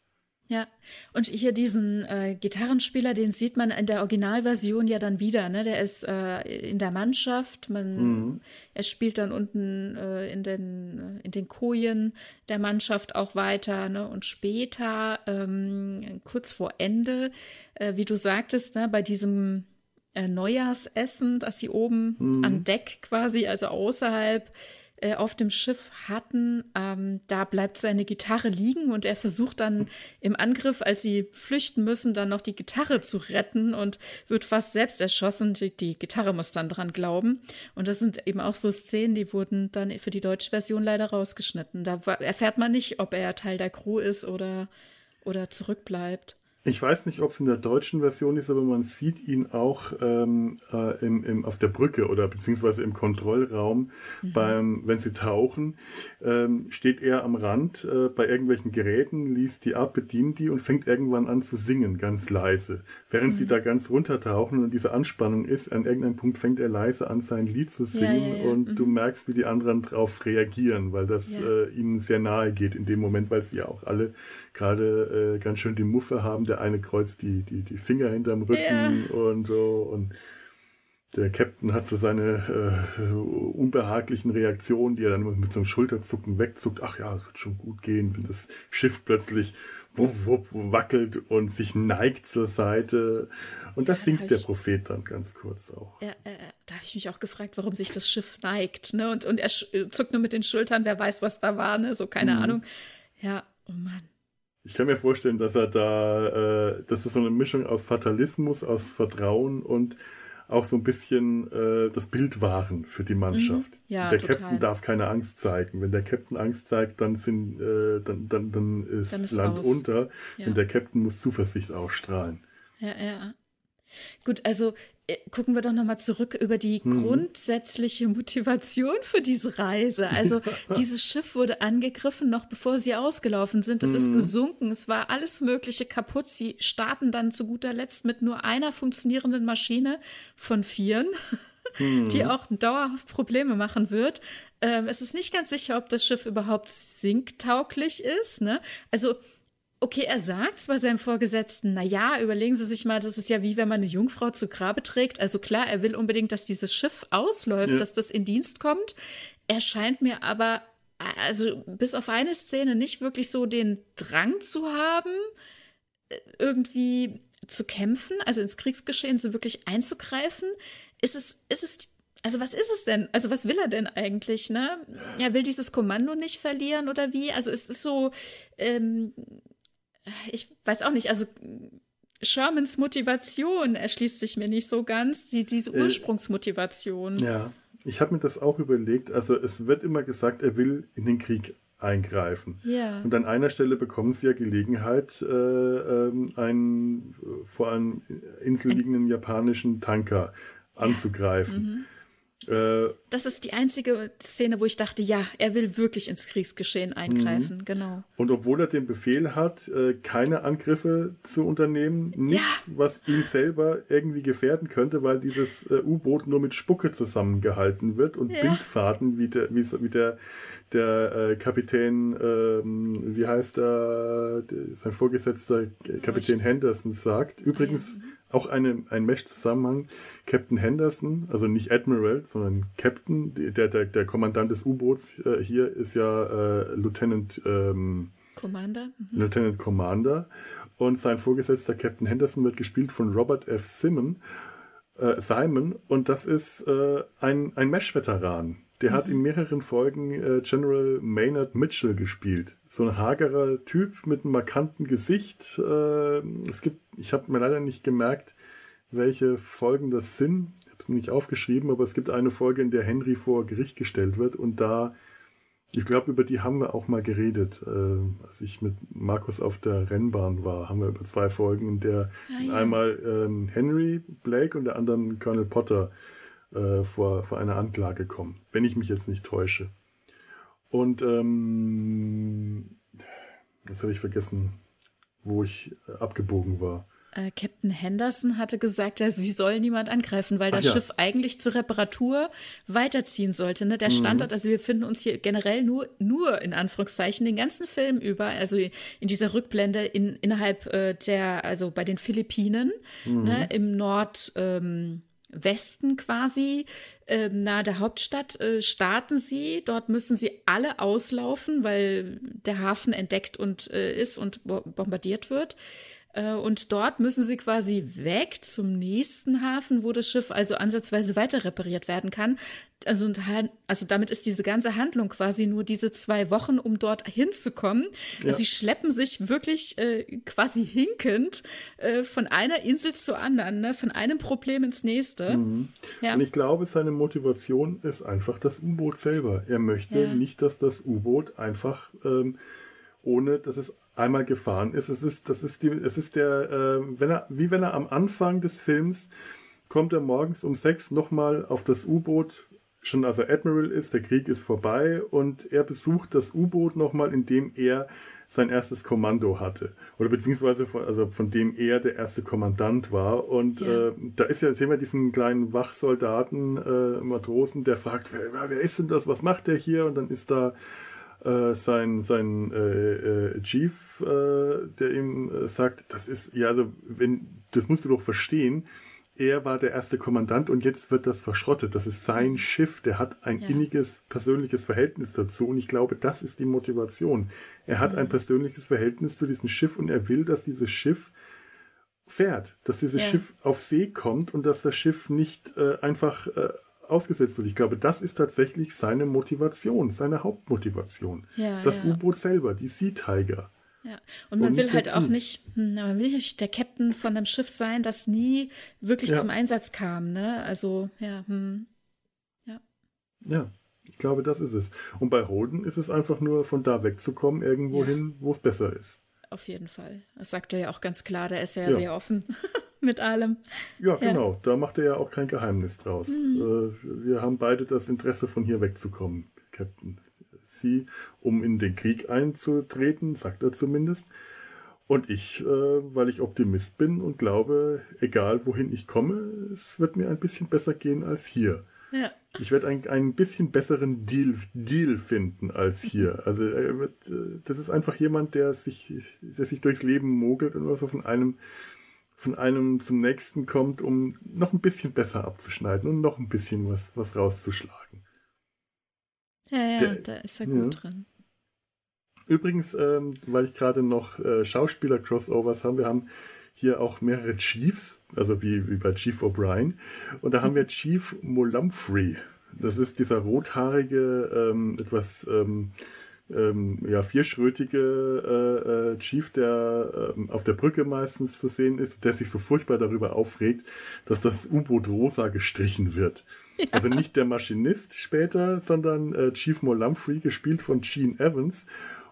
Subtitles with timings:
[0.50, 0.66] Ja,
[1.12, 5.50] und hier diesen äh, Gitarrenspieler, den sieht man in der Originalversion ja dann wieder.
[5.50, 5.64] Ne?
[5.64, 8.42] Der ist äh, in der Mannschaft, man, mhm.
[8.74, 12.14] er spielt dann unten äh, in, den, in den Kojen
[12.48, 13.90] der Mannschaft auch weiter.
[13.90, 14.08] Ne?
[14.08, 17.32] Und später, ähm, kurz vor Ende,
[17.74, 19.66] äh, wie du sagtest, ne, bei diesem
[20.14, 22.46] äh, Neujahrsessen, das sie oben mhm.
[22.46, 24.50] an Deck quasi, also außerhalb
[25.00, 29.90] äh, auf dem Schiff hatten, ähm, da bleibt seine Gitarre liegen und er versucht dann
[30.22, 34.74] im Angriff, als sie flüchten müssen, dann noch die Gitarre zu retten und wird fast
[34.74, 35.54] selbst erschossen.
[35.54, 37.42] Die, die Gitarre muss dann dran glauben.
[37.76, 41.12] Und das sind eben auch so Szenen, die wurden dann für die deutsche Version leider
[41.12, 41.84] rausgeschnitten.
[41.84, 44.68] Da erfährt man nicht, ob er Teil der Crew ist oder,
[45.26, 46.38] oder zurückbleibt.
[46.68, 49.94] Ich weiß nicht, ob es in der deutschen Version ist, aber man sieht ihn auch
[50.02, 54.34] ähm, äh, im, im, auf der Brücke oder beziehungsweise im Kontrollraum, mhm.
[54.34, 55.78] beim, wenn sie tauchen,
[56.22, 60.60] ähm, steht er am Rand äh, bei irgendwelchen Geräten, liest die ab, bedient die und
[60.60, 62.84] fängt irgendwann an zu singen, ganz leise.
[63.10, 63.38] Während mhm.
[63.38, 67.22] sie da ganz runtertauchen und diese Anspannung ist, an irgendeinem Punkt fängt er leise an,
[67.22, 68.52] sein Lied zu singen ja, ja, ja.
[68.52, 68.76] und mhm.
[68.76, 72.86] du merkst, wie die anderen drauf reagieren, weil das äh, ihnen sehr nahe geht in
[72.86, 74.14] dem Moment, weil sie ja auch alle
[74.54, 76.46] gerade äh, ganz schön die Muffe haben.
[76.46, 78.92] Der eine kreuzt die, die, die Finger hinterm Rücken ja.
[79.16, 79.90] und so.
[79.92, 80.14] Und
[81.16, 86.38] der Captain hat so seine äh, unbehaglichen Reaktionen, die er dann mit so einem Schulterzucken
[86.38, 86.82] wegzuckt.
[86.84, 89.54] Ach ja, es wird schon gut gehen, wenn das Schiff plötzlich
[89.96, 93.30] wupp, wupp, wackelt und sich neigt zur Seite.
[93.76, 96.02] Und das ja, singt der Prophet dann ganz kurz auch.
[96.02, 98.94] Ja, äh, da habe ich mich auch gefragt, warum sich das Schiff neigt.
[98.94, 99.12] Ne?
[99.12, 101.94] Und, und er zuckt nur mit den Schultern, wer weiß, was da war, ne?
[101.94, 102.42] so keine mhm.
[102.42, 102.62] Ahnung.
[103.22, 104.08] Ja, oh Mann.
[104.68, 108.66] Ich kann mir vorstellen, dass er da, äh, das ist so eine Mischung aus Fatalismus,
[108.66, 109.96] aus Vertrauen und
[110.50, 113.72] auch so ein bisschen äh, das Bild wahren für die Mannschaft.
[113.72, 113.96] Mhm.
[113.96, 114.36] Ja, der total.
[114.36, 115.82] Captain darf keine Angst zeigen.
[115.82, 119.60] Wenn der Captain Angst zeigt, dann sind, äh, dann, dann, dann ist, dann ist Land
[119.60, 119.66] aus.
[119.66, 120.10] unter.
[120.36, 120.48] Ja.
[120.48, 122.46] Und der Captain muss Zuversicht ausstrahlen.
[122.80, 123.34] Ja, ja.
[124.26, 124.74] Gut, also
[125.32, 127.04] gucken wir doch nochmal zurück über die hm.
[127.04, 130.10] grundsätzliche Motivation für diese Reise.
[130.10, 130.42] Also
[130.76, 133.84] dieses Schiff wurde angegriffen, noch bevor sie ausgelaufen sind.
[133.84, 133.96] Es hm.
[133.96, 134.14] ist mhm.
[134.14, 136.28] gesunken, es war alles Mögliche kaputt.
[136.28, 140.00] Sie starten dann zu guter Letzt mit nur einer funktionierenden Maschine
[140.36, 141.08] von vieren.
[141.76, 142.08] Hm.
[142.10, 144.22] die auch dauerhaft Probleme machen wird.
[144.62, 148.42] Ähm, es ist nicht ganz sicher, ob das Schiff überhaupt sinktauglich ist.
[148.42, 148.62] Ne?
[148.90, 149.16] Also
[149.80, 153.44] Okay, er sagt's bei seinem Vorgesetzten, na ja, überlegen Sie sich mal, das ist ja
[153.44, 155.20] wie wenn man eine Jungfrau zu Grabe trägt.
[155.20, 157.78] Also klar, er will unbedingt, dass dieses Schiff ausläuft, ja.
[157.78, 158.96] dass das in Dienst kommt.
[159.48, 160.64] Er scheint mir aber,
[160.98, 165.14] also bis auf eine Szene nicht wirklich so den Drang zu haben,
[166.40, 170.50] irgendwie zu kämpfen, also ins Kriegsgeschehen so wirklich einzugreifen.
[171.02, 171.78] Ist es, ist es
[172.24, 173.08] also was ist es denn?
[173.12, 174.50] Also was will er denn eigentlich?
[174.50, 174.82] Ne?
[175.20, 177.32] Er will dieses Kommando nicht verlieren oder wie?
[177.32, 178.12] Also es ist so,
[178.58, 179.14] ähm,
[180.32, 181.26] ich weiß auch nicht, also
[182.22, 187.20] Shermans Motivation erschließt sich mir nicht so ganz, die, diese äh, Ursprungsmotivation.
[187.20, 187.52] Äh, ja,
[187.84, 189.12] ich habe mir das auch überlegt.
[189.12, 192.60] Also es wird immer gesagt, er will in den Krieg eingreifen.
[192.64, 193.02] Ja.
[193.02, 198.02] Und an einer Stelle bekommen sie ja Gelegenheit, äh, ähm, einen vor einem
[198.44, 200.34] Insel liegenden japanischen Tanker
[200.76, 201.54] anzugreifen.
[201.54, 201.60] Ja.
[201.60, 201.86] Mhm.
[202.48, 206.94] Äh, das ist die einzige Szene, wo ich dachte, ja, er will wirklich ins Kriegsgeschehen
[206.94, 207.66] eingreifen, mhm.
[207.66, 208.04] genau.
[208.16, 212.74] Und obwohl er den Befehl hat, äh, keine Angriffe zu unternehmen, nichts, ja.
[212.78, 218.16] was ihn selber irgendwie gefährden könnte, weil dieses äh, U-Boot nur mit Spucke zusammengehalten wird
[218.16, 218.42] und ja.
[218.42, 220.18] Bindfaden, wie der, wie, der,
[220.72, 224.44] der Kapitän, ähm, wie heißt er,
[224.74, 225.68] sein Vorgesetzter
[226.02, 227.42] Kapitän Henderson sagt.
[227.42, 229.88] Übrigens, ja auch eine, ein Mesh-Zusammenhang.
[230.26, 235.68] Captain Henderson, also nicht Admiral, sondern Captain, der, der, der Kommandant des U-Boots äh, hier
[235.68, 238.90] ist ja äh, Lieutenant ähm, Commander.
[238.98, 239.20] Mhm.
[239.20, 240.30] Lieutenant Commander.
[240.78, 243.66] Und sein Vorgesetzter Captain Henderson wird gespielt von Robert F.
[243.66, 244.22] Simon.
[244.98, 248.58] Äh, Simon und das ist äh, ein, ein Mesh-Veteran.
[248.82, 248.96] Der mhm.
[248.96, 252.58] hat in mehreren Folgen äh, General Maynard Mitchell gespielt.
[252.68, 255.60] So ein hagerer Typ mit einem markanten Gesicht.
[255.60, 256.20] Äh,
[256.50, 258.36] es gibt, ich habe mir leider nicht gemerkt,
[258.92, 260.54] welche Folgen das sind.
[260.62, 263.78] Ich habe es nicht aufgeschrieben, aber es gibt eine Folge, in der Henry vor Gericht
[263.78, 264.94] gestellt wird und da,
[265.72, 267.64] ich glaube, über die haben wir auch mal geredet.
[267.66, 271.80] Äh, als ich mit Markus auf der Rennbahn war, haben wir über zwei Folgen, in
[271.80, 272.54] der ah, ja.
[272.54, 276.17] einmal ähm, Henry Blake und der anderen Colonel Potter äh,
[276.52, 279.70] vor, vor eine Anklage kommen, wenn ich mich jetzt nicht täusche.
[280.70, 282.78] Und ähm,
[283.66, 284.54] das habe ich vergessen,
[285.24, 286.88] wo ich äh, abgebogen war.
[287.12, 290.74] Äh, Captain Henderson hatte gesagt, ja, sie soll niemand angreifen, weil das ja.
[290.74, 292.30] Schiff eigentlich zur Reparatur
[292.68, 293.66] weiterziehen sollte.
[293.66, 293.78] Ne?
[293.78, 293.94] Der mhm.
[293.94, 298.26] Standort, also wir finden uns hier generell nur, nur in Anführungszeichen den ganzen Film über,
[298.26, 302.72] also in dieser Rückblende in, innerhalb äh, der, also bei den Philippinen,
[303.06, 303.24] mhm.
[303.24, 304.34] ne, im Nord.
[304.36, 306.66] Ähm, Westen quasi,
[307.06, 309.64] äh, nahe der Hauptstadt, äh, starten sie.
[309.66, 315.56] Dort müssen sie alle auslaufen, weil der Hafen entdeckt und äh, ist und bombardiert wird.
[316.18, 321.16] Äh, und dort müssen sie quasi weg zum nächsten Hafen, wo das Schiff also ansatzweise
[321.16, 322.38] weiter repariert werden kann.
[322.86, 323.12] Also,
[323.68, 327.88] also damit ist diese ganze Handlung quasi nur diese zwei Wochen, um dort hinzukommen.
[328.20, 328.26] Ja.
[328.26, 331.44] Also sie schleppen sich wirklich äh, quasi hinkend
[331.78, 333.74] äh, von einer Insel zur anderen, ne?
[333.74, 335.38] von einem Problem ins nächste.
[335.38, 335.70] Mhm.
[336.02, 336.14] Ja.
[336.16, 339.44] Und ich glaube, seine Motivation ist einfach das U-Boot selber.
[339.48, 340.14] Er möchte ja.
[340.14, 342.38] nicht, dass das U-Boot einfach ähm,
[343.08, 344.90] ohne dass es einmal gefahren ist.
[344.90, 347.88] Es ist, das ist die, es ist der, äh, wenn er, wie wenn er am
[347.88, 349.10] Anfang des Films
[349.70, 352.48] kommt er morgens um sechs nochmal auf das U-Boot,
[352.82, 357.14] schon als er Admiral ist, der Krieg ist vorbei und er besucht das U-Boot nochmal,
[357.14, 357.88] indem er
[358.30, 359.74] sein erstes Kommando hatte.
[359.98, 363.30] Oder beziehungsweise von, also von dem er der erste Kommandant war.
[363.30, 363.90] Und ja.
[363.90, 368.60] äh, da ist ja, sehen wir diesen kleinen Wachsoldaten, äh, Matrosen, der fragt, wer, wer
[368.60, 369.86] ist denn das, was macht der hier?
[369.86, 370.54] Und dann ist da
[371.28, 376.72] äh, sein, sein äh, äh, Chief, äh, der ihm äh, sagt, das ist, ja, also,
[376.88, 378.66] wenn, das musst du doch verstehen,
[379.18, 381.76] er war der erste Kommandant und jetzt wird das verschrottet.
[381.76, 382.38] Das ist sein mhm.
[382.38, 383.50] Schiff, der hat ein ja.
[383.50, 387.30] inniges persönliches Verhältnis dazu und ich glaube, das ist die Motivation.
[387.66, 388.00] Er hat mhm.
[388.00, 391.12] ein persönliches Verhältnis zu diesem Schiff und er will, dass dieses Schiff
[392.06, 393.08] fährt, dass dieses ja.
[393.10, 396.50] Schiff auf See kommt und dass das Schiff nicht äh, einfach äh,
[396.90, 397.48] ausgesetzt wird.
[397.48, 401.28] Ich glaube, das ist tatsächlich seine Motivation, seine Hauptmotivation.
[401.36, 401.86] Ja, das ja.
[401.86, 403.52] U-Boot selber, die Sea Tiger.
[403.84, 404.00] Ja.
[404.30, 407.26] Und man und will halt auch nicht, hm, man will nicht der Captain von einem
[407.26, 409.18] Schiff sein, das nie wirklich ja.
[409.18, 410.44] zum Einsatz kam, ne?
[410.44, 411.68] Also, ja, hm.
[412.46, 412.60] ja.
[413.22, 413.52] Ja,
[413.84, 414.72] ich glaube, das ist es.
[415.00, 418.76] Und bei Holden ist es einfach nur von da wegzukommen, irgendwo hin, wo es besser
[418.76, 419.02] ist.
[419.30, 420.04] Auf jeden Fall.
[420.16, 422.24] Das sagt er ja auch ganz klar, der ist ja, sehr offen.
[422.82, 423.38] mit allem.
[423.80, 424.40] Ja, ja, genau.
[424.44, 426.08] Da macht er ja auch kein Geheimnis draus.
[426.08, 426.42] Mhm.
[426.84, 430.00] Äh, wir haben beide das Interesse, von hier wegzukommen, Captain.
[430.44, 430.86] Sie,
[431.22, 434.08] um in den Krieg einzutreten, sagt er zumindest.
[434.88, 439.16] Und ich, äh, weil ich Optimist bin und glaube, egal wohin ich komme,
[439.54, 441.66] es wird mir ein bisschen besser gehen als hier.
[441.92, 442.12] Ja.
[442.40, 446.22] Ich werde ein, einen bisschen besseren Deal, Deal finden als hier.
[446.26, 450.68] Also wird, äh, das ist einfach jemand, der sich, der sich durchs Leben mogelt und
[450.68, 451.36] was so von einem
[452.18, 456.68] von einem zum nächsten kommt, um noch ein bisschen besser abzuschneiden und noch ein bisschen
[456.68, 458.04] was, was rauszuschlagen.
[459.52, 460.82] Ja, ja, Der, da ist er gut ja.
[460.82, 461.06] drin.
[462.26, 466.10] Übrigens, ähm, weil ich gerade noch äh, Schauspieler-Crossovers habe, wir haben
[466.54, 469.76] hier auch mehrere Chiefs, also wie, wie bei Chief O'Brien.
[470.22, 472.18] Und da haben wir Chief Molamfrey.
[472.52, 475.72] Das ist dieser rothaarige, ähm, etwas ähm,
[476.34, 482.04] ähm, ja, vierschrötige äh, äh, Chief, der äh, auf der Brücke meistens zu sehen ist,
[482.04, 483.66] der sich so furchtbar darüber aufregt,
[484.06, 486.26] dass das U-Boot rosa gestrichen wird.
[486.58, 486.66] Ja.
[486.72, 491.66] Also nicht der Maschinist später, sondern äh, Chief Molamfrey, gespielt von Gene Evans.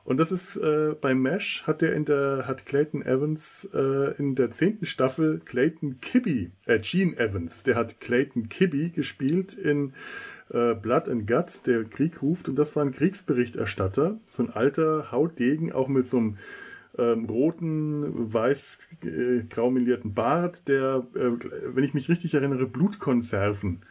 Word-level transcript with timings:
Und 0.05 0.17
das 0.17 0.31
ist 0.31 0.55
äh, 0.55 0.95
bei 1.01 1.15
Mesh 1.15 1.63
hat 1.65 1.81
der 1.81 1.93
in 1.93 2.05
der 2.05 2.45
hat 2.47 2.67
Clayton 2.67 3.01
Evans 3.01 3.67
äh, 3.73 4.15
in 4.17 4.35
der 4.35 4.51
zehnten 4.51 4.85
Staffel 4.85 5.41
Clayton 5.43 5.99
Kibby, 5.99 6.51
äh, 6.67 6.79
Gene 6.79 7.17
Evans, 7.17 7.63
der 7.63 7.75
hat 7.75 7.99
Clayton 7.99 8.47
Kibby 8.47 8.91
gespielt 8.91 9.55
in 9.55 9.93
äh, 10.51 10.75
Blood 10.75 11.09
and 11.09 11.25
Guts, 11.25 11.63
der 11.63 11.83
Krieg 11.85 12.21
ruft. 12.21 12.47
Und 12.47 12.55
das 12.55 12.75
war 12.75 12.85
ein 12.85 12.91
Kriegsberichterstatter, 12.91 14.19
so 14.27 14.43
ein 14.43 14.51
alter 14.51 15.11
Hautdegen, 15.11 15.71
auch 15.71 15.87
mit 15.87 16.05
so 16.05 16.17
einem 16.17 16.37
ähm, 16.99 17.25
roten, 17.25 18.31
weiß 18.31 18.77
äh, 19.03 19.41
graumelierten 19.49 20.13
Bart, 20.13 20.67
der, 20.67 21.07
äh, 21.15 21.31
wenn 21.73 21.83
ich 21.83 21.95
mich 21.95 22.09
richtig 22.09 22.35
erinnere, 22.35 22.67
Blutkonserven 22.67 23.81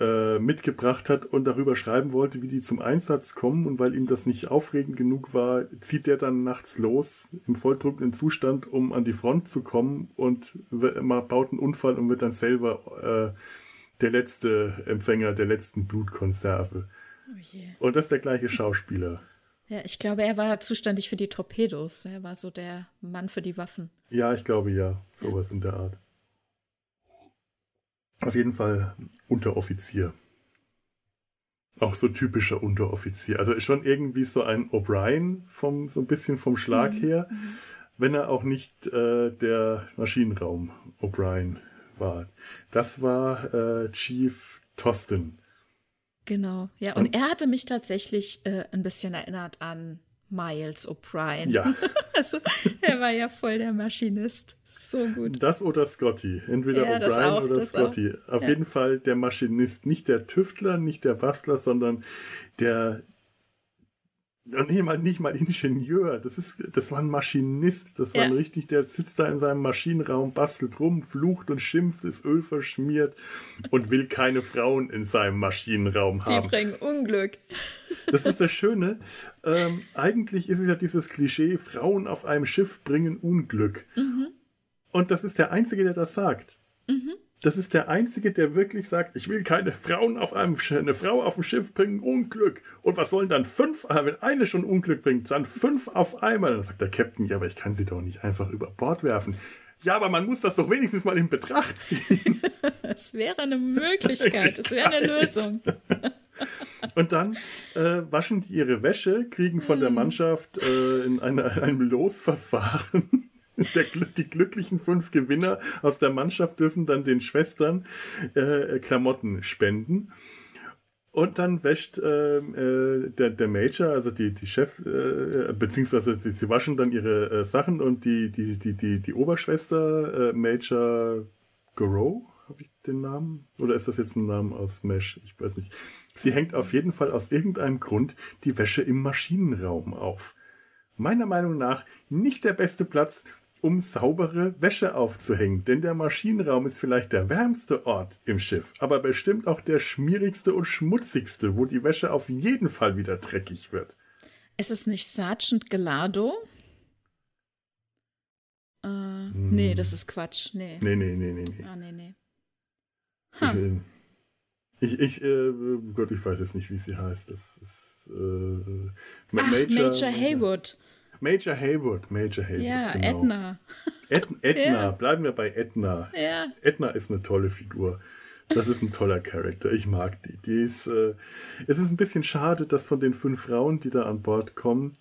äh, 0.00 0.38
mitgebracht 0.38 1.08
hat 1.08 1.26
und 1.26 1.44
darüber 1.44 1.76
schreiben 1.76 2.12
wollte, 2.12 2.42
wie 2.42 2.48
die 2.48 2.60
zum 2.60 2.80
Einsatz 2.80 3.34
kommen. 3.34 3.66
Und 3.66 3.78
weil 3.78 3.94
ihm 3.94 4.06
das 4.06 4.26
nicht 4.26 4.48
aufregend 4.48 4.96
genug 4.96 5.34
war, 5.34 5.64
zieht 5.80 6.06
der 6.06 6.16
dann 6.16 6.44
nachts 6.44 6.78
los 6.78 7.28
im 7.46 7.54
volldruckenden 7.54 8.12
Zustand, 8.12 8.70
um 8.72 8.92
an 8.92 9.04
die 9.04 9.12
Front 9.12 9.48
zu 9.48 9.62
kommen 9.62 10.10
und 10.16 10.52
baut 10.70 11.52
einen 11.52 11.60
Unfall 11.60 11.98
und 11.98 12.08
wird 12.08 12.22
dann 12.22 12.32
selber 12.32 13.34
äh, 13.34 13.40
der 14.00 14.10
letzte 14.10 14.84
Empfänger 14.86 15.32
der 15.32 15.46
letzten 15.46 15.86
Blutkonserve. 15.86 16.88
Oh 17.28 17.86
und 17.86 17.96
das 17.96 18.06
ist 18.06 18.12
der 18.12 18.18
gleiche 18.18 18.48
Schauspieler. 18.48 19.20
Ja, 19.66 19.80
ich 19.82 19.98
glaube, 19.98 20.22
er 20.22 20.36
war 20.36 20.60
zuständig 20.60 21.08
für 21.08 21.16
die 21.16 21.30
Torpedos. 21.30 22.04
Er 22.04 22.22
war 22.22 22.36
so 22.36 22.50
der 22.50 22.86
Mann 23.00 23.30
für 23.30 23.40
die 23.40 23.56
Waffen. 23.56 23.90
Ja, 24.10 24.34
ich 24.34 24.44
glaube 24.44 24.70
ja. 24.70 25.02
Sowas 25.10 25.48
ja. 25.48 25.54
in 25.54 25.60
der 25.62 25.72
Art. 25.72 25.98
Auf 28.20 28.34
jeden 28.34 28.52
Fall 28.52 28.96
Unteroffizier. 29.28 30.14
Auch 31.80 31.94
so 31.94 32.08
typischer 32.08 32.62
Unteroffizier. 32.62 33.38
Also 33.38 33.58
schon 33.58 33.84
irgendwie 33.84 34.24
so 34.24 34.42
ein 34.42 34.70
O'Brien 34.70 35.42
vom, 35.48 35.88
so 35.88 36.00
ein 36.00 36.06
bisschen 36.06 36.38
vom 36.38 36.56
Schlag 36.56 36.92
mhm. 36.92 37.00
her, 37.00 37.28
mhm. 37.30 37.54
wenn 37.98 38.14
er 38.14 38.28
auch 38.28 38.44
nicht 38.44 38.86
äh, 38.86 39.30
der 39.30 39.86
Maschinenraum 39.96 40.70
O'Brien 41.00 41.56
war. 41.98 42.28
Das 42.70 43.02
war 43.02 43.52
äh, 43.52 43.90
Chief 43.90 44.60
Tostin. 44.76 45.38
Genau, 46.24 46.70
ja. 46.78 46.94
Und, 46.94 47.06
und 47.06 47.14
er 47.14 47.28
hatte 47.28 47.46
mich 47.46 47.64
tatsächlich 47.66 48.44
äh, 48.46 48.64
ein 48.72 48.82
bisschen 48.82 49.14
erinnert 49.14 49.60
an 49.60 50.00
Miles 50.34 50.88
O'Brien. 50.88 51.50
Ja. 51.50 51.74
also, 52.16 52.38
er 52.80 53.00
war 53.00 53.10
ja 53.10 53.28
voll 53.28 53.58
der 53.58 53.72
Maschinist. 53.72 54.56
So 54.66 55.06
gut. 55.08 55.42
Das 55.42 55.62
oder 55.62 55.86
Scotty. 55.86 56.42
Entweder 56.48 56.84
ja, 56.84 56.98
O'Brien 56.98 57.42
oder 57.42 57.64
Scotty. 57.64 58.12
Auch. 58.26 58.34
Auf 58.34 58.42
ja. 58.42 58.48
jeden 58.48 58.64
Fall 58.66 58.98
der 58.98 59.16
Maschinist. 59.16 59.86
Nicht 59.86 60.08
der 60.08 60.26
Tüftler, 60.26 60.78
nicht 60.78 61.04
der 61.04 61.14
Bastler, 61.14 61.56
sondern 61.56 62.04
der, 62.58 63.02
Nee, 64.46 64.82
mal, 64.82 64.98
nicht 64.98 65.20
mal 65.20 65.34
Ingenieur. 65.34 66.18
Das 66.18 66.36
ist, 66.36 66.56
das 66.74 66.90
war 66.90 66.98
ein 66.98 67.08
Maschinist. 67.08 67.98
Das 67.98 68.14
war 68.14 68.26
ja. 68.26 68.32
richtig, 68.32 68.66
der 68.66 68.84
sitzt 68.84 69.18
da 69.18 69.26
in 69.26 69.38
seinem 69.38 69.62
Maschinenraum, 69.62 70.34
bastelt 70.34 70.78
rum, 70.80 71.02
flucht 71.02 71.50
und 71.50 71.60
schimpft, 71.60 72.04
ist 72.04 72.26
Öl 72.26 72.42
verschmiert 72.42 73.16
und 73.70 73.90
will 73.90 74.06
keine 74.06 74.42
Frauen 74.42 74.90
in 74.90 75.04
seinem 75.04 75.38
Maschinenraum 75.38 76.26
haben. 76.26 76.42
Die 76.42 76.48
bringen 76.48 76.74
Unglück. 76.74 77.38
Das 78.08 78.26
ist 78.26 78.38
das 78.38 78.52
Schöne. 78.52 79.00
Ähm, 79.44 79.80
eigentlich 79.94 80.50
ist 80.50 80.58
es 80.58 80.68
ja 80.68 80.74
dieses 80.74 81.08
Klischee, 81.08 81.56
Frauen 81.56 82.06
auf 82.06 82.26
einem 82.26 82.44
Schiff 82.44 82.84
bringen 82.84 83.16
Unglück. 83.16 83.86
Mhm. 83.96 84.28
Und 84.92 85.10
das 85.10 85.24
ist 85.24 85.38
der 85.38 85.52
Einzige, 85.52 85.84
der 85.84 85.94
das 85.94 86.12
sagt. 86.12 86.58
Mhm. 86.86 87.14
Das 87.44 87.58
ist 87.58 87.74
der 87.74 87.90
Einzige, 87.90 88.32
der 88.32 88.54
wirklich 88.54 88.88
sagt, 88.88 89.16
ich 89.16 89.28
will 89.28 89.42
keine 89.42 89.70
Frauen 89.70 90.16
auf 90.16 90.32
einem 90.32 90.56
eine 90.70 90.94
Frau 90.94 91.22
auf 91.22 91.34
dem 91.34 91.42
Schiff 91.42 91.74
bringen, 91.74 92.00
Unglück. 92.00 92.62
Und 92.80 92.96
was 92.96 93.10
sollen 93.10 93.28
dann 93.28 93.44
fünf, 93.44 93.84
äh, 93.84 94.02
wenn 94.06 94.22
eine 94.22 94.46
schon 94.46 94.64
Unglück 94.64 95.02
bringt, 95.02 95.30
dann 95.30 95.44
fünf 95.44 95.88
auf 95.88 96.22
einmal. 96.22 96.54
Dann 96.54 96.62
sagt 96.62 96.80
der 96.80 96.88
Captain, 96.88 97.26
ja, 97.26 97.36
aber 97.36 97.46
ich 97.46 97.54
kann 97.54 97.74
sie 97.74 97.84
doch 97.84 98.00
nicht 98.00 98.24
einfach 98.24 98.48
über 98.48 98.70
Bord 98.70 99.04
werfen. 99.04 99.36
Ja, 99.82 99.94
aber 99.94 100.08
man 100.08 100.24
muss 100.24 100.40
das 100.40 100.56
doch 100.56 100.70
wenigstens 100.70 101.04
mal 101.04 101.18
in 101.18 101.28
Betracht 101.28 101.78
ziehen. 101.78 102.40
Es 102.82 103.12
wäre 103.12 103.42
eine 103.42 103.58
Möglichkeit, 103.58 104.58
es 104.58 104.70
wäre 104.70 104.90
eine 104.90 105.06
Lösung. 105.06 105.60
Und 106.94 107.12
dann 107.12 107.36
äh, 107.74 108.00
waschen 108.10 108.40
die 108.40 108.54
ihre 108.54 108.82
Wäsche, 108.82 109.26
kriegen 109.28 109.60
von 109.60 109.80
der 109.80 109.90
hm. 109.90 109.96
Mannschaft 109.96 110.56
äh, 110.56 111.04
in 111.04 111.20
eine, 111.20 111.44
einem 111.62 111.82
Losverfahren 111.82 113.28
der, 113.56 113.84
die 114.16 114.28
glücklichen 114.28 114.78
fünf 114.78 115.10
Gewinner 115.10 115.58
aus 115.82 115.98
der 115.98 116.10
Mannschaft 116.10 116.60
dürfen 116.60 116.86
dann 116.86 117.04
den 117.04 117.20
Schwestern 117.20 117.86
äh, 118.34 118.78
Klamotten 118.78 119.42
spenden. 119.42 120.12
Und 121.14 121.38
dann 121.38 121.62
wäscht 121.62 121.98
äh, 121.98 122.38
äh, 122.38 123.10
der, 123.10 123.30
der 123.30 123.46
Major, 123.46 123.90
also 123.90 124.10
die, 124.10 124.34
die 124.34 124.48
Chef, 124.48 124.80
äh, 124.80 125.52
beziehungsweise 125.52 126.18
sie, 126.18 126.32
sie 126.32 126.48
waschen 126.48 126.76
dann 126.76 126.90
ihre 126.90 127.30
äh, 127.30 127.44
Sachen 127.44 127.80
und 127.80 128.04
die, 128.04 128.32
die, 128.32 128.58
die, 128.58 128.74
die, 128.74 128.98
die 128.98 129.14
Oberschwester, 129.14 130.30
äh, 130.30 130.32
Major 130.32 131.24
Goro, 131.76 132.26
habe 132.48 132.62
ich 132.62 132.70
den 132.84 133.00
Namen? 133.00 133.46
Oder 133.58 133.76
ist 133.76 133.86
das 133.86 133.96
jetzt 133.96 134.16
ein 134.16 134.26
Name 134.26 134.56
aus 134.56 134.82
Mesh? 134.82 135.20
Ich 135.24 135.38
weiß 135.38 135.58
nicht. 135.58 135.72
Sie 136.14 136.32
hängt 136.32 136.52
auf 136.52 136.72
jeden 136.72 136.92
Fall 136.92 137.12
aus 137.12 137.30
irgendeinem 137.30 137.78
Grund 137.78 138.16
die 138.42 138.58
Wäsche 138.58 138.82
im 138.82 139.00
Maschinenraum 139.00 139.94
auf. 139.94 140.34
Meiner 140.96 141.26
Meinung 141.26 141.58
nach 141.58 141.84
nicht 142.08 142.44
der 142.44 142.52
beste 142.52 142.84
Platz, 142.84 143.24
um 143.64 143.80
saubere 143.80 144.54
Wäsche 144.60 144.94
aufzuhängen, 144.94 145.64
denn 145.64 145.80
der 145.80 145.94
Maschinenraum 145.94 146.66
ist 146.66 146.78
vielleicht 146.78 147.12
der 147.12 147.30
wärmste 147.30 147.86
Ort 147.86 148.20
im 148.26 148.38
Schiff, 148.38 148.74
aber 148.78 149.00
bestimmt 149.00 149.46
auch 149.46 149.62
der 149.62 149.78
schmierigste 149.78 150.52
und 150.52 150.66
schmutzigste, 150.66 151.56
wo 151.56 151.64
die 151.64 151.82
Wäsche 151.82 152.12
auf 152.12 152.28
jeden 152.28 152.68
Fall 152.68 152.98
wieder 152.98 153.16
dreckig 153.16 153.72
wird. 153.72 153.96
Ist 154.58 154.70
es 154.70 154.86
nicht 154.86 155.06
Sergeant 155.06 155.70
Gelado? 155.70 156.34
Äh, 158.82 158.88
hm. 158.88 159.54
Nee, 159.54 159.74
das 159.74 159.94
ist 159.94 160.06
Quatsch. 160.08 160.50
Nee. 160.52 160.78
Nee, 160.82 160.94
nee, 160.94 161.16
nee, 161.16 161.32
nee. 161.32 161.44
nee. 161.48 161.64
Ah, 161.64 161.74
nee, 161.74 161.92
nee. 161.92 162.14
Huh. 163.40 163.80
Ich, 164.80 164.98
ich, 164.98 165.22
äh, 165.22 165.52
Gott, 165.94 166.10
ich 166.10 166.22
weiß 166.22 166.38
jetzt 166.38 166.54
nicht, 166.54 166.70
wie 166.70 166.76
sie 166.76 166.98
heißt. 166.98 167.30
Das 167.30 167.56
ist 167.62 168.10
äh, 168.10 168.90
Ach, 169.38 169.50
Major, 169.50 169.88
Major 169.88 170.10
Haywood. 170.10 170.76
Major 171.24 171.54
Haywood, 171.54 172.10
Major 172.10 172.44
Haywood. 172.44 172.66
Ja, 172.66 172.92
genau. 172.92 173.08
Edna. 173.08 173.58
Ed, 174.10 174.28
Edna, 174.42 174.82
ja. 174.82 174.90
bleiben 174.90 175.24
wir 175.24 175.32
bei 175.32 175.50
Edna. 175.50 176.10
Ja. 176.14 176.46
Edna 176.60 176.88
ist 176.88 177.10
eine 177.10 177.22
tolle 177.22 177.48
Figur. 177.48 177.98
Das 178.50 178.68
ist 178.68 178.82
ein 178.82 178.92
toller 178.92 179.20
Charakter. 179.20 179.72
Ich 179.72 179.86
mag 179.86 180.22
die. 180.22 180.36
die 180.36 180.64
ist, 180.64 180.86
äh, 180.86 181.14
es 181.66 181.78
ist 181.78 181.90
ein 181.90 181.96
bisschen 181.96 182.22
schade, 182.22 182.66
dass 182.66 182.86
von 182.86 183.00
den 183.00 183.14
fünf 183.14 183.40
Frauen, 183.40 183.80
die 183.80 183.88
da 183.88 184.02
an 184.02 184.20
Bord 184.20 184.54
kommen, 184.54 184.98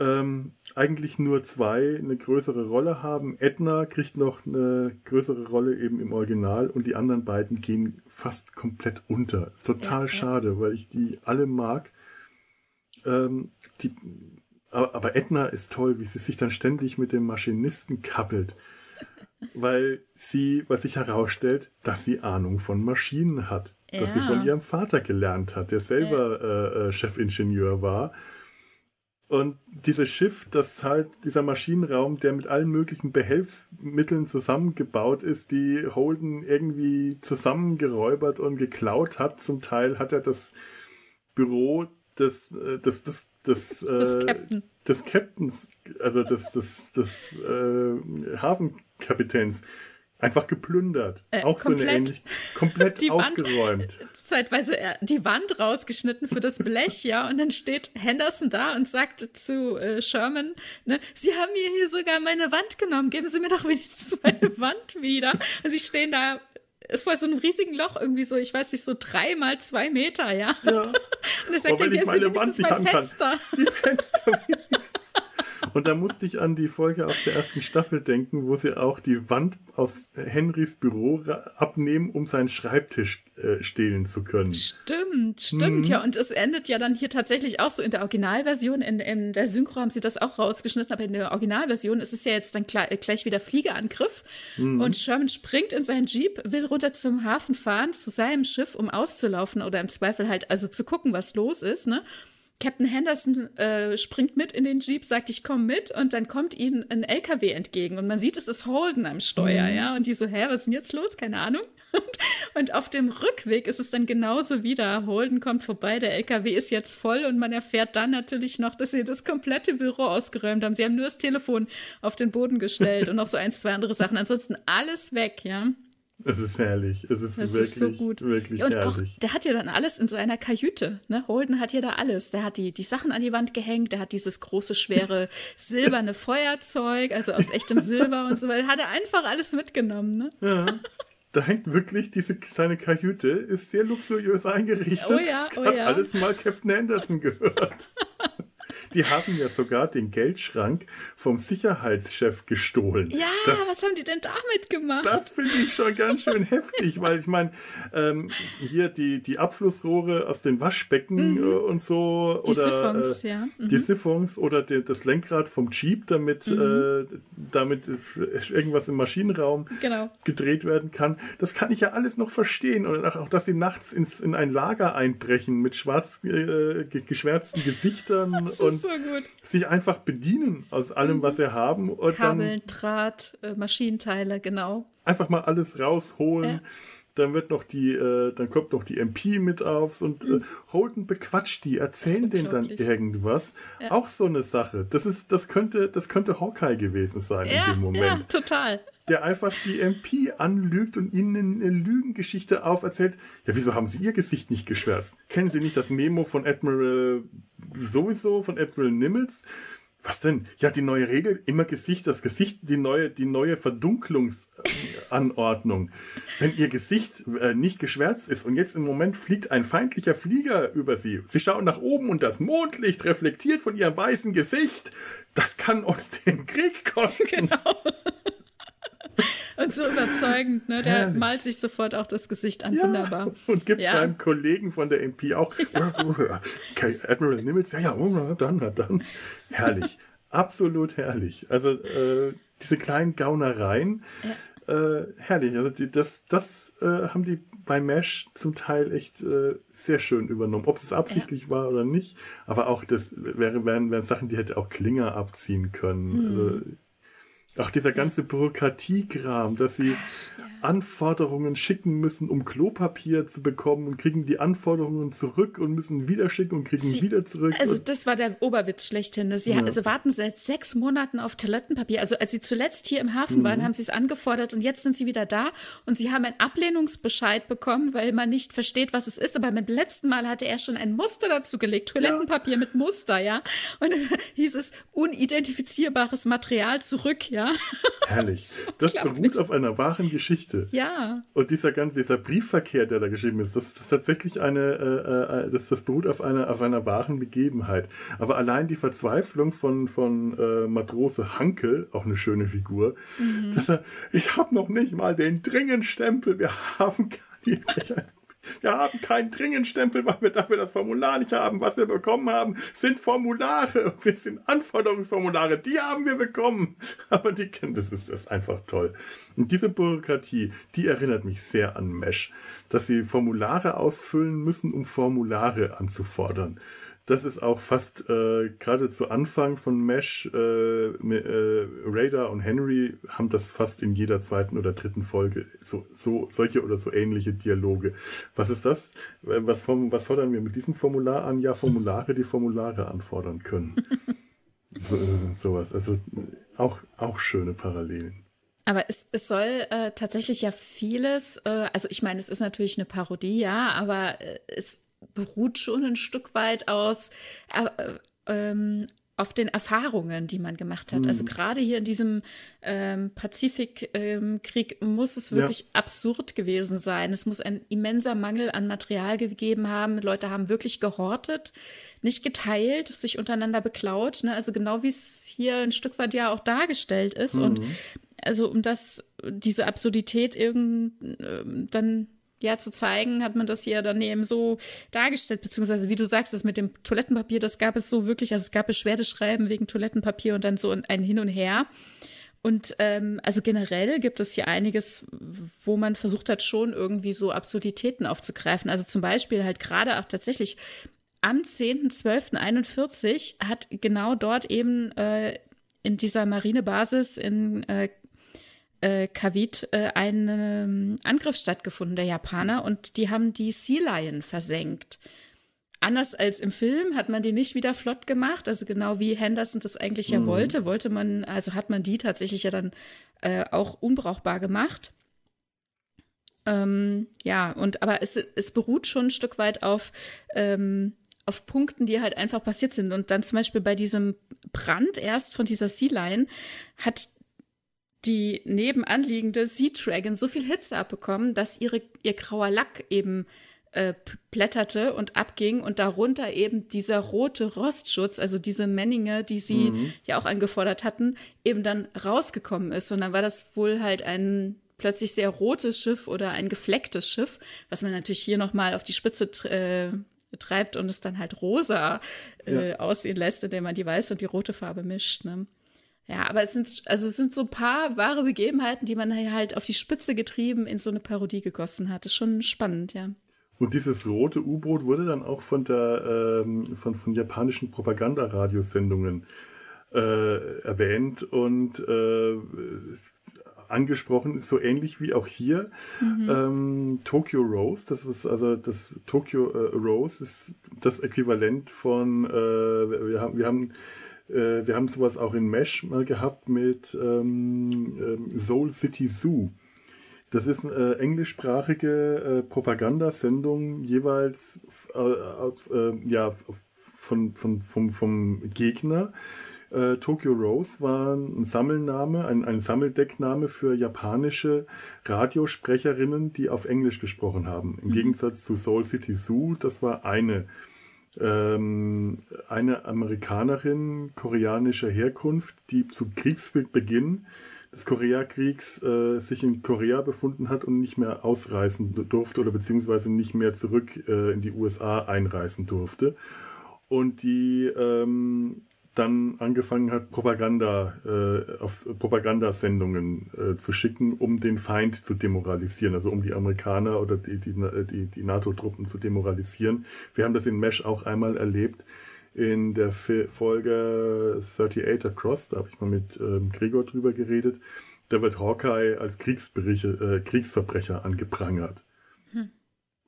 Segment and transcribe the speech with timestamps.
[0.00, 3.36] ähm, eigentlich nur zwei eine größere Rolle haben.
[3.38, 8.56] Edna kriegt noch eine größere Rolle eben im Original und die anderen beiden gehen fast
[8.56, 9.52] komplett unter.
[9.52, 11.92] Ist total ja, schade, weil ich die alle mag.
[13.04, 13.50] Ähm,
[13.82, 13.94] die,
[14.74, 18.56] aber, aber Edna ist toll, wie sie sich dann ständig mit dem Maschinisten kappelt.
[19.54, 23.74] Weil sie, was sich herausstellt, dass sie Ahnung von Maschinen hat.
[23.92, 24.00] Ja.
[24.00, 28.12] Dass sie von ihrem Vater gelernt hat, der selber äh, äh, Chefingenieur war.
[29.28, 35.86] Und dieses Schiff, das halt, dieser Maschinenraum, der mit allen möglichen Behelfsmitteln zusammengebaut ist, die
[35.86, 39.40] Holden irgendwie zusammengeräubert und geklaut hat.
[39.40, 40.52] Zum Teil hat er das
[41.34, 41.86] Büro
[42.18, 44.62] des, äh, des, des des, äh, des, Captain.
[44.86, 45.68] des Captains,
[46.00, 49.62] also des, des, des äh, Hafenkapitäns,
[50.18, 51.22] einfach geplündert.
[51.30, 52.22] Äh, auch komplett, so eine ähnlich,
[52.54, 54.00] komplett die ausgeräumt.
[54.00, 58.88] Wand, zeitweise die Wand rausgeschnitten für das Blech, ja, und dann steht Henderson da und
[58.88, 63.40] sagt zu äh, Sherman, ne, Sie haben mir hier sogar meine Wand genommen, geben Sie
[63.40, 65.38] mir doch wenigstens meine Wand wieder.
[65.62, 66.40] Und sie stehen da
[67.02, 70.32] vor so einem riesigen Loch irgendwie so, ich weiß nicht, so drei mal zwei Meter,
[70.32, 70.54] ja.
[70.64, 70.82] ja.
[71.46, 73.38] Und er sagt dann, ja, meine Wand mein Fenster.
[73.56, 74.32] Die Fenster
[75.74, 79.00] Und da musste ich an die Folge aus der ersten Staffel denken, wo sie auch
[79.00, 81.22] die Wand aus Henrys Büro
[81.56, 84.54] abnehmen, um seinen Schreibtisch äh, stehlen zu können.
[84.54, 85.82] Stimmt, stimmt, mhm.
[85.82, 86.04] ja.
[86.04, 88.82] Und es endet ja dann hier tatsächlich auch so in der Originalversion.
[88.82, 92.24] In, in der Synchro haben sie das auch rausgeschnitten, aber in der Originalversion ist es
[92.24, 94.22] ja jetzt dann gleich, gleich wieder Fliegeangriff.
[94.56, 94.80] Mhm.
[94.80, 98.90] Und Sherman springt in seinen Jeep, will runter zum Hafen fahren, zu seinem Schiff, um
[98.90, 102.04] auszulaufen oder im Zweifel halt also zu gucken, was los ist, ne?
[102.60, 106.54] Captain Henderson äh, springt mit in den Jeep, sagt, ich komme mit und dann kommt
[106.54, 109.76] ihnen ein LKW entgegen und man sieht, es ist Holden am Steuer, mhm.
[109.76, 111.16] ja, und die so, hä, was ist denn jetzt los?
[111.16, 111.62] Keine Ahnung.
[112.54, 115.06] Und, auf dem Rückweg ist es dann genauso wieder.
[115.06, 118.90] Holden kommt vorbei, der LKW ist jetzt voll und man erfährt dann natürlich noch, dass
[118.92, 120.74] sie das komplette Büro ausgeräumt haben.
[120.74, 121.66] Sie haben nur das Telefon
[122.00, 124.16] auf den Boden gestellt und noch so ein, zwei andere Sachen.
[124.16, 125.68] Ansonsten alles weg, ja.
[126.22, 127.04] Es ist herrlich.
[127.04, 128.22] Es ist das wirklich, ist so gut.
[128.22, 129.14] wirklich und herrlich.
[129.14, 131.00] Auch, der hat ja dann alles in seiner Kajüte.
[131.08, 131.24] Ne?
[131.26, 132.30] Holden hat ja da alles.
[132.30, 136.14] Der hat die, die Sachen an die Wand gehängt, der hat dieses große, schwere, silberne
[136.14, 138.68] Feuerzeug, also aus echtem Silber und so weiter.
[138.68, 140.16] Hat er einfach alles mitgenommen.
[140.16, 140.30] Ne?
[140.40, 140.66] Ja.
[141.32, 145.10] Da hängt wirklich diese seine Kajüte, ist sehr luxuriös eingerichtet.
[145.10, 145.86] Oh ja, oh das hat ja.
[145.86, 147.90] alles mal Captain Anderson gehört.
[148.94, 150.86] Die haben ja sogar den Geldschrank
[151.16, 153.08] vom Sicherheitschef gestohlen.
[153.10, 155.04] Ja, das, was haben die denn damit gemacht?
[155.04, 157.52] Das finde ich schon ganz schön heftig, weil ich meine,
[157.92, 158.30] ähm,
[158.60, 161.42] hier die, die Abflussrohre aus den Waschbecken mhm.
[161.42, 162.42] äh, und so.
[162.46, 163.48] Die oder, Siphons, äh, ja.
[163.58, 163.68] Mhm.
[163.68, 167.06] Die Siphons oder die, das Lenkrad vom Jeep, damit, mhm.
[167.10, 167.18] äh,
[167.50, 167.88] damit
[168.50, 170.10] irgendwas im Maschinenraum genau.
[170.24, 171.18] gedreht werden kann.
[171.38, 172.86] Das kann ich ja alles noch verstehen.
[172.86, 178.48] Und auch, dass sie nachts ins, in ein Lager einbrechen mit schwarz äh, geschwärzten Gesichtern
[178.58, 181.22] und so sich einfach bedienen aus allem, mhm.
[181.22, 181.90] was sie haben.
[181.90, 184.86] Und Kabeln, dann Draht, äh, Maschinenteile, genau.
[185.04, 186.50] Einfach mal alles rausholen.
[186.56, 186.60] Ja.
[187.16, 190.38] Dann wird noch die, äh, dann kommt noch die MP mit auf und mhm.
[190.38, 193.54] äh, Holden bequatscht die, erzählen denen dann irgendwas.
[193.80, 193.92] Ja.
[193.92, 194.84] Auch so eine Sache.
[194.88, 198.04] Das ist, das könnte, das könnte Hawkeye gewesen sein ja, in dem Moment.
[198.04, 203.16] Ja, total der einfach die MP anlügt und ihnen eine Lügengeschichte auferzählt.
[203.46, 205.14] Ja, wieso haben sie ihr Gesicht nicht geschwärzt?
[205.28, 207.24] Kennen sie nicht das Memo von Admiral
[207.80, 209.42] sowieso, von Admiral Nimitz?
[210.04, 210.46] Was denn?
[210.58, 215.90] Ja, die neue Regel, immer Gesicht, das Gesicht, die neue, die neue Verdunklungsanordnung.
[216.38, 220.74] Wenn ihr Gesicht äh, nicht geschwärzt ist und jetzt im Moment fliegt ein feindlicher Flieger
[220.74, 224.92] über sie, sie schauen nach oben und das Mondlicht reflektiert von ihrem weißen Gesicht,
[225.32, 227.24] das kann uns den Krieg kosten.
[227.34, 227.56] Genau.
[229.56, 230.82] Und so überzeugend, ne?
[230.82, 231.18] Der Herrlich.
[231.18, 232.74] malt sich sofort auch das Gesicht an.
[232.74, 233.32] Ja, Wunderbar.
[233.46, 233.92] Und gibt ja.
[233.92, 235.54] seinem Kollegen von der MP auch.
[235.74, 236.40] Ja.
[236.72, 239.02] Okay, Admiral Nimitz, ja, ja, oh, dann, dann.
[239.50, 239.98] Herrlich.
[240.30, 241.46] Absolut herrlich.
[241.50, 244.04] Also äh, diese kleinen Gaunereien.
[244.66, 245.56] Äh, herrlich.
[245.56, 250.28] Also die, das, das äh, haben die bei Mesh zum Teil echt äh, sehr schön
[250.28, 250.66] übernommen.
[250.66, 251.50] Ob es absichtlich ja.
[251.50, 255.72] war oder nicht, aber auch das wäre, wären, wären Sachen, die hätte auch Klinger abziehen
[255.72, 256.08] können.
[256.08, 256.78] Mhm.
[257.56, 259.96] Ach, dieser ganze Bürokratiekram, dass sie ja.
[260.64, 266.30] Anforderungen schicken müssen, um Klopapier zu bekommen und kriegen die Anforderungen zurück und müssen wieder
[266.30, 267.54] schicken und kriegen sie, wieder zurück.
[267.58, 269.28] Also das war der Oberwitz schlechthin.
[269.28, 269.38] Ne?
[269.38, 269.62] Sie ja.
[269.62, 272.00] also warten seit sechs Monaten auf Toilettenpapier.
[272.00, 273.44] Also als sie zuletzt hier im Hafen mhm.
[273.44, 275.50] waren, haben sie es angefordert und jetzt sind sie wieder da
[275.84, 279.36] und sie haben einen Ablehnungsbescheid bekommen, weil man nicht versteht, was es ist.
[279.36, 282.58] Aber beim letzten Mal hatte er schon ein Muster dazu gelegt, Toilettenpapier ja.
[282.58, 283.42] mit Muster, ja.
[283.80, 283.92] Und
[284.34, 287.43] hieß es unidentifizierbares Material zurück, ja.
[288.06, 288.50] Herrlich.
[288.78, 290.66] Das beruht auf einer wahren Geschichte.
[290.70, 291.22] Ja.
[291.32, 295.46] Und dieser ganze, dieser Briefverkehr, der da geschrieben ist, das, das ist tatsächlich eine, äh,
[295.46, 297.88] äh, das, das beruht auf einer, auf einer wahren Begebenheit.
[298.18, 303.54] Aber allein die Verzweiflung von, von äh, Matrose Hankel, auch eine schöne Figur, mhm.
[303.54, 307.64] dass er, ich habe noch nicht mal den Dringenstempel, wir haben gar nicht.
[308.60, 311.60] Wir haben keinen Dringendstempel, weil wir dafür das Formular nicht haben.
[311.60, 313.94] Was wir bekommen haben, sind Formulare.
[314.02, 315.58] Wir sind Anforderungsformulare.
[315.58, 316.76] Die haben wir bekommen.
[317.10, 318.94] Aber die kennen, das ist, das ist einfach toll.
[319.36, 322.32] Und diese Bürokratie, die erinnert mich sehr an Mesh.
[322.68, 326.60] Dass sie Formulare ausfüllen müssen, um Formulare anzufordern
[327.06, 330.38] das ist auch fast äh, gerade zu Anfang von Mesh, äh,
[330.86, 336.28] äh, Raider und Henry haben das fast in jeder zweiten oder dritten Folge, so, so
[336.30, 337.94] solche oder so ähnliche Dialoge.
[338.34, 338.92] Was ist das?
[339.22, 341.40] Äh, was, vom, was fordern wir mit diesem Formular an?
[341.40, 343.76] Ja, Formulare, die Formulare anfordern können.
[344.80, 344.98] so,
[345.34, 345.74] sowas.
[345.74, 345.98] Also
[346.56, 348.24] auch, auch schöne Parallelen.
[348.64, 352.78] Aber es, es soll äh, tatsächlich ja vieles, äh, also ich meine, es ist natürlich
[352.78, 357.10] eine Parodie, ja, aber äh, es beruht schon ein Stück weit aus
[357.52, 357.94] äh,
[358.26, 358.86] ähm,
[359.16, 361.06] auf den Erfahrungen, die man gemacht hat.
[361.06, 361.28] Also mhm.
[361.28, 362.22] Also gerade hier in diesem
[362.62, 365.66] ähm, Pazifikkrieg ähm, muss es wirklich ja.
[365.74, 367.12] absurd gewesen sein.
[367.12, 369.98] Es muss ein immenser Mangel an Material gegeben haben.
[369.98, 371.52] Leute haben wirklich gehortet,
[372.02, 374.24] nicht geteilt, sich untereinander beklaut.
[374.24, 374.34] Ne?
[374.34, 377.36] Also genau wie es hier ein Stück weit ja auch dargestellt ist.
[377.36, 377.44] Mhm.
[377.44, 377.60] Und
[378.20, 382.08] also um das, diese Absurdität irgend, äh, dann
[382.42, 384.58] ja zu zeigen, hat man das hier dann eben so
[384.90, 388.44] dargestellt, beziehungsweise wie du sagst, das mit dem Toilettenpapier, das gab es so wirklich, also
[388.44, 391.66] es gab Beschwerdeschreiben wegen Toilettenpapier und dann so ein Hin und Her.
[392.42, 395.06] Und ähm, also generell gibt es hier einiges,
[395.64, 398.70] wo man versucht hat, schon irgendwie so Absurditäten aufzugreifen.
[398.70, 400.58] Also zum Beispiel halt gerade auch tatsächlich
[401.22, 405.38] am 10.12.41 hat genau dort eben äh,
[405.82, 407.88] in dieser Marinebasis in äh,
[408.84, 414.20] äh, Kavit äh, ein ähm, Angriff stattgefunden der Japaner und die haben die Sea Lion
[414.20, 414.98] versenkt.
[415.80, 419.60] Anders als im Film hat man die nicht wieder flott gemacht, also genau wie Henderson
[419.60, 420.26] das eigentlich ja mhm.
[420.26, 422.72] wollte, wollte man, also hat man die tatsächlich ja dann
[423.22, 424.92] äh, auch unbrauchbar gemacht.
[426.46, 429.92] Ähm, ja, und aber es, es beruht schon ein Stück weit auf,
[430.34, 430.92] ähm,
[431.24, 432.92] auf Punkten, die halt einfach passiert sind.
[432.92, 434.14] Und dann zum Beispiel bei diesem
[434.52, 436.26] Brand erst von dieser Sea Line
[436.76, 437.08] hat
[438.04, 443.26] die nebenanliegende Sea Dragon so viel Hitze abbekommen, dass ihre, ihr grauer Lack eben
[443.72, 443.94] äh,
[444.30, 449.92] plätterte und abging und darunter eben dieser rote Rostschutz, also diese Menninge, die sie mhm.
[450.04, 452.92] ja auch angefordert hatten, eben dann rausgekommen ist.
[452.92, 457.38] Und dann war das wohl halt ein plötzlich sehr rotes Schiff oder ein geflecktes Schiff,
[457.68, 459.92] was man natürlich hier nochmal auf die Spitze äh,
[460.36, 462.00] treibt und es dann halt rosa
[462.46, 462.80] äh, ja.
[462.80, 465.24] aussehen lässt, indem man die weiße und die rote Farbe mischt.
[465.24, 465.46] Ne?
[466.06, 469.56] Ja, aber es sind, also es sind so ein paar wahre Begebenheiten, die man halt
[469.56, 472.04] auf die Spitze getrieben in so eine Parodie gegossen hat.
[472.04, 473.10] Das ist schon spannend, ja.
[473.58, 479.26] Und dieses rote U-Boot wurde dann auch von der ähm, von, von japanischen Propagandaradiosendungen
[479.92, 482.36] äh, erwähnt und äh,
[483.68, 486.28] angesprochen ist so ähnlich wie auch hier mhm.
[486.28, 487.86] ähm, Tokyo Rose.
[487.88, 493.46] Das ist also das Tokyo äh, Rose ist das Äquivalent von äh, wir haben wir
[493.46, 493.72] haben
[494.28, 499.50] äh, wir haben sowas auch in Mesh mal gehabt mit ähm, ähm Soul City Zoo.
[500.30, 504.60] Das ist eine äh, englischsprachige äh, Propagandasendung, jeweils
[504.94, 506.34] äh, äh, ja,
[506.96, 509.12] von, von, vom, vom Gegner.
[509.70, 514.66] Äh, Tokyo Rose war ein Sammelname, ein, ein Sammeldeckname für japanische
[515.04, 517.78] Radiosprecherinnen, die auf Englisch gesprochen haben.
[517.82, 517.92] Im mhm.
[517.92, 520.46] Gegensatz zu Soul City Zoo, das war eine
[521.20, 527.26] ähm, eine Amerikanerin koreanischer Herkunft, die zu Kriegsbeginn
[527.72, 533.10] des Koreakriegs äh, sich in Korea befunden hat und nicht mehr ausreisen durfte oder beziehungsweise
[533.10, 536.16] nicht mehr zurück äh, in die USA einreisen durfte.
[536.88, 538.62] Und die ähm,
[538.94, 545.94] dann angefangen hat, Propaganda, äh, auf Propagandasendungen äh, zu schicken, um den Feind zu demoralisieren,
[545.94, 547.54] also um die Amerikaner oder die, die,
[547.90, 549.86] die, die NATO-Truppen zu demoralisieren.
[550.14, 551.84] Wir haben das in Mesh auch einmal erlebt
[552.34, 557.60] in der Folge 38 Across, da habe ich mal mit ähm, Gregor drüber geredet.
[558.08, 561.84] Da wird Hawkeye als äh, Kriegsverbrecher angeprangert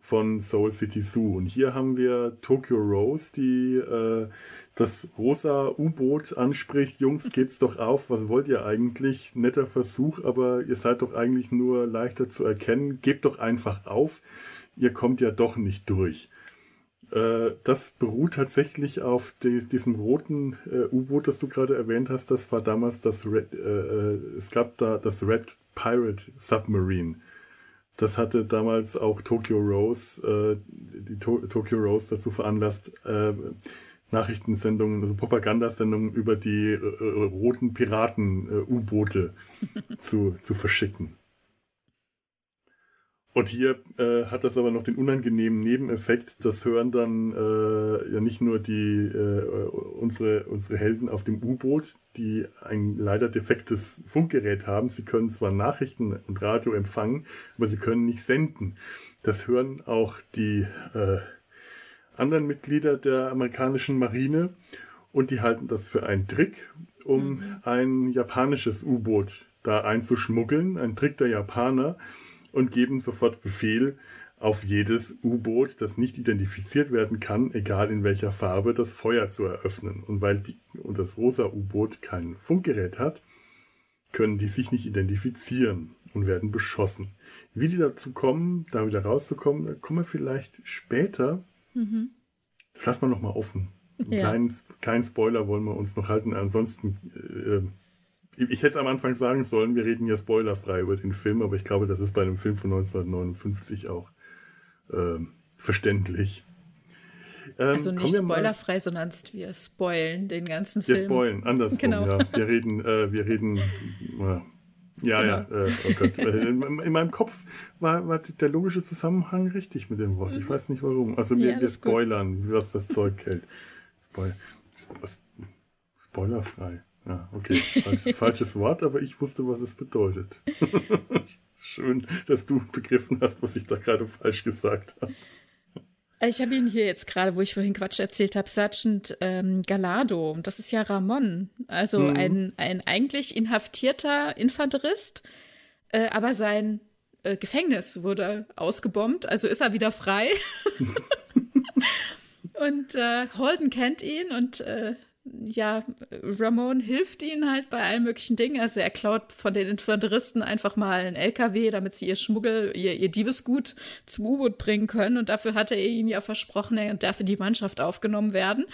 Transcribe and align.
von 0.07 0.41
Soul 0.41 0.71
City 0.71 1.03
Zoo. 1.03 1.37
Und 1.37 1.47
hier 1.47 1.75
haben 1.75 1.97
wir 1.97 2.39
Tokyo 2.41 2.77
Rose, 2.77 3.33
die 3.35 3.75
äh, 3.75 4.29
das 4.77 5.09
rosa 5.17 5.71
U-Boot 5.79 6.37
anspricht. 6.37 7.01
Jungs, 7.01 7.33
geht's 7.33 7.59
doch 7.59 7.79
auf. 7.79 8.11
Was 8.11 8.29
wollt 8.29 8.47
ihr 8.47 8.65
eigentlich? 8.65 9.35
Netter 9.35 9.67
Versuch, 9.67 10.23
aber 10.23 10.63
ihr 10.65 10.77
seid 10.77 11.01
doch 11.01 11.15
eigentlich 11.15 11.51
nur 11.51 11.87
leichter 11.87 12.29
zu 12.29 12.45
erkennen. 12.45 13.01
Gebt 13.01 13.25
doch 13.25 13.39
einfach 13.39 13.87
auf. 13.87 14.21
Ihr 14.77 14.93
kommt 14.93 15.23
ja 15.23 15.31
doch 15.31 15.57
nicht 15.57 15.89
durch. 15.89 16.29
Äh, 17.11 17.53
das 17.65 17.93
beruht 17.93 18.35
tatsächlich 18.35 19.01
auf 19.01 19.35
die, 19.43 19.67
diesem 19.67 19.95
roten 19.95 20.59
äh, 20.71 20.95
U-Boot, 20.95 21.27
das 21.27 21.39
du 21.39 21.49
gerade 21.49 21.75
erwähnt 21.75 22.11
hast. 22.11 22.31
Das 22.31 22.53
war 22.53 22.61
damals 22.61 23.01
das 23.01 23.25
Red, 23.25 23.55
äh, 23.55 23.57
äh 23.57 24.37
es 24.37 24.51
gab 24.51 24.77
da 24.77 24.99
das 24.99 25.27
Red 25.27 25.57
Pirate 25.75 26.23
Submarine. 26.37 27.15
Das 27.97 28.19
hatte 28.19 28.45
damals 28.45 28.95
auch 28.95 29.23
Tokyo 29.23 29.57
Rose, 29.57 30.61
die 30.69 31.19
to 31.19 31.39
Tokyo 31.47 31.79
Rose 31.79 32.15
dazu 32.15 32.31
veranlasst, 32.31 32.93
Nachrichtensendungen, 34.11 35.03
also 35.03 35.15
Propagandasendungen 35.15 36.13
über 36.13 36.37
die 36.37 36.73
äh, 36.73 36.79
roten 36.79 37.75
Piraten-U-Boote 37.75 39.35
äh, 39.91 39.97
zu, 39.99 40.37
zu 40.41 40.55
verschicken. 40.55 41.17
Und 43.37 43.49
hier 43.49 43.77
äh, 43.99 44.25
hat 44.31 44.45
das 44.45 44.57
aber 44.57 44.71
noch 44.71 44.83
den 44.83 44.97
unangenehmen 44.97 45.59
Nebeneffekt, 45.59 46.37
das 46.43 46.65
hören 46.65 46.91
dann 46.91 47.33
äh, 47.33 48.15
ja 48.15 48.21
nicht 48.21 48.41
nur 48.41 48.59
die 48.59 49.09
äh, 49.09 49.69
unsere, 50.01 50.45
unsere 50.45 50.79
Helden 50.79 51.11
auf 51.11 51.23
dem 51.23 51.43
U-Boot, 51.43 51.97
die 52.17 52.47
ein 52.63 52.97
leider 52.97 53.29
defektes 53.29 54.01
Funkgerät 54.07 54.67
haben. 54.67 54.89
Sie 54.89 55.05
können 55.05 55.29
zwar 55.29 55.51
Nachrichten 55.51 56.19
und 56.27 56.41
Radio 56.41 56.73
empfangen, 56.73 57.27
aber 57.59 57.67
sie 57.67 57.77
können 57.77 58.07
nicht 58.07 58.23
senden. 58.23 58.79
Das 59.23 59.47
hören 59.47 59.83
auch 59.85 60.15
die 60.35 60.67
äh, 60.95 61.19
anderen 62.17 62.47
Mitglieder 62.47 62.97
der 62.97 63.31
amerikanischen 63.31 63.99
Marine 63.99 64.55
und 65.13 65.31
die 65.31 65.41
halten 65.41 65.69
das 65.69 65.89
für 65.89 66.07
einen 66.07 66.29
Trick, 66.29 66.73
um 67.05 67.37
mhm. 67.37 67.57
ein 67.63 68.09
japanisches 68.11 68.85
U-Boot 68.85 69.47
da 69.63 69.83
einzuschmuggeln, 69.83 70.79
ein 70.79 70.97
Trick 70.97 71.17
der 71.17 71.29
Japaner 71.29 71.97
und 72.53 72.71
geben 72.71 73.01
sofort 73.01 73.43
Befehl, 73.43 73.99
auf 74.39 74.65
jedes 74.65 75.17
U-Boot, 75.23 75.81
das 75.81 75.97
nicht 75.97 76.19
identifiziert 76.19 76.93
werden 76.93 77.21
kann, 77.21 77.53
egal 77.55 77.91
in 77.91 78.05
welcher 78.05 78.33
Farbe, 78.33 78.75
das 78.75 78.93
Feuer 78.93 79.29
zu 79.29 79.45
eröffnen. 79.45 80.03
Und 80.03 80.21
weil 80.21 80.39
die, 80.41 80.59
und 80.83 80.99
das 80.99 81.17
rosa 81.17 81.47
U-Boot 81.47 82.03
kein 82.03 82.37
Funkgerät 82.43 82.99
hat, 82.99 83.23
können 84.13 84.39
die 84.39 84.49
sich 84.49 84.73
nicht 84.73 84.87
identifizieren 84.87 85.97
und 86.13 86.27
werden 86.27 86.51
beschossen. 86.51 87.09
Wie 87.55 87.69
die 87.69 87.79
dazu 87.79 88.13
kommen, 88.13 88.67
da 88.73 88.87
wieder 88.87 89.03
rauszukommen, 89.03 89.81
kommen 89.81 90.01
wir 90.01 90.05
vielleicht 90.05 90.61
später. 90.65 91.43
Mhm. 91.77 92.11
Das 92.75 92.87
lassen 92.87 93.03
wir 93.03 93.09
nochmal 93.09 93.33
offen. 93.33 93.69
Einen 93.99 94.13
ja. 94.13 94.19
kleinen, 94.21 94.55
kleinen 94.81 95.03
Spoiler 95.03 95.47
wollen 95.47 95.65
wir 95.65 95.77
uns 95.77 95.97
noch 95.97 96.09
halten. 96.09 96.35
Ansonsten, 96.35 97.71
äh, 98.37 98.43
ich 98.43 98.63
hätte 98.63 98.81
am 98.81 98.87
Anfang 98.87 99.15
sagen 99.15 99.45
sollen, 99.45 99.75
wir 99.75 99.85
reden 99.85 100.07
ja 100.07 100.17
spoilerfrei 100.17 100.81
über 100.81 100.97
den 100.97 101.13
Film, 101.13 101.43
aber 101.43 101.57
ich 101.57 101.65
glaube, 101.65 101.87
das 101.87 102.01
ist 102.01 102.13
bei 102.13 102.23
einem 102.23 102.37
Film 102.37 102.57
von 102.57 102.73
1959 102.73 103.89
auch 103.89 104.11
äh, 104.93 105.19
verständlich. 105.57 106.45
Ähm, 107.59 107.69
also 107.69 107.93
nicht 107.93 108.15
spoilerfrei, 108.15 108.81
sondern 108.81 109.11
wir 109.33 109.53
spoilen 109.55 110.29
den 110.29 110.45
ganzen 110.45 110.83
Film. 110.83 110.99
Wir 110.99 111.05
spoilen, 111.05 111.45
andersrum, 111.45 111.79
genau. 111.79 112.07
ja. 112.07 112.19
Wir 112.35 112.49
reden, 112.49 112.81
äh, 112.85 113.13
wir 113.13 113.27
reden, 113.27 113.59
äh, 115.03 115.07
ja, 115.07 115.45
genau. 115.45 115.59
ja, 115.59 115.65
äh, 115.65 115.73
oh 115.89 115.93
Gott. 115.99 116.19
Äh, 116.19 116.49
in, 116.49 116.63
in, 116.63 116.93
meinem 116.93 117.11
Kopf 117.11 117.45
war, 117.81 118.07
war 118.09 118.19
der 118.19 118.49
logische 118.49 118.83
Zusammenhang 118.83 119.49
richtig 119.49 119.91
mit 119.91 120.01
dem 120.01 120.17
Wort. 120.17 120.35
Ich 120.35 120.45
mhm. 120.45 120.49
weiß 120.49 120.69
nicht 120.69 120.83
warum. 120.83 121.19
Also 121.19 121.37
wir, 121.37 121.53
ja, 121.53 121.61
wir 121.61 121.69
spoilern, 121.69 122.43
gut. 122.43 122.53
was 122.53 122.73
das 122.73 122.89
Zeug 122.89 123.25
hält. 123.27 123.47
Spoil 124.03 124.35
Spoilerfrei. 125.99 126.83
Ja, 127.07 127.29
okay. 127.33 127.55
Falsches, 127.55 128.17
falsches 128.17 128.57
Wort, 128.57 128.83
aber 128.83 129.01
ich 129.01 129.21
wusste, 129.21 129.47
was 129.47 129.61
es 129.61 129.75
bedeutet. 129.75 130.41
Schön, 131.59 132.07
dass 132.27 132.47
du 132.47 132.61
begriffen 132.73 133.19
hast, 133.21 133.43
was 133.43 133.57
ich 133.57 133.67
da 133.67 133.77
gerade 133.77 134.07
falsch 134.07 134.45
gesagt 134.45 134.97
habe. 135.01 135.13
Ich 136.21 136.41
habe 136.41 136.55
ihn 136.55 136.67
hier 136.67 136.87
jetzt 136.87 137.07
gerade, 137.07 137.37
wo 137.37 137.43
ich 137.43 137.55
vorhin 137.55 137.75
Quatsch 137.75 138.01
erzählt 138.01 138.37
habe, 138.37 138.49
Sergeant 138.49 139.17
ähm, 139.21 139.63
Galado. 139.63 140.37
Das 140.43 140.59
ist 140.59 140.73
ja 140.73 140.83
Ramon. 140.83 141.51
Also 141.67 142.01
mhm. 142.01 142.17
ein, 142.17 142.53
ein 142.57 142.83
eigentlich 142.87 143.37
inhaftierter 143.37 144.37
Infanterist, 144.37 145.23
äh, 145.91 146.09
aber 146.09 146.33
sein 146.33 146.81
äh, 147.23 147.37
Gefängnis 147.37 148.03
wurde 148.03 148.47
ausgebombt, 148.57 149.29
also 149.29 149.47
ist 149.47 149.61
er 149.61 149.75
wieder 149.75 149.93
frei. 149.93 150.29
und 152.55 152.95
äh, 152.95 153.29
Holden 153.37 153.69
kennt 153.69 154.03
ihn 154.03 154.31
und 154.31 154.61
äh, 154.61 154.95
ja, 155.43 155.85
Ramon 156.23 156.81
hilft 156.81 157.23
ihnen 157.23 157.51
halt 157.51 157.71
bei 157.71 157.83
allen 157.83 158.05
möglichen 158.05 158.37
Dingen. 158.37 158.61
Also 158.61 158.81
er 158.81 158.91
klaut 158.91 159.33
von 159.33 159.55
den 159.55 159.69
Infanteristen 159.69 160.43
einfach 160.43 160.77
mal 160.77 161.01
einen 161.01 161.17
LKW, 161.17 161.71
damit 161.71 161.95
sie 161.95 162.09
ihr 162.09 162.17
Schmuggel, 162.17 162.73
ihr, 162.75 162.95
ihr 162.95 163.09
Diebesgut 163.09 163.75
zum 164.07 164.27
U-Boot 164.27 164.59
bringen 164.59 164.87
können. 164.87 165.17
Und 165.17 165.29
dafür 165.29 165.55
hatte 165.55 165.75
er 165.75 165.87
ihnen 165.87 166.09
ja 166.09 166.21
versprochen, 166.21 166.79
er 166.79 166.95
darf 166.95 167.21
in 167.21 167.27
die 167.27 167.37
Mannschaft 167.37 167.81
aufgenommen 167.81 168.33
werden. 168.33 168.65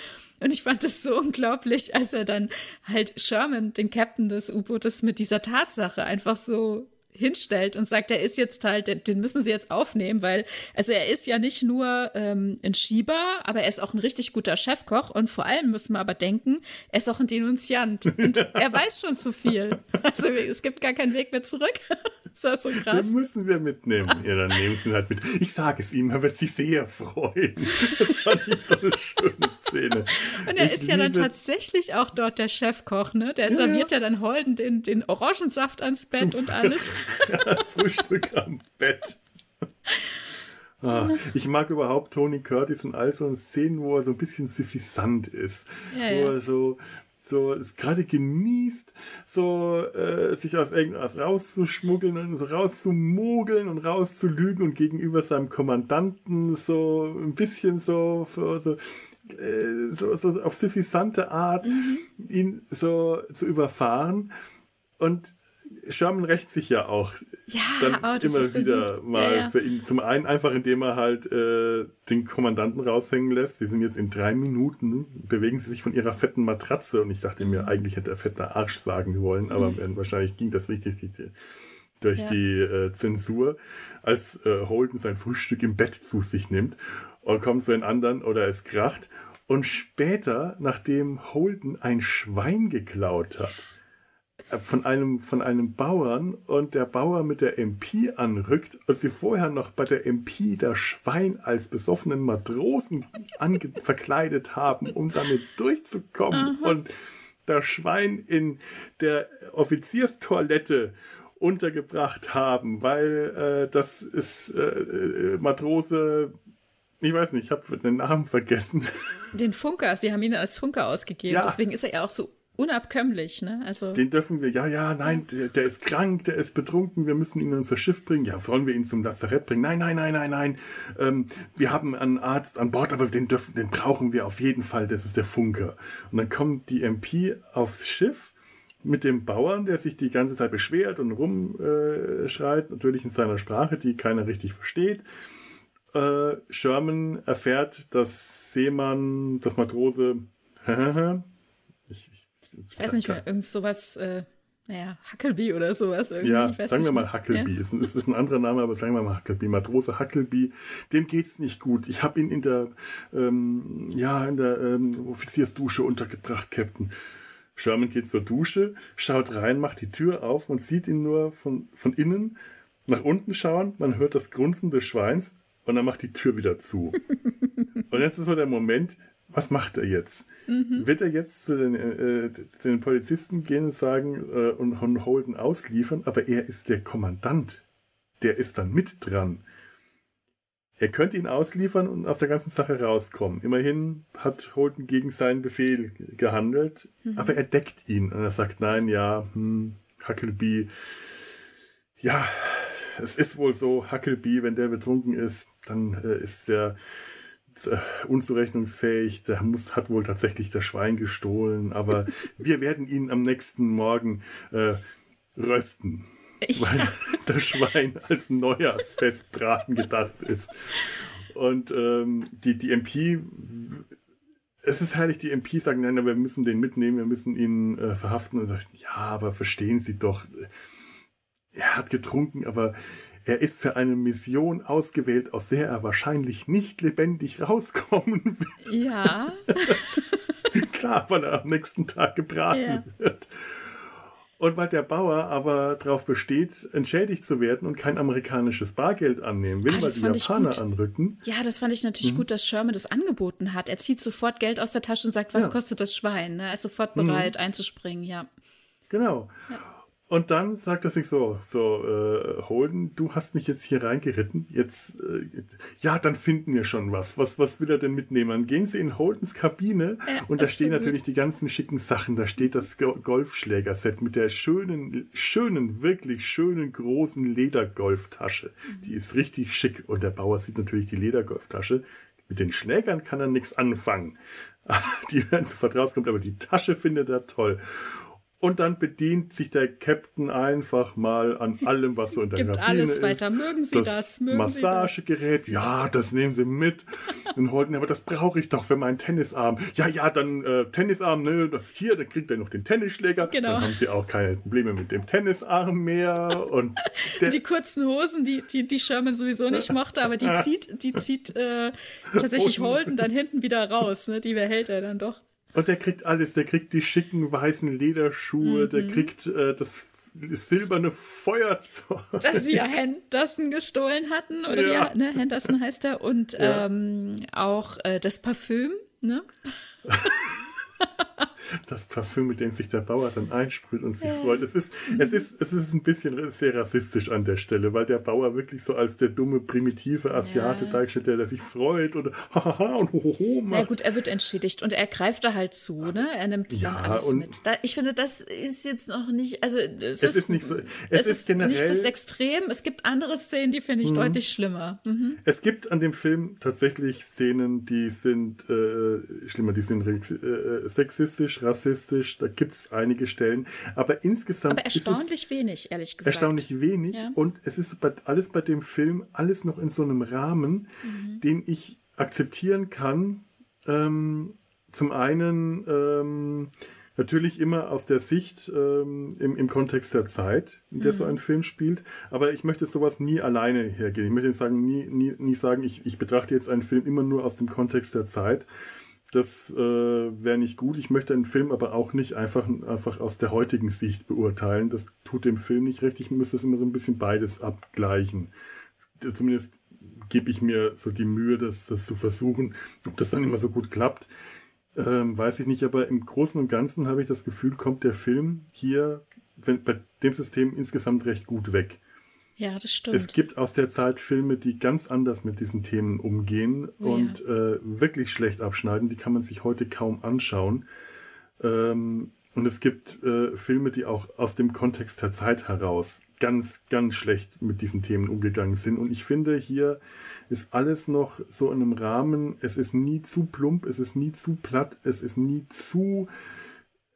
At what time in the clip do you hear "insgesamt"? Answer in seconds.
364.05-364.53, 410.57-411.05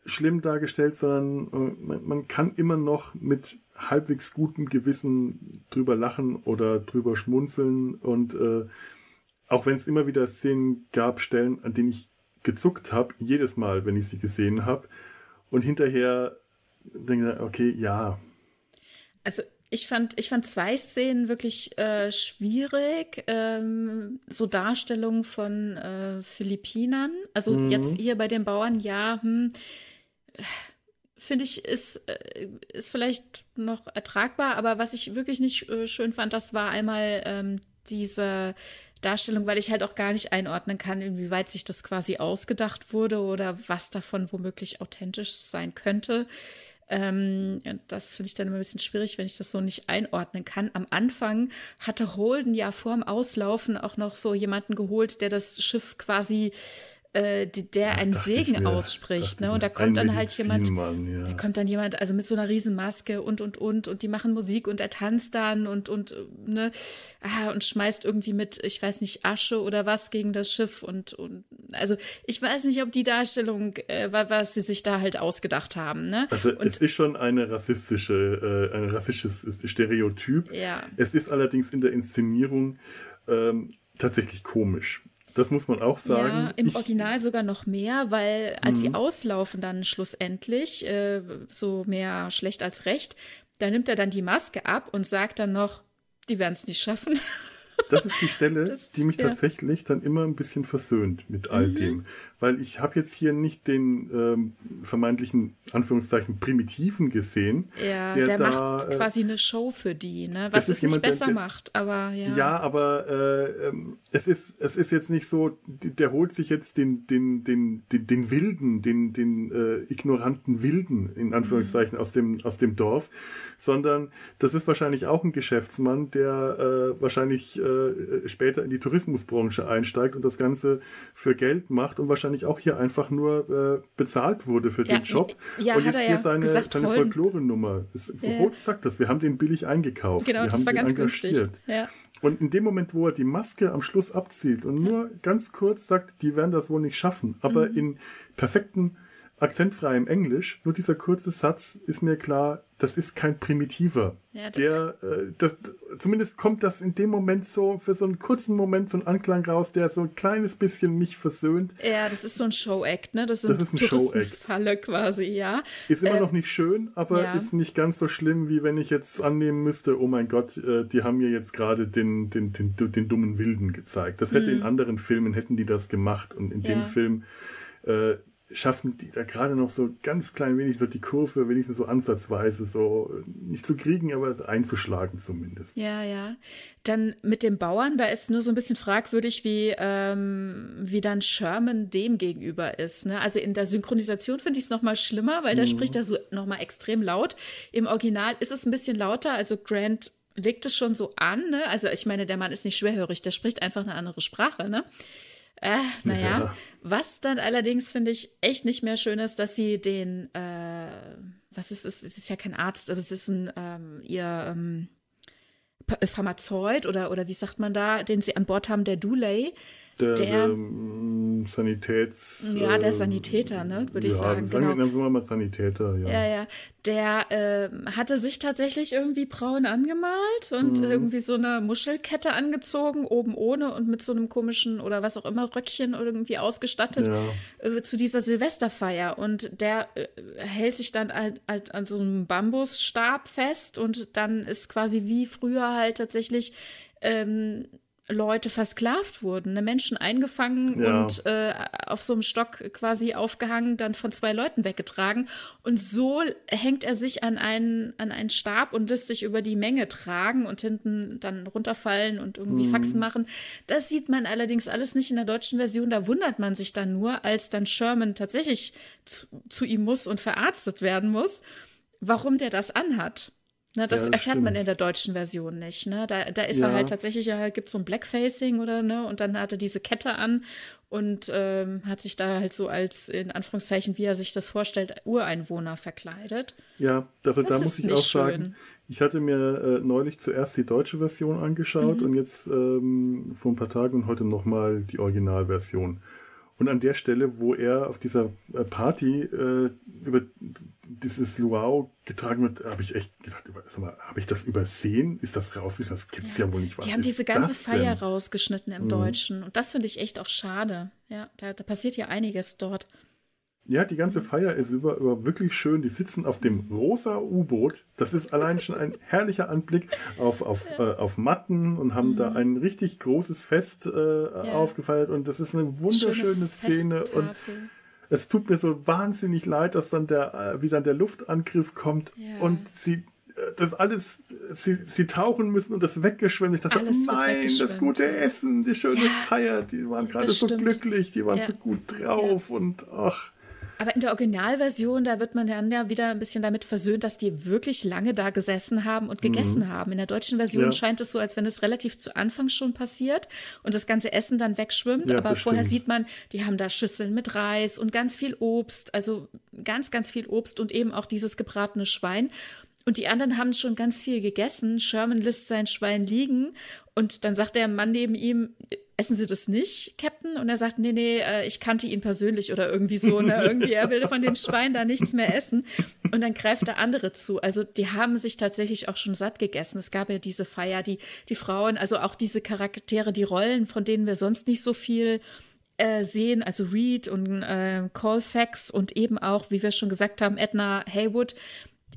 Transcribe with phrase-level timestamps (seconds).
[0.07, 6.37] schlimm dargestellt, sondern äh, man, man, kann immer noch mit halbwegs gutem Gewissen drüber lachen
[6.37, 8.65] oder drüber schmunzeln und äh,
[9.49, 12.09] auch wenn es immer wieder Szenen gab, Stellen, an denen ich
[12.43, 14.89] gezuckt habe, jedes Mal, wenn ich sie gesehen habe
[15.51, 16.37] und hinterher
[16.85, 18.19] denke, okay, ja.
[19.25, 23.25] Also ich fand, ich fand zwei Szenen wirklich äh, schwierig.
[23.27, 27.13] Ähm, so Darstellungen von äh, Philippinern.
[27.35, 27.71] Also mhm.
[27.71, 29.53] jetzt hier bei den Bauern, ja, hm,
[31.17, 34.57] finde ich, ist, äh, ist vielleicht noch ertragbar.
[34.57, 38.55] Aber was ich wirklich nicht äh, schön fand, das war einmal ähm, diese
[39.01, 43.21] Darstellung, weil ich halt auch gar nicht einordnen kann, inwieweit sich das quasi ausgedacht wurde
[43.21, 46.27] oder was davon womöglich authentisch sein könnte.
[46.89, 47.59] Ähm,
[47.89, 50.71] das finde ich dann immer ein bisschen schwierig, wenn ich das so nicht einordnen kann.
[50.73, 55.63] Am Anfang hatte Holden ja vor dem Auslaufen auch noch so jemanden geholt, der das
[55.63, 56.53] Schiff quasi
[57.17, 59.51] äh, der einen Segen mir, ausspricht, ne?
[59.51, 61.23] Und da kommt dann halt jemand, ja.
[61.25, 64.35] da kommt dann jemand, also mit so einer Riesenmaske und und und und die machen
[64.35, 66.15] Musik und er tanzt dann und und
[66.47, 66.71] ne
[67.23, 71.15] ah, und schmeißt irgendwie mit, ich weiß nicht Asche oder was gegen das Schiff und
[71.15, 71.97] und also
[72.27, 76.27] ich weiß nicht, ob die Darstellung, äh, was sie sich da halt ausgedacht haben, ne?
[76.31, 80.53] Also und, es ist schon eine rassistische, äh, ein rassistisches Stereotyp.
[80.53, 80.83] Ja.
[80.97, 82.79] Es ist allerdings in der Inszenierung
[83.27, 85.03] ähm, tatsächlich komisch.
[85.37, 86.47] Das muss man auch sagen.
[86.47, 88.95] Ja, im ich, Original sogar noch mehr, weil als sie mhm.
[88.95, 93.17] auslaufen dann schlussendlich, äh, so mehr schlecht als recht,
[93.59, 95.83] da nimmt er dann die Maske ab und sagt dann noch,
[96.29, 97.19] die werden es nicht schaffen.
[97.91, 99.29] Das ist die Stelle, das, die mich ja.
[99.29, 101.75] tatsächlich dann immer ein bisschen versöhnt mit all mhm.
[101.75, 102.07] dem
[102.39, 104.53] weil ich habe jetzt hier nicht den ähm,
[104.83, 107.71] vermeintlichen Anführungszeichen Primitiven gesehen.
[107.83, 110.49] Ja, der, der da, macht äh, quasi eine Show für die, ne?
[110.53, 112.37] was es jemand, nicht besser der, der, macht, aber ja.
[112.37, 116.77] Ja, aber äh, ähm, es ist es ist jetzt nicht so, der holt sich jetzt
[116.77, 122.01] den den den den, den wilden, den den äh, ignoranten Wilden in Anführungszeichen mhm.
[122.01, 123.09] aus dem aus dem Dorf,
[123.57, 129.69] sondern das ist wahrscheinlich auch ein Geschäftsmann, der äh, wahrscheinlich äh, später in die Tourismusbranche
[129.69, 130.81] einsteigt und das Ganze
[131.15, 135.03] für Geld macht und wahrscheinlich auch hier einfach nur äh, bezahlt wurde für ja, den
[135.03, 135.35] Job.
[135.59, 137.85] Ja, und jetzt hier ja seine, gesagt, seine Folklore-Nummer.
[138.23, 138.51] Ja.
[138.59, 140.27] sagt das, wir haben den billig eingekauft.
[140.27, 141.49] Genau, wir das war ganz günstig.
[141.67, 141.89] Ja.
[142.23, 145.87] Und in dem Moment, wo er die Maske am Schluss abzieht und nur ganz kurz
[145.87, 147.77] sagt, die werden das wohl nicht schaffen, aber mhm.
[147.77, 147.99] in
[148.37, 148.97] perfekten
[149.39, 154.17] akzentfreiem Englisch, nur dieser kurze Satz ist mir klar, das ist kein Primitiver.
[154.33, 155.57] Ja, der, äh, das,
[155.99, 159.45] zumindest kommt das in dem Moment so, für so einen kurzen Moment so ein Anklang
[159.45, 161.75] raus, der so ein kleines bisschen mich versöhnt.
[161.83, 163.27] Ja, das ist so ein Show-Act, ne?
[163.27, 165.63] Das ist, das ein, ist ein Touristenfalle quasi, ja.
[165.89, 167.33] Ist immer äh, noch nicht schön, aber ja.
[167.35, 170.85] ist nicht ganz so schlimm, wie wenn ich jetzt annehmen müsste, oh mein Gott, äh,
[170.85, 174.23] die haben mir jetzt gerade den, den, den, den, dummen Wilden gezeigt.
[174.23, 174.59] Das hätte mhm.
[174.59, 176.75] in anderen Filmen, hätten die das gemacht und in ja.
[176.75, 177.25] dem Film
[177.85, 178.17] äh,
[178.53, 182.65] schaffen die da gerade noch so ganz klein wenig so die Kurve, wenigstens so ansatzweise
[182.65, 185.77] so nicht zu kriegen, aber einzuschlagen zumindest.
[185.77, 186.37] Ja, ja.
[186.85, 191.23] Dann mit dem Bauern, da ist nur so ein bisschen fragwürdig, wie, ähm, wie dann
[191.23, 193.07] Sherman dem gegenüber ist.
[193.07, 193.21] Ne?
[193.21, 195.67] Also in der Synchronisation finde ich es nochmal schlimmer, weil da mhm.
[195.67, 197.35] spricht er so nochmal extrem laut.
[197.73, 201.67] Im Original ist es ein bisschen lauter, also Grant legt es schon so an, ne?
[201.69, 204.85] Also ich meine, der Mann ist nicht schwerhörig, der spricht einfach eine andere Sprache, ne?
[205.63, 206.39] Äh, naja.
[206.39, 206.57] Ja.
[206.83, 211.17] Was dann allerdings, finde ich, echt nicht mehr schön ist, dass sie den, äh,
[211.51, 212.05] was ist es?
[212.05, 214.89] Es ist ja kein Arzt, aber es ist ein, ähm, ihr ähm,
[216.05, 219.55] Pharmazeut oder, oder wie sagt man da, den sie an Bord haben, der Dooley,
[219.99, 222.55] der, der ähm, Sanitäts.
[222.55, 224.47] Ja, der Sanitäter, ne, würde ich ja, sagen.
[224.47, 224.93] Sagen genau.
[224.93, 226.09] wir mal Sanitäter, ja.
[226.09, 226.47] Ja, ja.
[226.85, 230.85] Der äh, hatte sich tatsächlich irgendwie braun angemalt und mhm.
[230.85, 235.25] irgendwie so eine Muschelkette angezogen, oben ohne und mit so einem komischen oder was auch
[235.25, 237.69] immer Röckchen irgendwie ausgestattet ja.
[237.69, 239.19] äh, zu dieser Silvesterfeier.
[239.19, 244.45] Und der äh, hält sich dann halt, halt an so einem Bambusstab fest und dann
[244.47, 246.53] ist quasi wie früher halt tatsächlich
[247.01, 247.67] ähm,
[248.09, 249.63] Leute versklavt wurden, ne?
[249.63, 251.03] Menschen eingefangen ja.
[251.03, 251.55] und äh,
[251.87, 255.29] auf so einem Stock quasi aufgehangen, dann von zwei Leuten weggetragen.
[255.65, 259.57] Und so hängt er sich an einen, an einen Stab und lässt sich über die
[259.57, 262.71] Menge tragen und hinten dann runterfallen und irgendwie mhm.
[262.71, 263.27] Faxen machen.
[263.67, 265.91] Das sieht man allerdings alles nicht in der deutschen Version.
[265.91, 270.21] Da wundert man sich dann nur, als dann Sherman tatsächlich zu, zu ihm muss und
[270.21, 271.43] verarztet werden muss,
[272.01, 273.33] warum der das anhat.
[273.77, 274.45] Ne, das, ja, das erfährt stimmt.
[274.45, 275.87] man in der deutschen Version nicht.
[275.87, 276.07] Ne?
[276.07, 276.69] Da, da ist ja.
[276.69, 279.81] er halt tatsächlich, ja, gibt so ein Blackfacing oder ne, und dann hat er diese
[279.81, 280.45] Kette an
[280.89, 284.95] und ähm, hat sich da halt so als, in Anführungszeichen, wie er sich das vorstellt,
[285.05, 286.55] Ureinwohner verkleidet.
[286.79, 288.21] Ja, also das da muss ich auch schön.
[288.21, 288.57] sagen,
[288.89, 292.07] ich hatte mir äh, neulich zuerst die deutsche Version angeschaut mhm.
[292.07, 296.01] und jetzt ähm, vor ein paar Tagen und heute nochmal die Originalversion.
[296.59, 299.71] Und an der Stelle, wo er auf dieser äh, Party äh,
[300.03, 300.23] über
[300.83, 303.45] dieses Luau getragen wird, habe ich echt gedacht,
[303.77, 305.19] habe ich das übersehen?
[305.21, 305.97] Ist das rausgeschnitten?
[305.97, 306.79] Das gibt's ja, ja wohl nicht.
[306.79, 308.05] Was Die haben diese ganze Feier denn?
[308.05, 308.89] rausgeschnitten im mhm.
[308.89, 309.43] Deutschen.
[309.43, 310.91] Und das finde ich echt auch schade.
[311.09, 312.87] Ja, da, da passiert ja einiges dort.
[313.69, 315.83] Ja, die ganze Feier ist über, über wirklich schön.
[315.83, 317.85] Die sitzen auf dem rosa U-Boot.
[317.97, 319.89] Das ist allein schon ein herrlicher Anblick
[320.19, 320.93] auf, auf, ja.
[320.93, 322.17] äh, auf Matten und haben mhm.
[322.17, 324.55] da ein richtig großes Fest äh, ja.
[324.55, 325.11] aufgefeiert.
[325.11, 327.05] Und das ist eine wunderschöne Szene.
[327.13, 327.31] Und
[328.09, 332.13] es tut mir so wahnsinnig leid, dass dann der, äh, wie dann der Luftangriff kommt
[332.17, 332.39] ja.
[332.41, 333.05] und sie
[333.37, 334.19] äh, das alles,
[334.53, 336.55] sie, sie tauchen müssen und das weggeschwemmt.
[336.55, 340.47] Ich dachte, alles nein, das gute Essen, die schöne ja, Feier, die waren gerade so
[340.47, 341.47] glücklich, die waren ja.
[341.47, 343.33] so gut drauf und ach.
[343.79, 347.19] Aber in der Originalversion, da wird man dann ja wieder ein bisschen damit versöhnt, dass
[347.19, 349.69] die wirklich lange da gesessen haben und gegessen mhm.
[349.69, 349.93] haben.
[349.93, 350.73] In der deutschen Version ja.
[350.73, 353.29] scheint es so, als wenn es relativ zu Anfang schon passiert
[353.63, 355.11] und das ganze Essen dann wegschwimmt.
[355.11, 358.95] Ja, Aber vorher sieht man, die haben da Schüsseln mit Reis und ganz viel Obst,
[358.95, 359.29] also
[359.63, 362.31] ganz, ganz viel Obst und eben auch dieses gebratene Schwein.
[362.87, 364.79] Und die anderen haben schon ganz viel gegessen.
[364.79, 366.55] Sherman lässt sein Schwein liegen
[366.95, 368.55] und dann sagt der Mann neben ihm,
[368.99, 370.37] essen Sie das nicht, Captain?
[370.39, 373.21] Und er sagt, nee, nee, äh, ich kannte ihn persönlich oder irgendwie so.
[373.21, 373.43] Ne?
[373.45, 375.67] Irgendwie, er will von den Schweinen da nichts mehr essen.
[376.13, 377.41] Und dann greift der andere zu.
[377.41, 379.79] Also die haben sich tatsächlich auch schon satt gegessen.
[379.79, 380.99] Es gab ja diese Feier, die,
[381.29, 385.21] die Frauen, also auch diese Charaktere, die Rollen, von denen wir sonst nicht so viel
[385.77, 390.39] äh, sehen, also Reed und äh, Colfax und eben auch, wie wir schon gesagt haben,
[390.39, 391.35] Edna Haywood,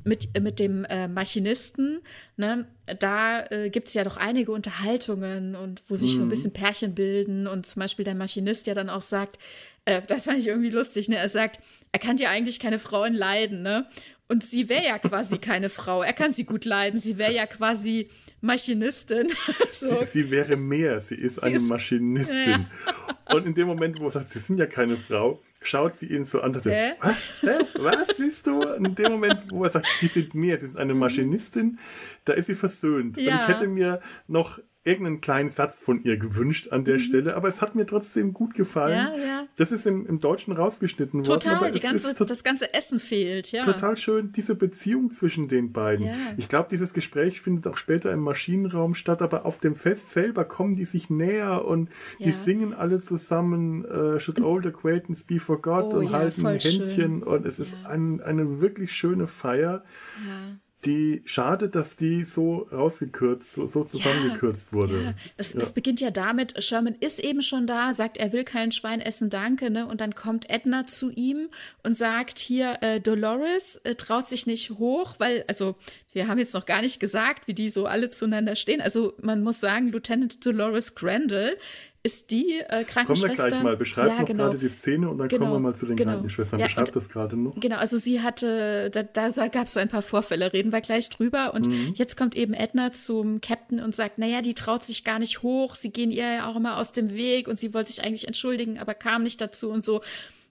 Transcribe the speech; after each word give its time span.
mit, 0.03 0.39
mit 0.41 0.59
dem 0.59 0.85
äh, 0.85 1.07
Maschinisten, 1.07 1.99
ne, 2.38 2.67
da 2.99 3.45
äh, 3.47 3.69
gibt 3.69 3.89
es 3.89 3.93
ja 3.93 4.03
doch 4.03 4.17
einige 4.17 4.51
Unterhaltungen 4.51 5.55
und 5.55 5.81
wo 5.88 5.95
sich 5.95 6.11
mhm. 6.11 6.15
so 6.15 6.21
ein 6.21 6.26
mhm. 6.26 6.30
bisschen 6.30 6.53
Pärchen 6.53 6.95
bilden 6.95 7.47
und 7.47 7.65
zum 7.65 7.81
Beispiel 7.81 8.05
der 8.05 8.15
Maschinist 8.15 8.67
ja 8.67 8.73
dann 8.73 8.89
auch 8.89 9.01
sagt, 9.01 9.38
äh, 9.85 10.01
das 10.07 10.26
fand 10.26 10.39
ich 10.39 10.47
irgendwie 10.47 10.69
lustig, 10.69 11.09
ne, 11.09 11.17
er 11.17 11.30
sagt, 11.30 11.59
er 11.91 11.99
kann 11.99 12.17
ja 12.17 12.30
eigentlich 12.30 12.59
keine 12.59 12.80
Frauen 12.80 13.13
leiden, 13.13 13.61
ne, 13.61 13.88
und 14.27 14.43
sie 14.43 14.69
wäre 14.69 14.85
ja 14.85 14.99
quasi 14.99 15.39
keine 15.39 15.69
Frau, 15.69 16.03
er 16.03 16.13
kann 16.13 16.31
sie 16.31 16.45
gut 16.45 16.65
leiden, 16.65 16.99
sie 16.99 17.17
wäre 17.17 17.34
ja 17.34 17.45
quasi 17.47 18.09
Maschinistin. 18.41 19.28
so. 19.72 19.99
sie, 19.99 20.06
sie, 20.06 20.32
wäre 20.32 20.56
mehr, 20.56 20.99
sie 20.99 21.16
ist 21.16 21.36
sie 21.36 21.44
eine 21.44 21.56
ist, 21.56 21.70
Maschinistin. 21.70 22.68
Ja. 22.86 23.36
Und 23.36 23.45
in 23.45 23.53
dem 23.53 23.68
Moment, 23.68 23.99
wo 23.99 24.06
er 24.06 24.11
sagt, 24.11 24.30
sie 24.30 24.40
sind 24.40 24.57
ja 24.57 24.66
keine 24.66 24.95
Frau, 24.95 25.41
schaut 25.61 25.95
sie 25.95 26.07
ihn 26.07 26.24
so 26.24 26.41
an 26.41 26.56
und 26.56 26.64
sagt, 26.64 26.76
was? 27.02 27.34
Hä? 27.41 27.66
Was 27.80 28.18
willst 28.18 28.48
du? 28.48 28.61
Und 28.61 28.88
in 28.88 28.95
dem 28.95 29.11
Moment, 29.11 29.44
wo 29.52 29.64
er 29.64 29.70
sagt, 29.70 29.88
sie 29.99 30.07
sind 30.07 30.34
mehr, 30.34 30.57
sie 30.57 30.68
ist 30.68 30.78
eine 30.78 30.94
mhm. 30.94 30.99
Maschinistin, 31.02 31.80
da 32.26 32.34
ist 32.34 32.48
sie 32.48 32.56
versöhnt. 32.56 33.18
Ja. 33.18 33.34
Und 33.34 33.41
ich 33.41 33.48
hätte 33.48 33.68
mir 33.68 34.02
noch 34.28 34.60
irgendeinen 34.85 35.19
kleinen 35.19 35.49
Satz 35.49 35.77
von 35.77 36.01
ihr 36.03 36.18
gewünscht 36.18 36.69
an 36.72 36.85
der 36.85 36.95
mhm. 36.95 36.99
Stelle, 36.99 37.35
aber 37.35 37.49
es 37.49 37.61
hat 37.61 37.76
mir 37.76 37.85
trotzdem 37.85 38.34
gut 38.34 38.53
gefallen. 38.53 39.14
Ja, 39.18 39.26
ja. 39.26 39.47
Das 39.57 39.73
ist 39.73 39.85
im, 39.85 40.06
im 40.06 40.19
Deutschen 40.19 40.53
rausgeschnitten 40.53 41.23
total, 41.23 41.60
worden. 41.60 41.73
Total, 41.73 42.26
das 42.26 42.43
ganze 42.43 42.73
Essen 42.73 42.99
fehlt, 43.01 43.51
ja. 43.51 43.65
Total 43.65 43.97
schön, 43.97 44.31
diese 44.31 44.56
Beziehung 44.56 45.11
zwischen 45.11 45.49
den 45.49 45.73
beiden. 45.73 46.06
Ja. 46.06 46.14
Ich 46.38 46.47
glaube, 46.47 46.69
dieses 46.72 46.93
Gespräch 46.93 47.41
findet 47.41 47.68
auch 47.68 47.76
später 47.76 48.14
im 48.14 48.22
Maschinenraum 48.22 48.95
statt, 48.95 49.22
aber 49.22 49.45
auf 49.45 49.60
dem 49.60 49.76
Fest 49.76 50.11
selber 50.11 50.45
kommen 50.45 50.76
die 50.76 50.85
sich 50.85 51.10
näher 51.10 51.65
und 51.65 51.89
die 52.19 52.31
singen 52.31 52.73
alle 52.73 52.99
zusammen 52.99 53.85
uh, 53.85 54.18
Should 54.19 54.39
Old 54.39 54.65
Acquaintance 54.65 55.26
Be 55.26 55.39
Forgot 55.39 55.93
oh, 55.93 55.97
und 55.97 56.11
halten 56.11 56.47
Händchen 56.47 56.89
schön. 56.89 57.23
und 57.23 57.45
es 57.45 57.60
ist 57.60 57.76
ein, 57.84 58.22
eine 58.22 58.61
wirklich 58.61 58.93
schöne 58.93 59.27
Feier. 59.27 59.84
Ja 60.26 60.57
die 60.85 61.22
schade, 61.26 61.68
dass 61.68 61.95
die 61.97 62.23
so 62.23 62.68
rausgekürzt, 62.72 63.53
so, 63.53 63.68
so 63.68 63.84
zusammengekürzt 63.84 64.69
ja, 64.72 64.77
wurde. 64.77 65.03
Ja. 65.03 65.14
Es, 65.38 65.53
ja. 65.53 65.60
es, 65.60 65.73
beginnt 65.73 65.99
ja 65.99 66.10
damit, 66.10 66.64
Sherman 66.64 66.95
ist 66.99 67.19
eben 67.19 67.41
schon 67.41 67.68
da, 67.68 67.93
sagt, 67.93 68.18
er 68.18 68.31
will 68.31 68.45
kein 68.45 68.72
Schwein 68.72 69.01
essen, 69.01 69.30
danke, 69.30 69.69
ne? 69.69 69.85
Und 69.85 69.99
dann 69.99 70.15
kommt 70.15 70.49
Edna 70.49 70.88
zu 70.88 71.11
ihm 71.11 71.49
und 71.84 71.95
sagt 71.95 72.39
hier, 72.39 72.77
äh, 72.81 73.01
Dolores 73.01 73.77
äh, 73.84 73.95
traut 73.95 74.26
sich 74.26 74.47
nicht 74.47 74.69
hoch, 74.72 75.15
weil, 75.19 75.43
also 75.47 75.76
wir 76.14 76.27
haben 76.27 76.39
jetzt 76.39 76.53
noch 76.53 76.65
gar 76.65 76.81
nicht 76.81 76.99
gesagt, 76.99 77.47
wie 77.47 77.53
die 77.53 77.69
so 77.69 77.85
alle 77.85 78.10
zueinander 78.10 78.56
stehen. 78.56 78.81
Also 78.81 79.14
man 79.22 79.43
muss 79.43 79.60
sagen, 79.60 79.91
Lieutenant 79.91 80.45
Dolores 80.45 80.95
Grendel 80.95 81.57
ist 82.01 82.31
die 82.31 82.59
äh, 82.59 82.85
Krankenschwester. 82.85 83.27
Kommen 83.27 83.38
wir 83.38 83.47
gleich 83.49 83.63
mal. 83.63 83.77
Beschreib 83.77 84.07
ja, 84.07 84.19
noch 84.19 84.26
genau. 84.26 84.43
gerade 84.45 84.57
die 84.57 84.69
Szene 84.69 85.09
und 85.09 85.17
dann 85.17 85.27
genau, 85.27 85.45
kommen 85.45 85.55
wir 85.55 85.59
mal 85.69 85.76
zu 85.76 85.85
den 85.85 85.97
genau. 85.97 86.13
Krankenschwestern. 86.13 86.61
Beschreib 86.61 86.88
ja, 86.88 86.93
das 86.93 87.09
gerade 87.09 87.35
noch. 87.35 87.59
Genau, 87.59 87.76
also 87.76 87.97
sie 87.97 88.21
hatte, 88.21 88.89
da, 88.89 89.03
da 89.03 89.47
gab 89.47 89.67
es 89.67 89.73
so 89.73 89.80
ein 89.80 89.89
paar 89.89 90.01
Vorfälle, 90.01 90.53
reden 90.53 90.71
wir 90.71 90.81
gleich 90.81 91.09
drüber. 91.09 91.53
Und 91.53 91.67
mhm. 91.67 91.93
jetzt 91.95 92.15
kommt 92.15 92.35
eben 92.35 92.53
Edna 92.53 92.93
zum 92.93 93.41
Captain 93.41 93.81
und 93.81 93.93
sagt, 93.93 94.17
naja, 94.17 94.41
die 94.41 94.53
traut 94.53 94.84
sich 94.84 95.03
gar 95.03 95.19
nicht 95.19 95.43
hoch, 95.43 95.76
sie 95.76 95.91
gehen 95.91 96.11
ihr 96.11 96.31
ja 96.31 96.49
auch 96.49 96.55
immer 96.55 96.77
aus 96.77 96.93
dem 96.93 97.13
Weg 97.13 97.47
und 97.47 97.59
sie 97.59 97.73
wollte 97.73 97.91
sich 97.91 98.03
eigentlich 98.03 98.27
entschuldigen, 98.27 98.80
aber 98.80 98.93
kam 98.93 99.23
nicht 99.23 99.41
dazu 99.41 99.69
und 99.69 99.84
so. 99.84 100.01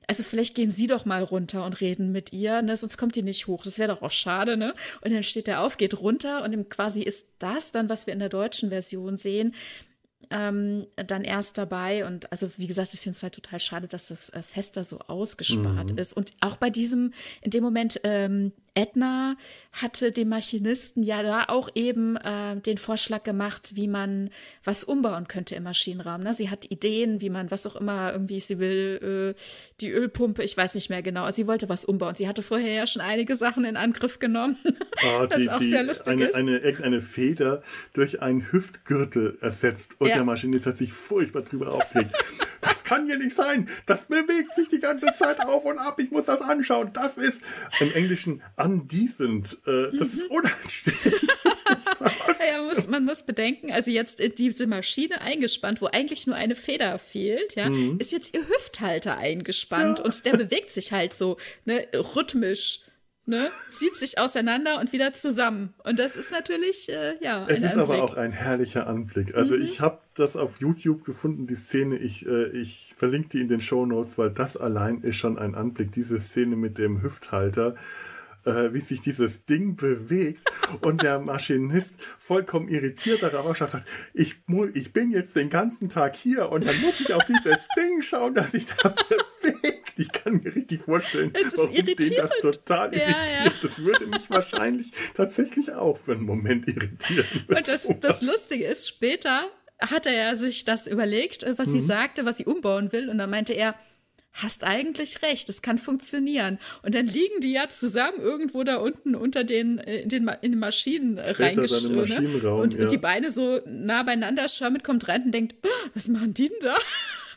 Also 0.07 0.23
vielleicht 0.23 0.55
gehen 0.55 0.71
Sie 0.71 0.87
doch 0.87 1.05
mal 1.05 1.23
runter 1.23 1.67
und 1.67 1.83
reden 1.83 2.13
mit 2.13 2.33
ihr, 2.33 2.63
ne? 2.63 2.75
sonst 2.79 2.97
kommt 2.97 3.15
die 3.15 3.23
nicht 3.23 3.47
hoch. 3.47 3.63
Das 3.63 3.79
wäre 3.79 3.95
doch 3.95 4.01
auch 4.01 4.11
schade, 4.11 4.57
ne? 4.57 4.73
Und 5.03 5.13
dann 5.13 5.23
steht 5.23 5.49
er 5.49 5.61
auf, 5.61 5.77
geht 5.77 6.01
runter 6.01 6.45
und 6.45 6.71
quasi 6.71 7.03
ist 7.03 7.29
das 7.39 7.73
dann, 7.73 7.91
was 7.91 8.07
wir 8.07 8.15
in 8.15 8.19
der 8.19 8.31
deutschen 8.31 8.71
Version 8.71 9.19
sehen, 9.19 9.55
ähm, 10.31 10.87
dann 10.97 11.25
erst 11.25 11.59
dabei. 11.59 12.07
Und 12.07 12.31
also, 12.31 12.51
wie 12.57 12.67
gesagt, 12.67 12.95
ich 12.95 13.01
finde 13.01 13.17
es 13.17 13.23
halt 13.23 13.35
total 13.35 13.61
schade, 13.61 13.89
dass 13.89 14.09
das 14.09 14.31
äh, 14.31 14.43
Fest 14.43 14.77
da 14.77 14.85
so 14.85 14.99
ausgespart 15.01 15.93
mhm. 15.93 15.99
ist. 15.99 16.13
Und 16.13 16.33
auch 16.41 16.57
bei 16.57 16.71
diesem, 16.71 17.13
in 17.43 17.51
dem 17.51 17.63
Moment, 17.63 18.01
ähm, 18.05 18.53
Edna 18.75 19.37
hatte 19.73 20.13
dem 20.13 20.29
Maschinisten 20.29 21.03
ja 21.03 21.23
da 21.23 21.45
auch 21.49 21.69
eben 21.75 22.17
äh, 22.17 22.57
den 22.61 22.79
Vorschlag 22.79 23.23
gemacht, 23.23 23.73
wie 23.75 23.89
man 23.89 24.31
was 24.65 24.85
umbauen 24.85 25.29
könnte 25.29 25.55
im 25.55 25.65
Maschinenraum. 25.65 26.23
Ne? 26.23 26.35
Sie 26.35 26.51
hat 26.51 26.71
Ideen, 26.71 27.21
wie 27.21 27.31
man 27.31 27.51
was 27.51 27.67
auch 27.67 27.77
immer 27.77 28.13
irgendwie, 28.13 28.41
sie 28.41 28.59
will 28.59 29.35
äh, 29.37 29.41
die 29.81 29.91
Ölpumpe, 29.91 30.43
ich 30.43 30.57
weiß 30.57 30.75
nicht 30.75 30.91
mehr 30.91 31.03
genau. 31.03 31.31
Sie 31.31 31.47
wollte 31.47 31.69
was 31.69 31.85
umbauen. 31.85 32.15
Sie 32.15 32.29
hatte 32.29 32.43
vorher 32.43 32.73
ja 32.73 32.87
schon 32.87 33.03
einige 33.03 33.37
Sachen 33.37 33.65
in 33.65 33.77
Angriff 33.77 34.19
genommen. 34.19 34.57
Oh, 35.01 35.27
die, 35.27 35.47
was 35.47 35.49
auch 35.49 35.61
die, 35.61 35.71
sehr 35.71 35.85
lustig 35.85 36.13
eine, 36.13 36.25
ist. 36.25 36.35
Eine, 36.35 36.61
eine 36.83 37.01
Feder 37.01 37.63
durch 37.93 38.21
einen 38.21 38.51
Hüftgürtel 38.51 39.39
ersetzt 39.41 39.93
und 40.01 40.09
ja. 40.09 40.17
der 40.17 40.25
Maschinist 40.25 40.67
hat 40.67 40.77
sich 40.77 40.93
furchtbar 40.93 41.43
drüber 41.43 41.73
aufgeregt. 41.73 42.13
das 42.61 42.85
kann 42.85 43.07
ja 43.07 43.17
nicht 43.17 43.35
sein. 43.35 43.69
Das 43.87 44.07
bewegt 44.07 44.55
sich 44.55 44.69
die 44.69 44.81
ganze 44.81 45.07
Zeit 45.17 45.41
auf 45.41 45.65
und 45.65 45.79
ab. 45.79 46.01
Ich 46.01 46.11
muss 46.11 46.27
das 46.27 46.41
anschauen. 46.41 46.91
Das 46.93 47.17
ist 47.17 47.41
im 47.81 47.93
Englischen 47.93 48.43
undecent. 48.69 49.59
Äh, 49.67 49.97
das 49.97 50.13
mhm. 50.13 50.19
ist 50.19 50.31
unanständig. 50.31 51.29
ja, 52.53 52.63
muss, 52.63 52.89
man 52.89 53.05
muss 53.05 53.23
bedenken, 53.23 53.73
also 53.73 53.91
jetzt 53.91 54.21
in 54.21 54.35
diese 54.35 54.67
Maschine 54.67 55.21
eingespannt, 55.21 55.81
wo 55.81 55.87
eigentlich 55.87 56.27
nur 56.27 56.37
eine 56.37 56.55
Feder 56.55 56.99
fehlt, 56.99 57.57
ja, 57.57 57.71
mhm. 57.71 57.99
ist 57.99 58.13
jetzt 58.13 58.35
ihr 58.35 58.47
Hüfthalter 58.47 59.17
eingespannt 59.17 59.99
ja. 59.99 60.05
und 60.05 60.27
der 60.27 60.37
bewegt 60.37 60.71
sich 60.71 60.93
halt 60.93 61.13
so 61.13 61.37
ne, 61.65 61.87
rhythmisch 61.95 62.81
ne, 63.29 63.49
zieht 63.69 63.95
sich 63.95 64.19
auseinander 64.19 64.81
und 64.81 64.93
wieder 64.93 65.13
zusammen. 65.13 65.75
Und 65.85 65.99
das 65.99 66.17
ist 66.17 66.33
natürlich, 66.33 66.89
äh, 66.89 67.15
ja. 67.21 67.45
Es 67.47 67.59
ist 67.59 67.65
Anblick. 67.65 67.79
aber 67.83 68.03
auch 68.03 68.17
ein 68.17 68.33
herrlicher 68.33 68.87
Anblick. 68.87 69.35
Also 69.35 69.55
mhm. 69.55 69.63
ich 69.63 69.81
habe 69.81 69.99
das 70.15 70.37
auf 70.37 70.61
YouTube 70.61 71.05
gefunden, 71.05 71.47
die 71.47 71.55
Szene. 71.55 71.99
Ich, 71.99 72.27
äh, 72.27 72.49
ich 72.49 72.95
verlinke 72.97 73.29
die 73.29 73.41
in 73.43 73.49
den 73.49 73.61
Show 73.61 73.85
Notes, 73.87 74.17
weil 74.19 74.31
das 74.31 74.57
allein 74.57 75.03
ist 75.03 75.17
schon 75.17 75.39
ein 75.39 75.55
Anblick. 75.55 75.93
Diese 75.93 76.19
Szene 76.19 76.57
mit 76.57 76.79
dem 76.79 77.03
Hüfthalter 77.03 77.77
äh, 78.49 78.73
wie 78.73 78.81
sich 78.81 79.01
dieses 79.01 79.45
Ding 79.45 79.77
bewegt 79.77 80.41
und 80.81 81.03
der 81.03 81.19
Maschinist 81.19 81.95
vollkommen 82.19 82.69
irritiert 82.69 83.23
darauf 83.23 83.59
sagt, 83.59 83.87
ich, 84.15 84.37
muss, 84.47 84.71
ich 84.75 84.93
bin 84.93 85.11
jetzt 85.11 85.37
den 85.37 85.51
ganzen 85.51 85.89
Tag 85.89 86.17
hier 86.17 86.51
und 86.51 86.67
dann 86.67 86.81
muss 86.81 87.01
ich 87.01 87.13
auf 87.13 87.25
dieses 87.27 87.59
Ding 87.77 88.03
schauen, 88.03 88.35
dass 88.35 88.53
sich 88.53 88.67
da 88.67 88.95
bewegt. 89.43 89.99
Ich 89.99 90.13
kann 90.13 90.41
mir 90.43 90.55
richtig 90.55 90.81
vorstellen, 90.81 91.33
warum 91.57 91.73
den 91.75 92.15
das 92.17 92.31
total 92.41 92.95
ja, 92.95 93.01
irritiert. 93.01 93.45
Ja. 93.45 93.53
Das 93.63 93.79
würde 93.79 94.07
mich 94.07 94.31
wahrscheinlich 94.31 94.93
tatsächlich 95.15 95.73
auch 95.73 95.99
für 95.99 96.13
einen 96.13 96.23
Moment 96.23 96.69
irritieren. 96.69 97.27
Und 97.49 97.69
das, 97.69 97.89
das 98.01 98.23
Lustige 98.23 98.65
ist, 98.65 98.89
später 98.89 99.49
hat 99.81 100.07
er 100.07 100.13
ja 100.13 100.35
sich 100.35 100.65
das 100.65 100.87
überlegt, 100.87 101.45
was 101.57 101.69
mhm. 101.69 101.73
sie 101.73 101.81
sagte, 101.81 102.25
was 102.25 102.39
sie 102.39 102.45
umbauen 102.45 102.93
will. 102.93 103.09
Und 103.09 103.19
dann 103.19 103.31
meinte 103.31 103.53
er, 103.53 103.75
hast 104.43 104.65
eigentlich 104.65 105.23
recht, 105.23 105.49
es 105.49 105.63
kann 105.63 105.79
funktionieren. 105.79 106.59
Und 106.83 106.95
dann 106.95 107.07
liegen 107.07 107.41
die 107.41 107.53
ja 107.53 107.69
zusammen 107.69 108.21
irgendwo 108.21 108.65
da 108.65 108.77
unten 108.77 109.15
unter 109.15 109.45
den, 109.45 109.79
äh, 109.79 110.03
in 110.03 110.09
den, 110.09 110.29
in 110.43 110.53
den 110.53 110.61
Maschinen 110.61 111.19
reingeschrieben. 111.19 111.99
Und, 111.99 112.75
ja. 112.75 112.83
und 112.83 112.93
die 112.93 112.99
Beine 112.99 113.31
so 113.31 113.61
nah 113.67 114.03
beieinander. 114.03 114.49
Sherman 114.49 114.83
kommt 114.83 115.09
rein 115.09 115.25
und 115.25 115.33
denkt, 115.33 115.55
oh, 115.63 115.89
was 115.95 116.09
machen 116.09 116.35
die 116.35 116.49
denn 116.49 116.59
da? 116.61 116.77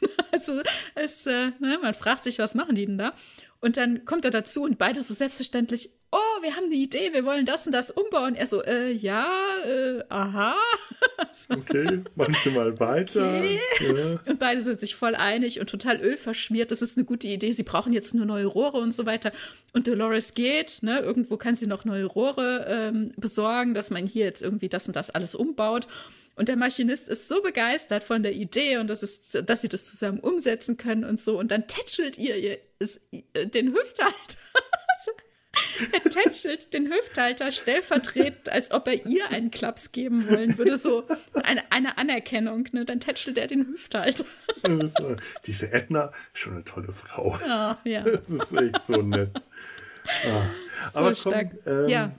also 0.31 0.61
es, 0.95 1.25
äh, 1.25 1.51
ne, 1.59 1.79
man 1.81 1.93
fragt 1.93 2.23
sich, 2.23 2.39
was 2.39 2.55
machen 2.55 2.75
die 2.75 2.85
denn 2.85 2.97
da? 2.97 3.13
Und 3.61 3.77
dann 3.77 4.05
kommt 4.05 4.25
er 4.25 4.31
dazu 4.31 4.63
und 4.63 4.79
beide 4.79 5.01
so 5.03 5.13
selbstverständlich, 5.13 5.89
oh, 6.11 6.41
wir 6.41 6.55
haben 6.55 6.65
eine 6.65 6.75
Idee, 6.75 7.13
wir 7.13 7.25
wollen 7.25 7.45
das 7.45 7.67
und 7.67 7.73
das 7.73 7.91
umbauen. 7.91 8.33
Er 8.33 8.47
so, 8.47 8.63
äh, 8.63 8.91
ja, 8.91 9.29
äh, 9.63 10.03
aha. 10.09 10.55
so. 11.31 11.53
Okay, 11.53 12.01
machen 12.15 12.35
Sie 12.43 12.49
mal 12.49 12.79
weiter. 12.79 13.37
Okay. 13.37 13.59
Ja. 13.81 14.19
Und 14.25 14.39
beide 14.39 14.61
sind 14.61 14.79
sich 14.79 14.95
voll 14.95 15.13
einig 15.13 15.59
und 15.59 15.69
total 15.69 16.01
ölverschmiert. 16.01 16.71
Das 16.71 16.81
ist 16.81 16.97
eine 16.97 17.05
gute 17.05 17.27
Idee. 17.27 17.51
Sie 17.51 17.63
brauchen 17.63 17.93
jetzt 17.93 18.15
nur 18.15 18.25
neue 18.25 18.47
Rohre 18.47 18.79
und 18.79 18.93
so 18.93 19.05
weiter. 19.05 19.31
Und 19.73 19.87
Dolores 19.87 20.33
geht, 20.33 20.79
ne, 20.81 20.99
irgendwo 20.99 21.37
kann 21.37 21.55
sie 21.55 21.67
noch 21.67 21.85
neue 21.85 22.05
Rohre 22.05 22.65
ähm, 22.67 23.13
besorgen, 23.15 23.75
dass 23.75 23.91
man 23.91 24.07
hier 24.07 24.25
jetzt 24.25 24.41
irgendwie 24.41 24.69
das 24.69 24.87
und 24.87 24.95
das 24.95 25.11
alles 25.11 25.35
umbaut. 25.35 25.87
Und 26.35 26.49
der 26.49 26.55
Maschinist 26.55 27.09
ist 27.09 27.27
so 27.27 27.41
begeistert 27.41 28.03
von 28.03 28.23
der 28.23 28.33
Idee 28.33 28.77
und 28.77 28.87
das 28.87 29.03
ist, 29.03 29.49
dass 29.49 29.61
sie 29.61 29.69
das 29.69 29.89
zusammen 29.91 30.19
umsetzen 30.19 30.77
können 30.77 31.03
und 31.03 31.19
so. 31.19 31.37
Und 31.37 31.51
dann 31.51 31.67
tätschelt 31.67 32.17
ihr, 32.17 32.35
ihr 32.37 32.57
ist, 32.79 33.01
äh, 33.11 33.47
den 33.47 33.73
Hüfthalter. 33.73 34.15
er 35.93 36.09
tätschelt 36.09 36.73
den 36.73 36.91
Hüfthalter 36.91 37.51
stellvertretend, 37.51 38.49
als 38.49 38.71
ob 38.71 38.87
er 38.87 39.05
ihr 39.05 39.29
einen 39.29 39.51
Klaps 39.51 39.91
geben 39.91 40.27
wollen 40.29 40.57
würde. 40.57 40.77
So 40.77 41.03
eine, 41.43 41.61
eine 41.69 41.97
Anerkennung. 41.97 42.67
Ne? 42.71 42.85
Dann 42.85 43.01
tätschelt 43.01 43.37
er 43.37 43.47
den 43.47 43.67
Hüfthalter. 43.67 44.25
Diese 45.45 45.71
Edna, 45.71 46.13
schon 46.33 46.53
eine 46.53 46.63
tolle 46.63 46.93
Frau. 46.93 47.37
Ja, 47.45 47.79
ja. 47.83 48.03
Das 48.09 48.29
ist 48.29 48.53
echt 48.53 48.81
so 48.87 49.01
nett. 49.01 49.29
Ah. 50.05 50.89
So 50.91 50.99
Aber 50.99 51.13
komm, 51.13 51.33
ähm, 51.65 51.87
ja 51.87 52.15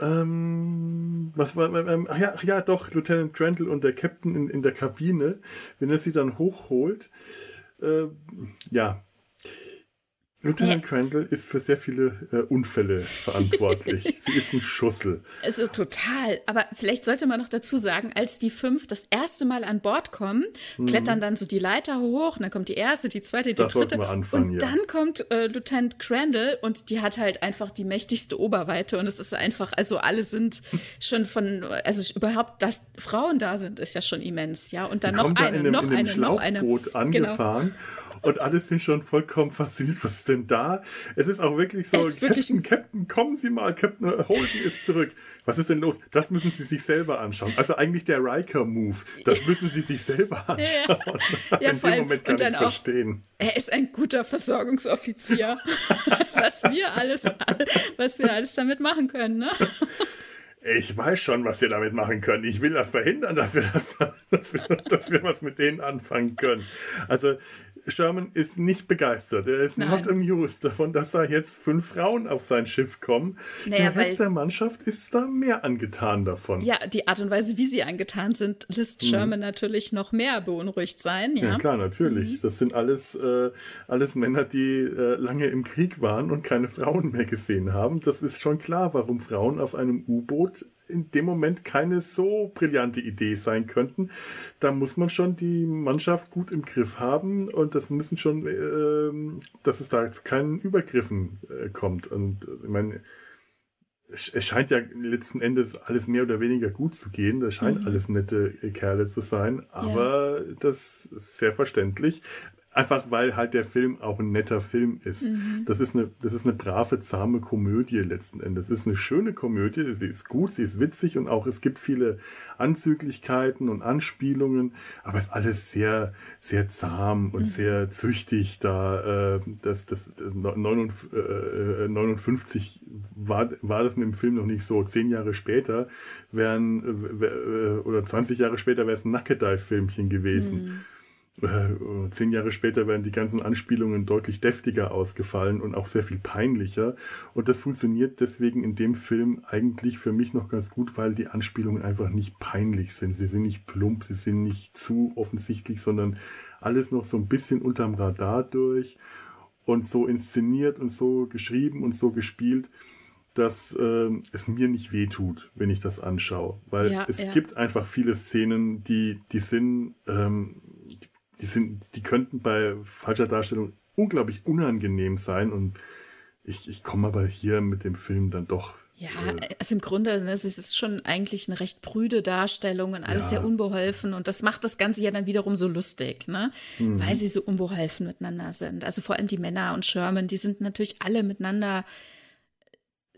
Ähm, 0.00 1.32
was 1.36 1.54
war, 1.54 1.72
ähm, 1.72 2.06
ach 2.10 2.18
ja, 2.18 2.32
ach 2.34 2.42
ja, 2.42 2.60
doch, 2.60 2.90
Lieutenant 2.92 3.32
Crandall 3.32 3.68
und 3.68 3.84
der 3.84 3.94
Captain 3.94 4.34
in, 4.34 4.48
in 4.48 4.62
der 4.62 4.72
Kabine, 4.72 5.38
wenn 5.78 5.90
er 5.90 5.98
sie 5.98 6.12
dann 6.12 6.36
hochholt, 6.38 7.10
äh, 7.80 8.06
ja, 8.70 9.02
Lieutenant 10.44 10.82
ja. 10.82 10.88
Crandall 10.88 11.26
ist 11.30 11.46
für 11.46 11.58
sehr 11.58 11.78
viele 11.78 12.28
äh, 12.30 12.36
Unfälle 12.36 13.00
verantwortlich. 13.00 14.04
Sie 14.26 14.32
ist 14.32 14.52
ein 14.52 14.60
Schussel. 14.60 15.22
Also 15.42 15.66
total. 15.66 16.40
Aber 16.44 16.66
vielleicht 16.74 17.04
sollte 17.04 17.26
man 17.26 17.40
noch 17.40 17.48
dazu 17.48 17.78
sagen, 17.78 18.12
als 18.14 18.38
die 18.38 18.50
fünf 18.50 18.86
das 18.86 19.06
erste 19.10 19.46
Mal 19.46 19.64
an 19.64 19.80
Bord 19.80 20.12
kommen, 20.12 20.44
mhm. 20.76 20.86
klettern 20.86 21.20
dann 21.20 21.36
so 21.36 21.46
die 21.46 21.58
Leiter 21.58 21.98
hoch 21.98 22.36
und 22.36 22.42
dann 22.42 22.50
kommt 22.50 22.68
die 22.68 22.74
erste, 22.74 23.08
die 23.08 23.22
zweite, 23.22 23.50
die 23.50 23.54
das 23.54 23.72
dritte. 23.72 23.98
Wir 23.98 24.10
anfangen, 24.10 24.50
und 24.50 24.52
ja. 24.52 24.58
dann 24.58 24.78
kommt 24.86 25.30
äh, 25.30 25.46
Lieutenant 25.46 25.98
Crandall 25.98 26.58
und 26.60 26.90
die 26.90 27.00
hat 27.00 27.16
halt 27.16 27.42
einfach 27.42 27.70
die 27.70 27.84
mächtigste 27.84 28.38
Oberweite 28.38 28.98
und 28.98 29.06
es 29.06 29.18
ist 29.18 29.34
einfach, 29.34 29.72
also 29.74 29.96
alle 29.96 30.22
sind 30.22 30.60
schon 31.00 31.24
von, 31.24 31.64
also 31.64 32.12
überhaupt, 32.14 32.60
dass 32.62 32.82
Frauen 32.98 33.38
da 33.38 33.56
sind, 33.56 33.80
ist 33.80 33.94
ja 33.94 34.02
schon 34.02 34.20
immens, 34.20 34.72
ja. 34.72 34.84
Und 34.84 35.04
dann 35.04 35.14
die 35.14 35.20
noch 35.20 35.26
eine, 35.26 35.34
da 35.34 35.48
in 35.48 35.54
einem, 35.54 35.72
noch 35.72 35.82
in 35.84 35.96
eine, 35.96 36.16
noch 36.16 36.38
eine. 36.38 36.80
angefahren. 36.92 37.68
Genau 37.68 38.03
und 38.24 38.40
alle 38.40 38.60
sind 38.60 38.82
schon 38.82 39.02
vollkommen 39.02 39.50
fasziniert. 39.50 39.98
Was 40.02 40.14
ist 40.16 40.28
denn 40.28 40.46
da? 40.46 40.82
Es 41.16 41.28
ist 41.28 41.40
auch 41.40 41.56
wirklich 41.56 41.88
so, 41.88 41.98
Captain, 41.98 42.20
wirklich 42.20 42.62
Captain, 42.62 43.08
kommen 43.08 43.36
Sie 43.36 43.50
mal, 43.50 43.74
Captain 43.74 44.10
Holden 44.28 44.60
ist 44.64 44.86
zurück. 44.86 45.12
Was 45.44 45.58
ist 45.58 45.68
denn 45.68 45.80
los? 45.80 45.98
Das 46.10 46.30
müssen 46.30 46.50
Sie 46.50 46.64
sich 46.64 46.82
selber 46.82 47.20
anschauen. 47.20 47.52
Also 47.56 47.76
eigentlich 47.76 48.04
der 48.04 48.18
Riker-Move. 48.24 48.96
Das 49.24 49.46
müssen 49.46 49.68
Sie 49.68 49.82
sich 49.82 50.02
selber 50.02 50.48
anschauen. 50.48 50.58
Ja, 50.88 51.58
ja. 51.60 51.70
In 51.70 51.80
dem 51.80 51.98
Moment 51.98 52.24
kann 52.24 52.36
ich 52.36 52.42
es 52.42 52.56
verstehen. 52.56 53.22
Er 53.38 53.56
ist 53.56 53.72
ein 53.72 53.92
guter 53.92 54.24
Versorgungsoffizier. 54.24 55.58
was 56.34 56.62
wir 56.64 56.94
alles, 56.94 57.30
was 57.96 58.18
wir 58.18 58.32
alles 58.32 58.54
damit 58.54 58.80
machen 58.80 59.08
können, 59.08 59.38
ne? 59.38 59.50
ich 60.64 60.96
weiß 60.96 61.20
schon, 61.20 61.44
was 61.44 61.60
wir 61.60 61.68
damit 61.68 61.92
machen 61.92 62.20
können. 62.20 62.44
Ich 62.44 62.60
will 62.60 62.70
das 62.70 62.88
verhindern, 62.88 63.36
dass 63.36 63.54
wir 63.54 63.62
das, 63.72 63.96
dass 64.30 64.54
wir, 64.54 64.62
dass 64.88 65.10
wir 65.10 65.22
was 65.22 65.42
mit 65.42 65.58
denen 65.58 65.80
anfangen 65.80 66.36
können. 66.36 66.64
Also 67.06 67.36
Sherman 67.86 68.30
ist 68.34 68.58
nicht 68.58 68.88
begeistert. 68.88 69.46
Er 69.46 69.60
ist 69.60 69.78
Nein. 69.78 69.90
not 69.90 70.08
amused 70.08 70.64
davon, 70.64 70.92
dass 70.92 71.12
da 71.12 71.24
jetzt 71.24 71.62
fünf 71.62 71.86
Frauen 71.86 72.26
auf 72.26 72.46
sein 72.46 72.66
Schiff 72.66 73.00
kommen. 73.00 73.38
Naja, 73.66 73.90
der 73.90 73.96
Rest 73.96 74.20
der 74.20 74.30
Mannschaft 74.30 74.82
ist 74.84 75.14
da 75.14 75.26
mehr 75.26 75.64
angetan 75.64 76.24
davon. 76.24 76.60
Ja, 76.60 76.78
die 76.86 77.06
Art 77.08 77.20
und 77.20 77.30
Weise, 77.30 77.56
wie 77.56 77.66
sie 77.66 77.82
angetan 77.82 78.34
sind, 78.34 78.66
lässt 78.74 79.02
mhm. 79.02 79.06
Sherman 79.06 79.38
mhm. 79.40 79.46
natürlich 79.46 79.92
noch 79.92 80.12
mehr 80.12 80.40
beunruhigt 80.40 81.00
sein. 81.00 81.36
Ja, 81.36 81.48
ja 81.50 81.58
klar, 81.58 81.76
natürlich. 81.76 82.32
Mhm. 82.32 82.38
Das 82.42 82.58
sind 82.58 82.74
alles, 82.74 83.14
äh, 83.14 83.50
alles 83.88 84.14
Männer, 84.14 84.44
die 84.44 84.80
äh, 84.80 85.16
lange 85.16 85.46
im 85.46 85.64
Krieg 85.64 86.00
waren 86.00 86.30
und 86.30 86.42
keine 86.42 86.68
Frauen 86.68 87.12
mehr 87.12 87.26
gesehen 87.26 87.72
haben. 87.72 88.00
Das 88.00 88.22
ist 88.22 88.40
schon 88.40 88.58
klar, 88.58 88.94
warum 88.94 89.20
Frauen 89.20 89.60
auf 89.60 89.74
einem 89.74 90.04
U-Boot 90.06 90.64
in 90.88 91.10
dem 91.10 91.24
Moment 91.24 91.64
keine 91.64 92.00
so 92.00 92.50
brillante 92.54 93.00
Idee 93.00 93.34
sein 93.36 93.66
könnten. 93.66 94.10
Da 94.60 94.72
muss 94.72 94.96
man 94.96 95.08
schon 95.08 95.36
die 95.36 95.66
Mannschaft 95.66 96.30
gut 96.30 96.50
im 96.50 96.62
Griff 96.62 96.98
haben 96.98 97.48
und 97.48 97.74
das 97.74 97.90
müssen 97.90 98.18
schon, 98.18 98.46
äh, 98.46 99.40
dass 99.62 99.80
es 99.80 99.88
da 99.88 100.10
zu 100.10 100.22
keinen 100.22 100.60
Übergriffen 100.60 101.40
äh, 101.48 101.68
kommt. 101.70 102.06
Und 102.06 102.46
ich 102.62 102.68
meine, 102.68 103.00
es 104.14 104.44
scheint 104.44 104.70
ja 104.70 104.80
letzten 104.94 105.40
Endes 105.40 105.76
alles 105.76 106.06
mehr 106.06 106.22
oder 106.22 106.38
weniger 106.40 106.70
gut 106.70 106.94
zu 106.94 107.10
gehen. 107.10 107.40
Das 107.40 107.54
scheint 107.54 107.80
mhm. 107.80 107.86
alles 107.86 108.08
nette 108.08 108.50
Kerle 108.72 109.06
zu 109.06 109.20
sein, 109.20 109.64
aber 109.70 110.44
ja. 110.46 110.54
das 110.60 111.06
ist 111.06 111.38
sehr 111.38 111.52
verständlich. 111.52 112.22
Einfach 112.74 113.04
weil 113.08 113.36
halt 113.36 113.54
der 113.54 113.64
Film 113.64 114.00
auch 114.00 114.18
ein 114.18 114.32
netter 114.32 114.60
Film 114.60 115.00
ist. 115.04 115.22
Mhm. 115.22 115.62
Das 115.64 115.78
ist 115.78 115.94
eine, 115.94 116.10
das 116.20 116.32
ist 116.32 116.44
eine 116.44 116.54
brave, 116.54 116.98
zahme 116.98 117.38
Komödie 117.38 118.00
letzten 118.00 118.40
Endes. 118.40 118.68
Es 118.68 118.80
ist 118.80 118.88
eine 118.88 118.96
schöne 118.96 119.32
Komödie. 119.32 119.94
Sie 119.94 120.06
ist 120.06 120.28
gut, 120.28 120.50
sie 120.50 120.64
ist 120.64 120.80
witzig 120.80 121.16
und 121.16 121.28
auch 121.28 121.46
es 121.46 121.60
gibt 121.60 121.78
viele 121.78 122.18
Anzüglichkeiten 122.58 123.68
und 123.68 123.82
Anspielungen, 123.82 124.72
aber 125.04 125.18
es 125.18 125.26
ist 125.26 125.32
alles 125.32 125.70
sehr, 125.70 126.14
sehr 126.40 126.68
zahm 126.68 127.30
und 127.30 127.42
mhm. 127.42 127.46
sehr 127.46 127.90
züchtig. 127.90 128.58
Da, 128.58 129.36
äh, 129.36 129.40
das, 129.62 129.86
das, 129.86 130.10
das 130.16 130.34
59 130.34 132.82
äh, 132.82 132.86
war, 133.14 133.50
war 133.62 133.84
das 133.84 133.96
mit 133.96 134.06
dem 134.06 134.14
Film 134.14 134.34
noch 134.34 134.46
nicht 134.46 134.64
so. 134.64 134.82
Zehn 134.82 135.10
Jahre 135.10 135.32
später 135.32 135.86
wären, 136.32 136.82
äh, 137.20 137.78
oder 137.86 138.04
20 138.04 138.40
Jahre 138.40 138.58
später 138.58 138.82
wäre 138.82 138.94
es 138.94 139.04
ein 139.04 139.12
Nackedei-Filmchen 139.12 140.08
gewesen. 140.08 140.64
Mhm 140.64 140.80
äh, 141.42 142.10
zehn 142.10 142.30
Jahre 142.30 142.52
später 142.52 142.86
werden 142.86 143.02
die 143.02 143.10
ganzen 143.10 143.42
Anspielungen 143.42 144.06
deutlich 144.06 144.40
deftiger 144.40 144.92
ausgefallen 144.92 145.60
und 145.60 145.74
auch 145.74 145.88
sehr 145.88 146.04
viel 146.04 146.18
peinlicher. 146.18 146.94
Und 147.34 147.48
das 147.48 147.58
funktioniert 147.58 148.20
deswegen 148.20 148.62
in 148.62 148.76
dem 148.76 148.94
Film 148.94 149.44
eigentlich 149.48 149.98
für 149.98 150.12
mich 150.12 150.32
noch 150.32 150.48
ganz 150.48 150.70
gut, 150.70 150.96
weil 150.96 151.14
die 151.14 151.26
Anspielungen 151.26 151.82
einfach 151.82 152.10
nicht 152.10 152.38
peinlich 152.38 152.94
sind. 152.94 153.14
Sie 153.14 153.26
sind 153.26 153.42
nicht 153.42 153.66
plump, 153.66 154.04
sie 154.04 154.14
sind 154.14 154.42
nicht 154.42 154.76
zu 154.76 155.12
offensichtlich, 155.16 155.80
sondern 155.80 156.18
alles 156.60 156.92
noch 156.92 157.04
so 157.04 157.16
ein 157.16 157.26
bisschen 157.26 157.62
unterm 157.62 157.94
Radar 157.94 158.44
durch 158.44 158.96
und 159.64 159.84
so 159.84 160.06
inszeniert 160.06 160.78
und 160.78 160.90
so 160.90 161.26
geschrieben 161.26 161.82
und 161.82 161.94
so 161.94 162.12
gespielt 162.12 162.70
dass 163.34 163.72
äh, 163.72 164.10
es 164.32 164.46
mir 164.46 164.68
nicht 164.68 164.92
wehtut, 164.92 165.50
wenn 165.56 165.68
ich 165.68 165.80
das 165.80 165.98
anschaue. 165.98 166.60
Weil 166.66 166.92
ja, 166.92 167.04
es 167.08 167.18
ja. 167.18 167.32
gibt 167.32 167.56
einfach 167.56 167.84
viele 167.84 168.14
Szenen, 168.14 168.84
die, 168.84 169.20
die 169.32 169.40
sind, 169.40 169.96
ähm, 170.06 170.62
die 171.40 171.46
sind, 171.46 171.82
die 171.94 172.02
könnten 172.02 172.40
bei 172.40 172.74
falscher 172.84 173.26
Darstellung 173.26 173.72
unglaublich 173.96 174.44
unangenehm 174.44 175.16
sein 175.16 175.52
und 175.52 175.74
ich, 176.44 176.68
ich 176.68 176.82
komme 176.82 177.08
aber 177.08 177.26
hier 177.26 177.60
mit 177.60 177.84
dem 177.84 177.94
Film 177.94 178.30
dann 178.30 178.46
doch. 178.46 178.76
Ja, 178.96 179.08
äh, 179.40 179.54
also 179.58 179.74
im 179.74 179.80
Grunde, 179.80 180.20
ne, 180.22 180.32
es 180.32 180.44
ist 180.44 180.76
schon 180.76 181.04
eigentlich 181.04 181.48
eine 181.48 181.58
recht 181.58 181.82
prüde 181.82 182.22
Darstellung 182.22 182.92
und 182.92 183.02
alles 183.02 183.24
ja. 183.24 183.30
sehr 183.30 183.44
unbeholfen 183.44 184.14
und 184.14 184.28
das 184.28 184.42
macht 184.42 184.62
das 184.62 184.78
Ganze 184.78 185.02
ja 185.02 185.10
dann 185.10 185.26
wiederum 185.26 185.56
so 185.56 185.66
lustig, 185.66 186.28
ne? 186.28 186.52
Mhm. 186.78 187.00
Weil 187.00 187.14
sie 187.14 187.28
so 187.28 187.42
unbeholfen 187.42 188.06
miteinander 188.06 188.52
sind. 188.52 188.84
Also 188.84 189.02
vor 189.02 189.16
allem 189.16 189.26
die 189.26 189.38
Männer 189.38 189.74
und 189.74 189.84
Sherman, 189.84 190.26
die 190.26 190.36
sind 190.36 190.60
natürlich 190.60 190.96
alle 191.00 191.22
miteinander, 191.22 191.84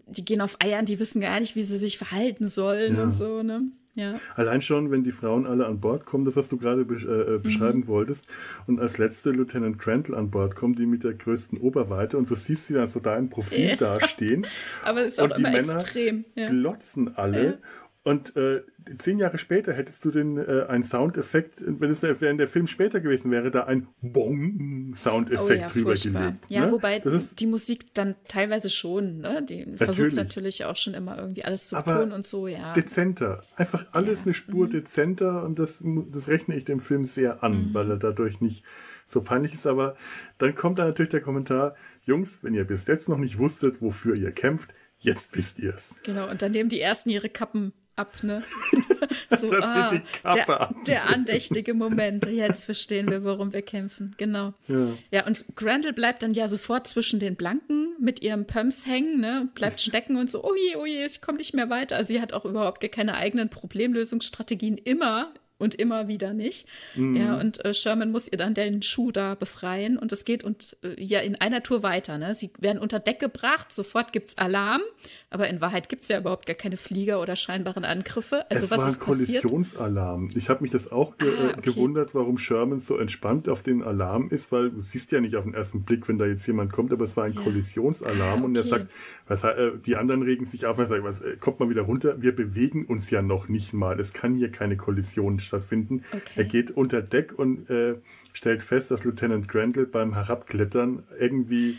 die 0.07 0.25
gehen 0.25 0.41
auf 0.41 0.57
Eiern, 0.61 0.87
die 0.87 0.99
wissen 0.99 1.21
gar 1.21 1.41
nicht, 1.41 1.57
wie 1.57 1.65
sie 1.65 1.79
sich 1.79 1.99
verhalten 1.99 2.47
sollen 2.47 2.97
ja. 2.97 3.03
und 3.03 3.13
so, 3.13 3.43
ne? 3.43 3.63
Ja. 3.97 4.21
Allein 4.35 4.61
schon, 4.61 4.91
wenn 4.91 5.03
die 5.05 5.11
Frauen 5.11 5.47
alle 5.47 5.67
an 5.67 5.81
Bord 5.81 6.05
kommen, 6.05 6.27
das 6.27 6.37
was 6.37 6.51
du 6.51 6.59
gerade 6.59 6.85
be 6.85 6.97
äh, 6.97 7.35
äh, 7.35 7.39
beschreiben 7.39 7.81
mhm. 7.81 7.87
wolltest, 7.89 8.27
und 8.67 8.79
als 8.79 8.99
letzte 8.99 9.31
Lieutenant 9.31 9.79
Crandall 9.79 10.17
an 10.17 10.31
Bord 10.31 10.55
kommt, 10.55 10.79
die 10.79 10.85
mit 10.85 11.03
der 11.03 11.15
größten 11.15 11.59
Oberweite, 11.59 12.19
und 12.19 12.29
so 12.29 12.35
siehst 12.35 12.69
du 12.69 12.75
dann 12.75 12.89
so 12.89 13.01
da 13.01 13.17
im 13.17 13.31
Profil 13.31 13.71
ja. 13.71 13.77
dastehen. 13.77 14.47
Aber 14.85 15.01
es 15.01 15.13
ist 15.13 15.21
auch 15.21 15.37
immer 15.37 15.51
Männer 15.51 15.75
extrem. 15.75 16.27
Ja. 16.35 16.49
glotzen 16.49 17.17
alle 17.17 17.59
und 18.07 18.37
äh, 18.37 18.63
zehn 18.99 19.19
Jahre 19.19 19.37
später 19.37 19.73
hättest 19.73 20.05
du 20.05 20.13
den 20.13 20.37
äh, 20.37 20.67
einen 20.69 20.85
Soundeffekt, 20.85 21.61
wenn 21.67 21.91
es 21.91 22.05
wenn 22.05 22.39
der 22.39 22.47
Film 22.47 22.69
später 22.69 23.01
gewesen 23.01 23.33
wäre, 23.33 23.51
da 23.51 23.65
ein 23.65 23.89
Bong-Soundeffekt 24.01 25.51
oh 25.51 25.53
ja, 25.53 25.67
drüber 25.67 25.91
furchtbar. 25.91 26.21
gelegt. 26.21 26.45
Ja, 26.49 26.67
ne? 26.67 26.71
wobei 26.71 27.01
die 27.01 27.47
Musik 27.49 27.93
dann 27.95 28.15
teilweise 28.29 28.71
schon, 28.71 29.23
ne? 29.23 29.43
Die 29.43 29.67
versucht 29.75 30.15
natürlich 30.15 30.65
auch 30.67 30.77
schon 30.77 30.95
immer 30.95 31.19
irgendwie 31.19 31.45
alles 31.45 31.67
zu 31.67 31.83
tun 31.83 32.13
und 32.13 32.25
so, 32.25 32.47
ja. 32.47 32.75
Dezenter. 32.75 33.41
Einfach 33.57 33.87
alles 33.91 34.21
ja. 34.21 34.27
eine 34.27 34.35
Spur 34.35 34.69
mhm. 34.69 34.71
dezenter 34.71 35.43
und 35.43 35.59
das, 35.59 35.83
das 35.83 36.29
rechne 36.29 36.55
ich 36.55 36.65
dem 36.65 36.79
Film 36.79 37.05
sehr 37.05 37.43
an, 37.43 37.71
mhm. 37.71 37.75
weil 37.75 37.91
er 37.91 37.97
dadurch 37.97 38.41
nicht 38.41 38.63
so 39.05 39.21
peinlich 39.21 39.53
ist. 39.53 39.67
Aber 39.67 39.97
dann 40.39 40.55
kommt 40.55 40.79
da 40.79 40.85
natürlich 40.85 41.11
der 41.11 41.23
Kommentar, 41.23 41.75
Jungs, 42.05 42.39
wenn 42.43 42.55
ihr 42.55 42.63
bis 42.63 42.87
jetzt 42.87 43.09
noch 43.09 43.19
nicht 43.19 43.39
wusstet, 43.41 43.83
wofür 43.83 44.15
ihr 44.15 44.31
kämpft, 44.31 44.77
jetzt 45.01 45.37
wisst 45.37 45.59
ihr 45.59 45.75
es. 45.75 45.97
Genau, 46.05 46.31
und 46.31 46.41
dann 46.41 46.53
nehmen 46.53 46.69
die 46.69 46.81
ersten 46.81 47.11
ihre 47.11 47.29
Kappen 47.29 47.73
ab, 47.97 48.23
ne? 48.23 48.43
so, 49.31 49.51
ah, 49.53 49.93
der, 50.25 50.75
der, 50.87 51.09
andächtige 51.09 51.75
Moment. 51.75 52.27
Jetzt 52.27 52.67
verstehen 52.67 53.11
wir, 53.11 53.25
worum 53.25 53.53
wir 53.53 53.63
kämpfen. 53.63 54.15
Genau. 54.19 54.55
Ja. 54.69 54.89
ja, 55.11 55.27
und 55.27 55.45
Grendel 55.57 55.93
bleibt 55.93 56.23
dann 56.23 56.35
ja 56.35 56.47
sofort 56.49 56.87
zwischen 56.87 57.21
den 57.21 57.37
Blanken 57.37 57.95
mit 57.99 58.23
ihrem 58.23 58.47
Pumps 58.47 58.87
hängen, 58.87 59.21
ne? 59.21 59.49
Bleibt 59.55 59.81
stecken 59.81 60.17
und 60.17 60.31
so, 60.31 60.45
oh 60.45 60.55
je, 60.55 60.77
oh 60.77 60.87
je, 60.87 61.05
ich 61.05 61.21
komme 61.21 61.39
nicht 61.39 61.55
mehr 61.55 61.71
weiter. 61.71 61.97
Also 61.97 62.09
sie 62.09 62.21
hat 62.21 62.33
auch 62.33 62.45
überhaupt 62.45 62.87
keine 62.93 63.15
eigenen 63.15 63.49
Problemlösungsstrategien 63.49 64.79
immer 64.79 65.33
und 65.59 65.75
immer 65.75 66.09
wieder 66.09 66.35
nicht. 66.35 66.67
Mhm. 66.95 67.17
Ja, 67.17 67.41
und 67.41 67.65
äh, 67.65 67.73
Sherman 67.73 68.11
muss 68.11 68.29
ihr 68.29 68.39
dann 68.39 68.55
den 68.55 68.83
Schuh 68.83 69.11
da 69.11 69.35
befreien 69.35 69.97
und 69.97 70.13
es 70.13 70.25
geht 70.25 70.45
und 70.45 70.77
äh, 70.83 71.03
ja 71.03 71.21
in 71.21 71.37
einer 71.37 71.63
Tour 71.63 71.83
weiter. 71.83 72.19
Ne? 72.19 72.35
Sie 72.35 72.51
werden 72.59 72.79
unter 72.79 72.99
Deck 72.99 73.19
gebracht, 73.19 73.73
sofort 73.73 74.13
gibt's 74.13 74.37
Alarm, 74.39 74.83
aber 75.31 75.49
in 75.49 75.61
Wahrheit 75.61 75.89
gibt's 75.89 76.09
ja 76.09 76.19
überhaupt 76.19 76.47
gar 76.47 76.57
keine 76.57 76.77
Flieger 76.77 77.21
oder 77.21 77.37
scheinbaren 77.37 77.85
Angriffe. 77.85 78.45
Also 78.51 78.65
es 78.65 78.71
was 78.71 78.79
war 78.79 78.87
ein 78.87 78.99
Kollisionsalarm. 78.99 80.29
Ich 80.35 80.49
habe 80.49 80.63
mich 80.63 80.71
das 80.71 80.93
auch 80.93 81.17
ge 81.17 81.33
ah, 81.39 81.55
okay. 81.57 81.71
gewundert, 81.71 82.15
warum 82.15 82.39
Sherman 82.39 82.81
so 82.81 82.99
entspannt 82.99 83.49
auf 83.49 83.63
den 83.63 83.83
Alarm 83.83 84.29
ist, 84.29 84.53
weil 84.53 84.71
du 84.71 84.81
siehst 84.81 85.13
ja 85.13 85.21
nicht 85.21 85.37
auf 85.37 85.45
den 85.45 85.55
ersten 85.55 85.83
Blick, 85.83 86.09
wenn 86.09 86.19
da 86.19 86.27
jetzt 86.27 86.47
jemand 86.47 86.73
kommt, 86.73 86.93
aber 86.93 87.05
es 87.05 87.17
war 87.17 87.25
ein 87.25 87.33
ja. 87.33 87.41
Kollisionsalarm 87.41 88.21
ah, 88.21 88.35
okay. 88.35 88.45
und 88.45 88.57
er 88.57 88.65
sagt, 88.65 88.91
was, 89.27 89.43
äh, 89.43 89.73
die 89.85 89.97
anderen 89.97 90.23
regen 90.23 90.45
sich 90.45 90.67
auf 90.67 90.79
und 90.79 90.87
sagen, 90.87 91.05
was, 91.05 91.21
äh, 91.21 91.37
kommt 91.39 91.61
mal 91.61 91.71
wieder 91.71 91.83
runter, 91.83 92.21
wir 92.21 92.35
bewegen 92.35 92.85
uns 92.85 93.11
ja 93.11 93.23
noch 93.23 93.49
nicht 93.49 93.73
mal. 93.73 93.99
Es 93.99 94.13
kann 94.13 94.35
hier 94.35 94.51
keine 94.51 94.77
Kollision 94.77 95.39
stattfinden. 95.47 96.05
Okay. 96.13 96.33
Er 96.37 96.45
geht 96.45 96.71
unter 96.71 97.03
Deck 97.03 97.39
und 97.39 97.71
äh, 97.71 97.97
stellt 98.33 98.63
fest, 98.63 98.91
dass 98.91 99.05
Lieutenant 99.05 99.49
Grandel 99.49 99.87
beim 99.87 100.15
Herabklettern 100.15 101.05
irgendwie 101.19 101.79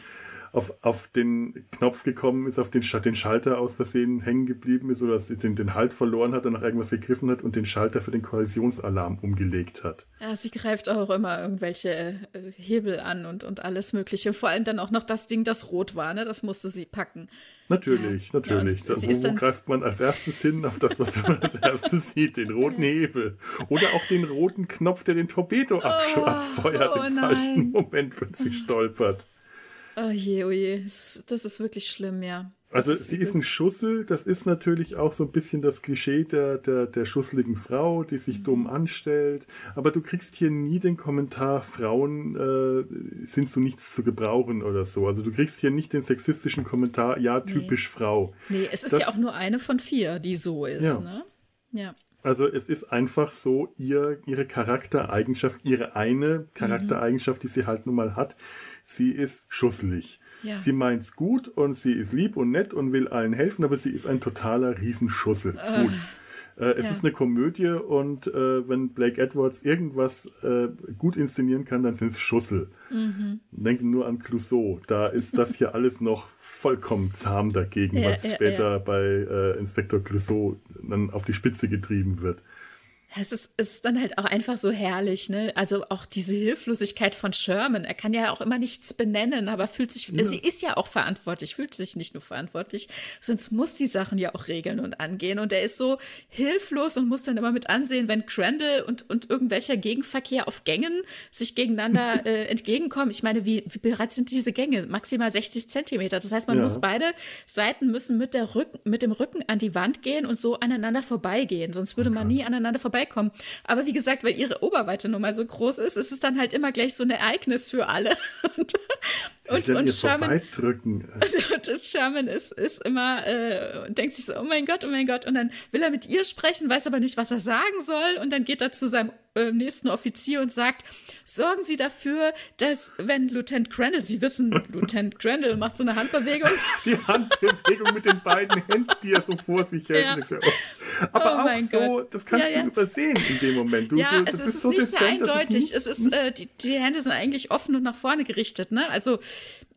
auf, 0.58 0.74
auf 0.82 1.08
den 1.10 1.68
Knopf 1.72 2.02
gekommen 2.02 2.48
ist, 2.48 2.58
auf 2.58 2.72
den, 2.72 2.82
den 2.82 3.14
Schalter 3.14 3.60
aus 3.60 3.76
Versehen 3.76 4.22
hängen 4.22 4.48
geblieben 4.48 4.90
ist 4.90 5.04
oder 5.04 5.14
dass 5.14 5.28
sie 5.28 5.38
den, 5.38 5.56
den 5.56 5.76
Halt 5.76 5.94
verloren 5.94 6.34
hat 6.34 6.48
und 6.48 6.54
nach 6.54 6.64
irgendwas 6.64 6.90
gegriffen 6.90 7.30
hat 7.30 7.44
und 7.44 7.56
den 7.56 7.64
Schalter 7.64 8.02
für 8.02 8.10
den 8.10 8.24
Kollisionsalarm 8.24 9.20
umgelegt 9.20 9.84
hat. 9.84 10.08
Ja, 10.20 10.36
sie 10.36 10.50
greift 10.50 10.90
auch 10.90 11.12
immer 11.12 11.40
irgendwelche 11.40 12.16
äh, 12.34 12.52
Hebel 12.56 13.00
an 13.00 13.28
und, 13.28 13.44
und 13.44 13.64
alles 13.64 13.94
Mögliche. 13.94 14.34
Vor 14.34 14.50
allem 14.50 14.64
dann 14.64 14.80
auch 14.80 14.90
noch 14.90 15.04
das 15.04 15.28
Ding, 15.28 15.44
das 15.44 15.72
rot 15.72 15.96
war, 15.96 16.16
ne? 16.16 16.26
Das 16.26 16.42
musste 16.42 16.72
sie 16.72 16.86
packen. 16.86 17.30
Natürlich, 17.70 18.28
ja. 18.28 18.40
natürlich. 18.40 18.84
Ja, 18.86 18.96
wo, 18.96 19.30
wo 19.30 19.36
greift 19.36 19.70
man 19.70 19.84
als 19.84 20.00
erstes 20.00 20.42
hin 20.42 20.66
auf 20.66 20.80
das, 20.80 21.00
was 21.00 21.16
man 21.18 21.38
als 21.38 21.54
erstes 21.54 22.12
sieht? 22.14 22.38
Den 22.38 22.50
roten 22.54 22.82
Hebel. 22.82 23.38
Oder 23.70 23.86
auch 23.94 24.08
den 24.08 24.24
roten 24.24 24.68
Knopf, 24.68 25.04
der 25.04 25.14
den 25.14 25.28
Torpedo 25.28 25.78
oh, 25.78 25.82
abfeuert 25.82 26.94
oh, 26.96 27.04
im 27.04 27.14
nein. 27.14 27.24
falschen 27.24 27.72
Moment, 27.72 28.20
wenn 28.20 28.34
sie 28.34 28.52
stolpert. 28.52 29.28
Oh 30.00 30.12
je, 30.12 30.44
oh 30.44 30.52
je. 30.52 30.84
Das 30.84 31.46
ist 31.46 31.60
wirklich 31.60 31.88
schlimm, 31.88 32.22
ja. 32.22 32.52
Also 32.70 32.92
ist 32.92 33.08
sie 33.08 33.16
ist 33.16 33.34
ein 33.34 33.44
Schussel, 33.44 34.06
das 34.06 34.28
ist 34.28 34.46
natürlich 34.46 34.98
auch 34.98 35.14
so 35.14 35.24
ein 35.24 35.32
bisschen 35.32 35.62
das 35.62 35.82
Klischee 35.82 36.26
der, 36.26 36.58
der, 36.58 36.86
der 36.86 37.06
schusseligen 37.06 37.56
Frau, 37.56 38.04
die 38.04 38.18
sich 38.18 38.40
mhm. 38.40 38.44
dumm 38.44 38.68
anstellt. 38.68 39.48
Aber 39.76 39.90
du 39.90 40.02
kriegst 40.02 40.36
hier 40.36 40.52
nie 40.52 40.80
den 40.80 40.98
Kommentar, 40.98 41.62
Frauen 41.62 42.36
äh, 42.36 43.26
sind 43.26 43.50
zu 43.50 43.60
nichts 43.62 43.96
zu 43.96 44.04
gebrauchen 44.04 44.62
oder 44.64 44.86
so. 44.86 45.08
Also 45.08 45.24
du 45.24 45.32
kriegst 45.32 45.62
hier 45.62 45.72
nicht 45.72 45.94
den 45.94 46.02
sexistischen 46.02 46.64
Kommentar, 46.64 47.18
ja, 47.20 47.40
typisch 47.40 47.90
nee. 47.90 47.98
Frau. 47.98 48.34
Nee, 48.50 48.68
es 48.72 48.84
ist 48.84 48.94
das, 48.94 49.00
ja 49.00 49.08
auch 49.08 49.18
nur 49.18 49.34
eine 49.34 49.60
von 49.60 49.80
vier, 49.80 50.20
die 50.20 50.36
so 50.36 50.66
ist. 50.66 50.86
Ja. 50.86 51.00
Ne? 51.00 51.26
ja. 51.72 51.96
Also 52.24 52.48
es 52.48 52.68
ist 52.68 52.92
einfach 52.92 53.32
so, 53.32 53.74
ihr, 53.78 54.20
ihre 54.26 54.46
Charaktereigenschaft, 54.46 55.60
ihre 55.64 55.96
eine 55.96 56.48
Charaktereigenschaft, 56.56 57.44
die 57.44 57.48
sie 57.48 57.66
halt 57.66 57.86
nun 57.86 57.96
mal 57.96 58.16
hat, 58.16 58.36
sie 58.84 59.12
ist 59.12 59.46
schusselig. 59.50 60.20
Ja. 60.44 60.58
Sie 60.58 60.72
meint's 60.72 61.16
gut 61.16 61.48
und 61.48 61.74
sie 61.74 61.94
ist 61.94 62.14
lieb 62.14 62.38
und 62.38 62.52
nett 62.52 62.74
und 62.74 62.92
will 62.92 63.08
allen 63.08 63.34
helfen, 63.34 63.64
aber 63.64 63.78
sie 63.78 63.92
ist 63.92 64.06
ein 64.06 64.20
totaler 64.20 64.80
Riesenschussel. 64.80 65.58
Äh. 65.58 65.84
Gut. 65.84 65.94
Äh, 66.58 66.72
es 66.72 66.86
ja. 66.86 66.92
ist 66.92 67.04
eine 67.04 67.14
Komödie 67.14 67.68
und 67.68 68.28
äh, 68.28 68.68
wenn 68.68 68.90
Blake 68.90 69.22
Edwards 69.22 69.62
irgendwas 69.62 70.26
äh, 70.44 70.70
gut 70.98 71.16
inszenieren 71.16 71.66
kann, 71.66 71.84
dann 71.84 71.94
sind 71.94 72.12
es 72.12 72.20
Schussel. 72.20 72.70
Mhm. 72.90 73.42
Denken 73.52 73.92
nur 73.92 74.08
an 74.08 74.20
Clouseau. 74.20 74.80
Da 74.88 75.08
ist 75.08 75.38
das 75.38 75.56
hier 75.56 75.76
alles 75.76 76.02
noch 76.02 76.30
vollkommen 76.40 77.14
zahm 77.14 77.54
dagegen, 77.54 77.98
ja, 77.98 78.10
was 78.10 78.24
ja, 78.24 78.32
später 78.32 78.80
bei 78.80 79.02
äh, 79.02 79.58
Inspektor 79.60 80.04
Clouseau 80.04 80.58
dann 80.82 81.12
auf 81.12 81.26
die 81.26 81.34
Spitze 81.34 81.68
getrieben 81.68 82.22
wird. 82.22 82.42
Es 83.20 83.32
ist, 83.32 83.52
es 83.58 83.76
ist 83.76 83.86
dann 83.86 84.00
halt 84.00 84.18
auch 84.18 84.26
einfach 84.26 84.58
so 84.58 84.70
herrlich, 84.70 85.30
ne? 85.30 85.52
Also 85.56 85.86
auch 85.90 86.06
diese 86.06 86.36
Hilflosigkeit 86.36 87.16
von 87.16 87.34
Sherman. 87.34 87.86
Er 87.86 87.94
kann 87.94 88.14
ja 88.14 88.32
auch 88.32 88.42
immer 88.42 88.60
nichts 88.60 88.94
benennen, 88.94 89.50
aber 89.50 89.68
fühlt 89.68 89.92
sich, 89.92 90.10
ja. 90.10 90.24
sie 90.24 90.38
ist 90.38 90.62
ja 90.62 90.78
auch 90.78 90.88
verantwortlich, 90.88 91.56
fühlt 91.56 91.74
sich 91.74 91.96
nicht 91.96 92.14
nur 92.14 92.22
verantwortlich, 92.22 92.90
sonst 93.22 93.52
muss 93.52 93.76
die 93.76 93.88
Sachen 93.88 94.18
ja 94.18 94.36
auch 94.36 94.48
regeln 94.48 94.80
und 94.80 95.00
angehen. 95.00 95.40
Und 95.40 95.54
er 95.54 95.64
ist 95.64 95.78
so 95.78 95.98
hilflos 96.28 96.98
und 96.98 97.08
muss 97.08 97.24
dann 97.24 97.38
immer 97.38 97.52
mit 97.52 97.70
ansehen, 97.70 98.08
wenn 98.08 98.26
Crandall 98.26 98.84
und, 98.84 99.10
und 99.10 99.30
irgendwelcher 99.30 99.78
Gegenverkehr 99.78 100.48
auf 100.48 100.64
Gängen 100.64 101.02
sich 101.32 101.56
gegeneinander 101.56 102.22
äh, 102.26 102.46
entgegenkommen. 102.46 103.10
Ich 103.12 103.24
meine, 103.24 103.46
wie, 103.46 103.64
wie 103.68 103.80
bereits 103.80 104.16
sind 104.16 104.32
diese 104.32 104.54
Gänge? 104.54 104.86
Maximal 104.86 105.32
60 105.32 105.70
Zentimeter. 105.70 106.20
Das 106.20 106.32
heißt, 106.32 106.48
man 106.48 106.58
ja. 106.58 106.64
muss 106.64 106.80
beide 106.82 107.06
Seiten 107.46 107.88
müssen 107.88 108.18
mit, 108.18 108.34
der 108.34 108.54
Rücken, 108.54 108.80
mit 108.84 109.02
dem 109.02 109.12
Rücken 109.12 109.44
an 109.48 109.60
die 109.60 109.74
Wand 109.74 110.02
gehen 110.02 110.26
und 110.26 110.38
so 110.38 110.60
aneinander 110.60 111.02
vorbeigehen. 111.02 111.74
Sonst 111.74 111.98
würde 111.98 112.10
okay. 112.10 112.20
man 112.20 112.28
nie 112.28 112.44
aneinander 112.44 112.80
vorbeigehen 112.80 113.07
vorbeikommen. 113.08 113.32
Aber 113.64 113.86
wie 113.86 113.94
gesagt, 113.94 114.24
weil 114.24 114.38
ihre 114.38 114.64
Oberweite 114.64 115.10
nun 115.10 115.22
mal 115.22 115.34
so 115.34 115.46
groß 115.46 115.80
ist, 115.80 115.98
ist 115.98 116.12
es 116.12 116.20
dann 116.20 116.38
halt 116.38 116.54
immer 116.54 116.72
gleich 116.72 116.96
so 116.96 117.04
ein 117.04 117.10
Ereignis 117.10 117.70
für 117.70 117.88
alle. 117.88 118.16
und, 119.50 119.70
und, 119.70 119.76
und 119.76 119.90
Sherman, 119.90 120.42
und, 120.42 121.68
und 121.70 121.82
Sherman 121.82 122.28
ist, 122.28 122.52
ist 122.52 122.86
immer 122.86 123.26
äh, 123.26 123.92
denkt 123.92 124.16
sich 124.16 124.26
so, 124.26 124.38
oh 124.38 124.44
mein 124.44 124.66
Gott, 124.66 124.84
oh 124.84 124.90
mein 124.90 125.08
Gott. 125.08 125.26
Und 125.26 125.36
dann 125.36 125.52
will 125.72 125.82
er 125.82 125.90
mit 125.90 126.06
ihr 126.08 126.24
sprechen, 126.24 126.70
weiß 126.70 126.88
aber 126.88 127.00
nicht, 127.00 127.18
was 127.18 127.32
er 127.32 127.40
sagen 127.40 127.82
soll. 127.82 128.22
Und 128.22 128.32
dann 128.32 128.44
geht 128.44 128.62
er 128.62 128.72
zu 128.72 128.88
seinem 128.88 129.12
äh, 129.38 129.52
nächsten 129.52 129.90
Offizier 129.90 130.42
und 130.42 130.52
sagt, 130.52 130.84
sorgen 131.24 131.64
Sie 131.64 131.78
dafür, 131.78 132.34
dass 132.58 132.94
wenn 132.98 133.30
Lieutenant 133.30 133.70
Crandall, 133.70 134.02
Sie 134.02 134.22
wissen, 134.22 134.52
Lieutenant 134.72 135.20
Crandall 135.20 135.58
macht 135.58 135.78
so 135.78 135.84
eine 135.84 135.96
Handbewegung. 135.96 136.50
Die 136.86 136.98
Handbewegung 136.98 137.94
mit 137.94 138.06
den 138.06 138.22
beiden 138.22 138.64
Händen, 138.68 138.88
die 139.04 139.14
er 139.14 139.22
so 139.22 139.36
vor 139.38 139.64
sich 139.64 139.88
hält. 139.90 140.30
Ja. 140.30 140.38
Oh. 140.40 141.08
Aber 141.14 141.46
oh 141.46 141.50
auch 141.50 141.62
so, 141.62 141.78
Gott. 141.78 142.14
das 142.14 142.26
kannst 142.26 142.50
ja, 142.50 142.62
du 142.62 142.68
übersehen 142.70 143.18
in 143.30 143.40
dem 143.40 143.56
Moment. 143.56 143.92
Du, 143.92 143.98
ja, 143.98 144.22
du, 144.22 144.30
es 144.30 144.36
ist, 144.36 144.48
ist 144.48 144.62
so 144.62 144.70
nicht 144.70 144.82
sehr 144.82 145.02
eindeutig. 145.02 145.74
Es 145.74 145.88
ist, 145.88 146.12
äh, 146.12 146.32
die, 146.32 146.48
die 146.62 146.74
Hände 146.74 147.02
sind 147.02 147.12
eigentlich 147.12 147.52
offen 147.52 147.76
und 147.76 147.84
nach 147.84 147.96
vorne 147.96 148.24
gerichtet, 148.24 148.72
ne? 148.72 148.90
Also 148.90 149.20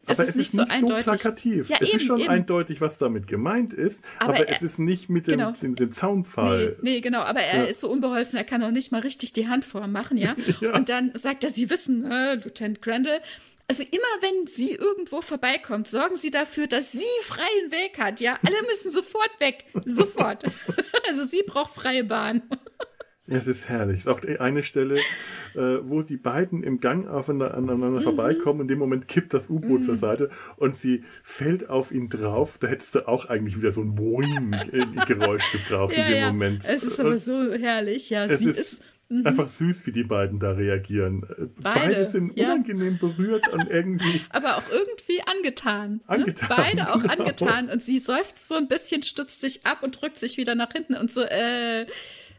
aber 0.07 0.23
es, 0.23 0.31
ist, 0.31 0.37
nicht 0.37 0.53
so 0.53 0.63
nicht 0.63 0.73
eindeutig. 0.73 1.07
So 1.07 1.13
plakativ. 1.13 1.69
Ja, 1.69 1.77
es 1.81 1.89
eben, 1.89 1.97
ist 1.99 2.07
schon 2.07 2.21
eben. 2.21 2.31
eindeutig, 2.31 2.81
was 2.81 2.99
damit 2.99 3.27
gemeint 3.27 3.73
ist, 3.73 4.03
aber, 4.19 4.35
aber 4.35 4.49
er, 4.49 4.57
es 4.57 4.63
ist 4.63 4.79
nicht 4.79 5.09
mit 5.09 5.27
dem, 5.27 5.39
genau. 5.39 5.53
dem, 5.53 5.75
dem 5.77 5.93
Zaunpfahl. 5.93 6.77
Nee, 6.81 6.95
nee, 6.95 7.01
genau, 7.01 7.21
aber 7.21 7.41
er 7.41 7.65
ja. 7.65 7.65
ist 7.65 7.81
so 7.81 7.91
unbeholfen, 7.91 8.37
er 8.37 8.45
kann 8.45 8.63
auch 8.63 8.71
nicht 8.71 8.93
mal 8.93 9.01
richtig 9.01 9.33
die 9.33 9.49
Hand 9.49 9.65
vormachen, 9.65 10.17
ja? 10.17 10.35
ja. 10.61 10.75
Und 10.75 10.89
dann 10.89 11.13
sagt 11.15 11.45
er, 11.45 11.51
Sie 11.51 11.71
wissen, 11.71 12.11
äh, 12.11 12.35
Lieutenant 12.35 12.83
Crandall, 12.83 13.21
also 13.69 13.85
immer 13.85 14.03
wenn 14.21 14.49
sie 14.49 14.73
irgendwo 14.73 15.21
vorbeikommt, 15.21 15.87
sorgen 15.87 16.17
sie 16.17 16.33
dafür, 16.33 16.67
dass 16.67 16.91
sie 16.91 17.05
freien 17.23 17.71
Weg 17.71 18.01
hat, 18.01 18.21
ja? 18.21 18.37
Alle 18.45 18.57
müssen 18.67 18.91
sofort 18.91 19.31
weg. 19.39 19.65
Sofort. 19.85 20.43
also 21.09 21.25
sie 21.25 21.45
braucht 21.47 21.73
freie 21.73 22.03
Bahn. 22.03 22.43
Es 23.31 23.47
ist 23.47 23.69
herrlich. 23.69 24.01
Es 24.01 24.07
ist 24.07 24.09
auch 24.09 24.20
eine 24.40 24.62
Stelle, 24.62 24.97
äh, 25.55 25.78
wo 25.82 26.02
die 26.02 26.16
beiden 26.16 26.62
im 26.62 26.81
Gang 26.81 27.09
aneinander 27.09 27.90
mhm. 27.90 28.02
vorbeikommen. 28.02 28.62
In 28.62 28.69
dem 28.69 28.78
Moment 28.78 29.09
kippt 29.09 29.32
das 29.32 29.48
U-Boot 29.48 29.81
mhm. 29.81 29.85
zur 29.85 29.97
Seite 29.97 30.31
und 30.57 30.74
sie 30.74 31.05
fällt 31.23 31.70
auf 31.70 31.93
ihn 31.93 32.09
drauf. 32.09 32.59
Da 32.59 32.66
hättest 32.66 32.97
du 32.97 33.09
auch 33.09 33.27
eigentlich 33.27 33.57
wieder 33.57 33.70
so 33.70 33.82
ein 33.82 33.94
Boing-Geräusch 33.94 35.52
gebraucht 35.69 35.97
ja, 35.97 36.05
in 36.05 36.12
dem 36.12 36.20
ja. 36.20 36.32
Moment. 36.32 36.65
Es 36.66 36.82
ist 36.82 36.98
aber 37.01 37.19
so 37.19 37.52
herrlich. 37.52 38.11
Ja, 38.11 38.27
es 38.27 38.40
sie 38.40 38.51
ist, 38.51 38.59
ist 38.59 38.82
Mhm. 39.11 39.27
Einfach 39.27 39.48
süß, 39.48 39.86
wie 39.86 39.93
die 39.93 40.05
beiden 40.05 40.39
da 40.39 40.52
reagieren. 40.52 41.27
Beide, 41.61 41.81
Beide 41.81 42.07
sind 42.07 42.39
ja. 42.39 42.52
unangenehm 42.52 42.97
berührt 42.97 43.48
und 43.48 43.69
irgendwie. 43.69 44.20
Aber 44.31 44.57
auch 44.57 44.70
irgendwie 44.70 45.20
angetan. 45.27 45.94
Ne? 45.94 46.01
Angetan. 46.07 46.48
Ne? 46.48 46.55
Beide 46.57 46.94
auch 46.94 47.02
genau. 47.02 47.15
angetan. 47.15 47.70
Und 47.70 47.82
sie 47.82 47.98
seufzt 47.98 48.47
so 48.47 48.55
ein 48.55 48.69
bisschen, 48.69 49.02
stützt 49.02 49.40
sich 49.40 49.66
ab 49.66 49.82
und 49.82 50.01
drückt 50.01 50.16
sich 50.16 50.36
wieder 50.36 50.55
nach 50.55 50.70
hinten 50.70 50.94
und 50.94 51.11
so, 51.11 51.23
äh, 51.23 51.86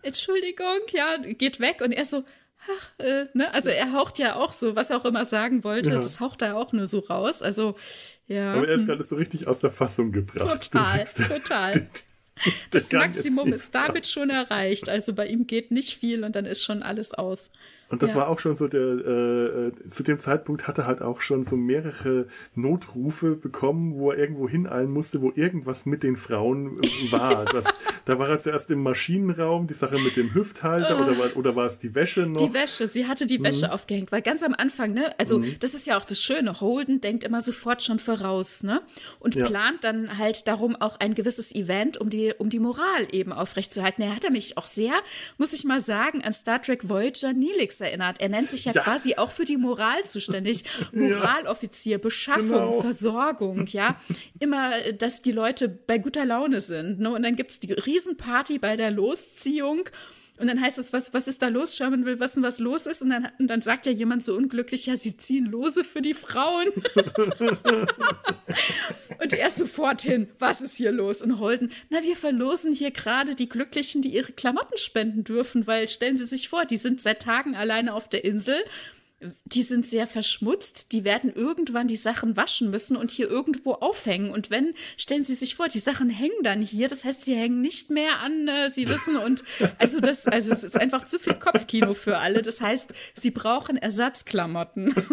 Entschuldigung, 0.03 0.79
ja, 0.91 1.17
geht 1.17 1.59
weg 1.59 1.81
und 1.81 1.91
er 1.91 2.05
so, 2.05 2.23
ach, 2.67 2.91
äh, 2.99 3.25
ne? 3.33 3.53
Also 3.53 3.69
er 3.69 3.93
haucht 3.93 4.19
ja 4.19 4.35
auch 4.35 4.53
so, 4.53 4.75
was 4.75 4.89
er 4.89 4.97
auch 4.97 5.05
immer 5.05 5.25
sagen 5.25 5.63
wollte, 5.63 5.91
ja. 5.91 5.97
das 5.97 6.19
haucht 6.19 6.41
er 6.41 6.57
auch 6.57 6.73
nur 6.73 6.87
so 6.87 6.99
raus. 6.99 7.41
Also, 7.41 7.75
ja. 8.27 8.53
Aber 8.53 8.67
er 8.67 8.75
ist 8.75 8.81
hm. 8.81 8.87
gerade 8.87 9.03
so 9.03 9.15
richtig 9.15 9.47
aus 9.47 9.59
der 9.59 9.71
Fassung 9.71 10.11
gebracht. 10.11 10.71
Total, 10.71 11.05
total. 11.05 11.89
Das 12.71 12.91
Maximum 12.91 13.53
ist 13.53 13.75
damit 13.75 14.07
schon 14.07 14.31
erreicht. 14.31 14.89
Also 14.89 15.13
bei 15.13 15.27
ihm 15.27 15.45
geht 15.45 15.69
nicht 15.69 15.95
viel 15.95 16.23
und 16.23 16.35
dann 16.35 16.45
ist 16.45 16.63
schon 16.63 16.81
alles 16.81 17.13
aus. 17.13 17.51
Und 17.91 18.01
das 18.01 18.11
ja. 18.11 18.15
war 18.17 18.29
auch 18.29 18.39
schon 18.39 18.55
so 18.55 18.67
der, 18.67 18.81
äh, 18.81 19.67
äh, 19.67 19.71
zu 19.89 20.03
dem 20.03 20.17
Zeitpunkt 20.17 20.67
hatte 20.67 20.87
halt 20.87 21.01
auch 21.01 21.19
schon 21.19 21.43
so 21.43 21.57
mehrere 21.57 22.27
Notrufe 22.55 23.35
bekommen, 23.35 23.95
wo 23.95 24.11
er 24.11 24.17
irgendwo 24.17 24.47
hineilen 24.47 24.89
musste, 24.89 25.21
wo 25.21 25.31
irgendwas 25.35 25.85
mit 25.85 26.03
den 26.03 26.17
Frauen 26.17 26.77
war. 27.11 27.45
Das, 27.51 27.65
da 28.05 28.17
war 28.17 28.29
er 28.29 28.37
zuerst 28.37 28.69
im 28.71 28.81
Maschinenraum, 28.81 29.67
die 29.67 29.73
Sache 29.73 29.95
mit 29.95 30.15
dem 30.15 30.33
Hüfthalter 30.33 31.01
oder, 31.01 31.17
war, 31.17 31.35
oder 31.35 31.55
war 31.55 31.65
es 31.65 31.79
die 31.79 31.93
Wäsche 31.95 32.21
noch? 32.21 32.47
Die 32.47 32.53
Wäsche, 32.53 32.87
sie 32.87 33.07
hatte 33.07 33.25
die 33.25 33.43
Wäsche 33.43 33.65
mhm. 33.65 33.71
aufgehängt, 33.71 34.11
weil 34.11 34.21
ganz 34.21 34.41
am 34.43 34.53
Anfang, 34.53 34.93
ne, 34.93 35.13
also 35.19 35.39
mhm. 35.39 35.57
das 35.59 35.73
ist 35.73 35.85
ja 35.87 35.97
auch 35.97 36.05
das 36.05 36.21
Schöne, 36.21 36.61
Holden 36.61 37.01
denkt 37.01 37.23
immer 37.23 37.41
sofort 37.41 37.83
schon 37.83 37.99
voraus, 37.99 38.63
ne? 38.63 38.81
Und 39.19 39.35
ja. 39.35 39.45
plant 39.45 39.83
dann 39.83 40.17
halt 40.17 40.47
darum 40.47 40.75
auch 40.77 40.99
ein 40.99 41.13
gewisses 41.13 41.53
Event, 41.53 41.97
um 41.97 42.09
die, 42.09 42.33
um 42.37 42.49
die 42.49 42.59
Moral 42.59 43.07
eben 43.11 43.33
aufrechtzuerhalten. 43.33 44.03
Er 44.03 44.15
hatte 44.15 44.31
mich 44.31 44.57
auch 44.57 44.65
sehr, 44.65 44.93
muss 45.37 45.51
ich 45.51 45.65
mal 45.65 45.81
sagen, 45.81 46.23
an 46.23 46.31
Star 46.31 46.61
Trek 46.61 46.87
Voyager 46.87 47.33
Neelix 47.33 47.80
erinnert. 47.81 48.21
Er 48.21 48.29
nennt 48.29 48.49
sich 48.49 48.65
ja, 48.65 48.71
ja. 48.73 48.81
quasi 48.81 49.15
auch 49.15 49.31
für 49.31 49.45
die 49.45 49.57
Moral 49.57 50.03
zuständig. 50.05 50.63
Moraloffizier, 50.91 51.97
Beschaffung, 51.97 52.47
genau. 52.47 52.81
Versorgung, 52.81 53.67
ja. 53.67 53.97
Immer, 54.39 54.91
dass 54.93 55.21
die 55.21 55.31
Leute 55.31 55.67
bei 55.67 55.97
guter 55.97 56.25
Laune 56.25 56.61
sind. 56.61 56.99
Ne? 56.99 57.11
Und 57.11 57.23
dann 57.23 57.35
gibt 57.35 57.51
es 57.51 57.59
die 57.59 57.73
Riesenparty 57.73 58.59
bei 58.59 58.77
der 58.77 58.91
Losziehung. 58.91 59.89
Und 60.41 60.47
dann 60.47 60.59
heißt 60.59 60.79
es, 60.79 60.91
was, 60.91 61.13
was 61.13 61.27
ist 61.27 61.43
da 61.43 61.49
los? 61.49 61.75
Sherman 61.75 62.03
will 62.03 62.19
wissen, 62.19 62.41
was 62.41 62.57
los 62.57 62.87
ist. 62.87 63.03
Und 63.03 63.11
dann, 63.11 63.29
und 63.37 63.47
dann 63.47 63.61
sagt 63.61 63.85
ja 63.85 63.91
jemand 63.91 64.23
so 64.23 64.35
unglücklich, 64.35 64.87
ja, 64.87 64.95
sie 64.95 65.15
ziehen 65.15 65.45
Lose 65.45 65.83
für 65.83 66.01
die 66.01 66.15
Frauen. 66.15 66.69
und 69.21 69.33
er 69.33 69.51
sofort 69.51 70.01
hin, 70.01 70.27
was 70.39 70.61
ist 70.61 70.75
hier 70.75 70.91
los? 70.91 71.21
Und 71.21 71.37
Holden, 71.39 71.71
na, 71.91 72.01
wir 72.01 72.15
verlosen 72.15 72.73
hier 72.73 72.89
gerade 72.89 73.35
die 73.35 73.49
Glücklichen, 73.49 74.01
die 74.01 74.09
ihre 74.09 74.31
Klamotten 74.31 74.77
spenden 74.77 75.23
dürfen, 75.23 75.67
weil 75.67 75.87
stellen 75.87 76.17
Sie 76.17 76.25
sich 76.25 76.49
vor, 76.49 76.65
die 76.65 76.77
sind 76.77 76.99
seit 77.01 77.21
Tagen 77.21 77.55
alleine 77.55 77.93
auf 77.93 78.09
der 78.09 78.23
Insel 78.23 78.55
die 79.45 79.63
sind 79.63 79.85
sehr 79.85 80.07
verschmutzt, 80.07 80.91
die 80.91 81.03
werden 81.03 81.31
irgendwann 81.31 81.87
die 81.87 81.95
Sachen 81.95 82.37
waschen 82.37 82.71
müssen 82.71 82.97
und 82.97 83.11
hier 83.11 83.29
irgendwo 83.29 83.73
aufhängen. 83.73 84.31
Und 84.31 84.49
wenn, 84.49 84.73
stellen 84.97 85.23
Sie 85.23 85.35
sich 85.35 85.55
vor, 85.55 85.67
die 85.67 85.79
Sachen 85.79 86.09
hängen 86.09 86.43
dann 86.43 86.61
hier, 86.61 86.87
das 86.87 87.05
heißt, 87.05 87.23
sie 87.23 87.35
hängen 87.35 87.61
nicht 87.61 87.89
mehr 87.89 88.19
an, 88.19 88.47
äh, 88.47 88.69
Sie 88.69 88.89
wissen, 88.89 89.17
und 89.17 89.43
also 89.77 89.99
das, 89.99 90.27
also 90.27 90.51
es 90.51 90.63
ist 90.63 90.77
einfach 90.77 91.03
zu 91.03 91.19
viel 91.19 91.35
Kopfkino 91.35 91.93
für 91.93 92.17
alle. 92.17 92.41
Das 92.41 92.61
heißt, 92.61 92.93
sie 93.13 93.31
brauchen 93.31 93.77
Ersatzklamotten. 93.77 94.93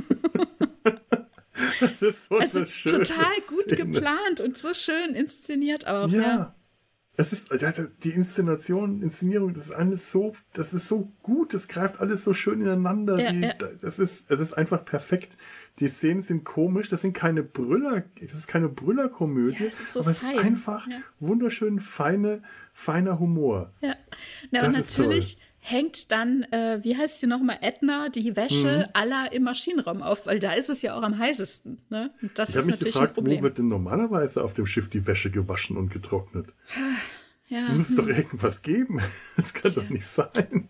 Das 1.80 2.00
ist 2.02 2.30
also 2.30 2.64
total 2.84 3.34
gut 3.48 3.64
Szene. 3.64 3.84
geplant 3.84 4.40
und 4.40 4.56
so 4.56 4.74
schön 4.74 5.14
inszeniert 5.14 5.88
auch. 5.88 6.08
Ja. 6.08 6.20
ja. 6.20 6.54
Es 7.20 7.32
ist 7.32 7.48
die 8.04 8.10
Inszenation, 8.10 9.02
Inszenierung, 9.02 9.52
das 9.52 9.66
ist 9.66 9.72
alles 9.72 10.12
so, 10.12 10.36
das 10.52 10.72
ist 10.72 10.86
so 10.86 11.12
gut, 11.24 11.52
das 11.52 11.66
greift 11.66 12.00
alles 12.00 12.22
so 12.22 12.32
schön 12.32 12.60
ineinander. 12.60 13.18
Ja, 13.18 13.32
die, 13.32 13.40
ja. 13.40 13.54
Das 13.80 13.98
ist, 13.98 14.30
es 14.30 14.38
ist 14.38 14.52
einfach 14.52 14.84
perfekt. 14.84 15.36
Die 15.80 15.88
Szenen 15.88 16.22
sind 16.22 16.44
komisch, 16.44 16.88
das 16.88 17.00
sind 17.00 17.14
keine 17.14 17.42
Brüller, 17.42 18.04
das 18.20 18.38
ist 18.38 18.46
keine 18.46 18.68
Brüllerkomödie, 18.68 19.64
ja, 19.64 19.72
so 19.72 20.00
aber 20.00 20.14
fein. 20.14 20.30
es 20.30 20.38
ist 20.38 20.44
einfach 20.46 20.86
wunderschön 21.18 21.80
feine, 21.80 22.40
feiner 22.72 23.18
Humor. 23.18 23.72
Ja, 23.80 23.96
Na, 24.52 24.66
und 24.66 24.74
natürlich 24.74 25.40
hängt 25.70 26.10
dann, 26.12 26.44
äh, 26.44 26.78
wie 26.82 26.96
heißt 26.96 27.20
sie 27.20 27.26
nochmal, 27.26 27.58
Edna, 27.60 28.08
die 28.08 28.36
Wäsche 28.36 28.86
mhm. 28.86 28.90
aller 28.92 29.32
im 29.32 29.44
Maschinenraum 29.44 30.02
auf, 30.02 30.26
weil 30.26 30.38
da 30.38 30.52
ist 30.52 30.70
es 30.70 30.82
ja 30.82 30.94
auch 30.94 31.02
am 31.02 31.18
heißesten. 31.18 31.78
Ne? 31.90 32.10
Und 32.22 32.38
das 32.38 32.50
ich 32.50 32.56
ist 32.56 32.66
mich 32.66 32.74
natürlich 32.74 32.94
gefragt, 32.94 33.12
ein 33.12 33.14
Problem. 33.14 33.38
Wo 33.38 33.42
wird 33.44 33.58
denn 33.58 33.68
normalerweise 33.68 34.42
auf 34.42 34.54
dem 34.54 34.66
Schiff 34.66 34.88
die 34.88 35.06
Wäsche 35.06 35.30
gewaschen 35.30 35.76
und 35.76 35.90
getrocknet? 35.90 36.54
Ja. 37.50 37.72
Muss 37.72 37.88
es 37.88 37.94
doch 37.94 38.06
hm. 38.06 38.14
irgendwas 38.14 38.60
geben. 38.60 39.00
Das 39.38 39.54
kann 39.54 39.72
Tja. 39.72 39.82
doch 39.82 39.88
nicht 39.88 40.06
sein. 40.06 40.68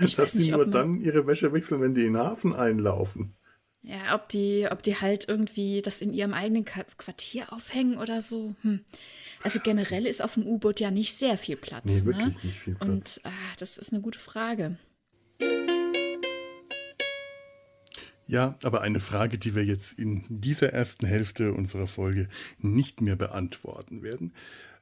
Ich 0.00 0.14
dass 0.14 0.30
sie 0.30 0.52
nur 0.52 0.64
dann 0.64 1.00
ihre 1.00 1.26
Wäsche 1.26 1.52
wechseln, 1.52 1.80
wenn 1.80 1.92
die 1.92 2.06
in 2.06 2.12
den 2.12 2.22
Hafen 2.22 2.54
einlaufen. 2.54 3.34
Ja, 3.82 4.14
ob 4.14 4.28
die, 4.28 4.68
ob 4.70 4.82
die 4.82 4.94
halt 4.94 5.28
irgendwie 5.28 5.82
das 5.82 6.00
in 6.00 6.12
ihrem 6.12 6.32
eigenen 6.34 6.64
Quartier 6.64 7.52
aufhängen 7.52 7.98
oder 7.98 8.20
so. 8.20 8.54
Hm. 8.62 8.84
Also 9.42 9.60
generell 9.60 10.06
ist 10.06 10.22
auf 10.22 10.34
dem 10.34 10.46
U-Boot 10.46 10.80
ja 10.80 10.90
nicht 10.90 11.14
sehr 11.14 11.36
viel 11.36 11.56
Platz. 11.56 11.84
Nee, 11.86 12.04
wirklich 12.04 12.26
ne? 12.26 12.36
nicht 12.42 12.58
viel 12.58 12.74
Platz. 12.74 12.88
Und 12.88 13.20
ah, 13.24 13.30
das 13.58 13.78
ist 13.78 13.92
eine 13.92 14.02
gute 14.02 14.18
Frage. 14.18 14.76
Ja, 18.26 18.56
aber 18.62 18.82
eine 18.82 19.00
Frage, 19.00 19.38
die 19.38 19.56
wir 19.56 19.64
jetzt 19.64 19.98
in 19.98 20.24
dieser 20.28 20.72
ersten 20.72 21.04
Hälfte 21.04 21.52
unserer 21.52 21.88
Folge 21.88 22.28
nicht 22.58 23.00
mehr 23.00 23.16
beantworten 23.16 24.04
werden. 24.04 24.34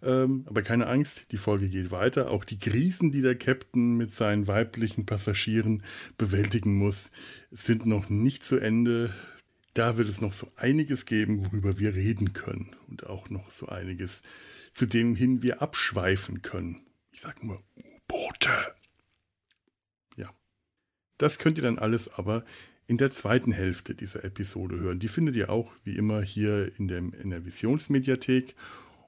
Ähm, 0.03 0.45
aber 0.47 0.61
keine 0.61 0.87
Angst, 0.87 1.33
die 1.33 1.39
Folge 1.39 1.71
geht 1.71 1.91
weiter. 1.91 2.31
Auch 2.31 2.45
die 2.45 2.59
Krisen, 2.59 3.11
die 3.11 3.23
der 3.23 3.37
Captain 3.37 3.97
mit 3.97 4.13
seinen 4.13 4.49
weiblichen 4.49 5.07
Passagieren 5.07 5.83
bewältigen 6.19 6.75
muss, 6.75 7.11
sind 7.51 7.87
noch 7.87 8.11
nicht 8.11 8.45
zu 8.45 8.59
Ende. 8.59 9.15
Da 9.75 9.97
wird 9.97 10.09
es 10.09 10.21
noch 10.21 10.33
so 10.33 10.51
einiges 10.57 11.07
geben, 11.07 11.45
worüber 11.45 11.79
wir 11.79 11.95
reden 11.95 12.33
können. 12.33 12.75
Und 12.89 13.07
auch 13.07 13.31
noch 13.31 13.51
so 13.51 13.69
einiges, 13.69 14.23
zu 14.73 14.87
dem 14.87 15.15
hin 15.15 15.43
wir 15.43 15.63
abschweifen 15.63 16.43
können. 16.43 16.81
Ich 17.13 17.21
sag 17.21 17.43
nur 17.43 17.63
U-Boote. 17.77 18.51
Ja. 20.17 20.35
Das 21.19 21.39
könnt 21.39 21.59
ihr 21.59 21.65
dann 21.65 21.79
alles 21.79 22.13
aber 22.15 22.45
in 22.87 22.97
der 22.97 23.11
zweiten 23.11 23.53
Hälfte 23.53 23.95
dieser 23.95 24.25
Episode 24.25 24.81
hören. 24.81 24.99
Die 24.99 25.09
findet 25.09 25.37
ihr 25.37 25.51
auch 25.51 25.73
wie 25.85 25.97
immer 25.97 26.23
hier 26.23 26.73
in, 26.79 26.89
dem, 26.89 27.13
in 27.13 27.31
der 27.31 27.45
Visionsmediathek. 27.45 28.55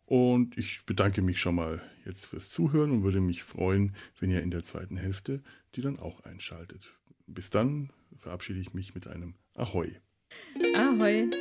Und 0.05 0.59
ich 0.59 0.85
bedanke 0.87 1.23
mich 1.23 1.41
schon 1.41 1.55
mal 1.55 1.81
jetzt 2.05 2.27
fürs 2.27 2.51
Zuhören 2.51 2.91
und 2.91 3.03
würde 3.05 3.21
mich 3.21 3.45
freuen, 3.45 3.95
wenn 4.19 4.31
ihr 4.31 4.43
in 4.43 4.51
der 4.51 4.65
zweiten 4.65 4.97
Hälfte 4.97 5.43
die 5.77 5.83
dann 5.83 5.99
auch 5.99 6.21
einschaltet. 6.25 6.93
Bis 7.27 7.51
dann 7.51 7.91
verabschiede 8.17 8.59
ich 8.59 8.75
mich 8.75 8.95
mit 8.95 9.07
einem 9.07 9.35
Ahoi. 9.55 9.95
Ahoi. 10.75 11.31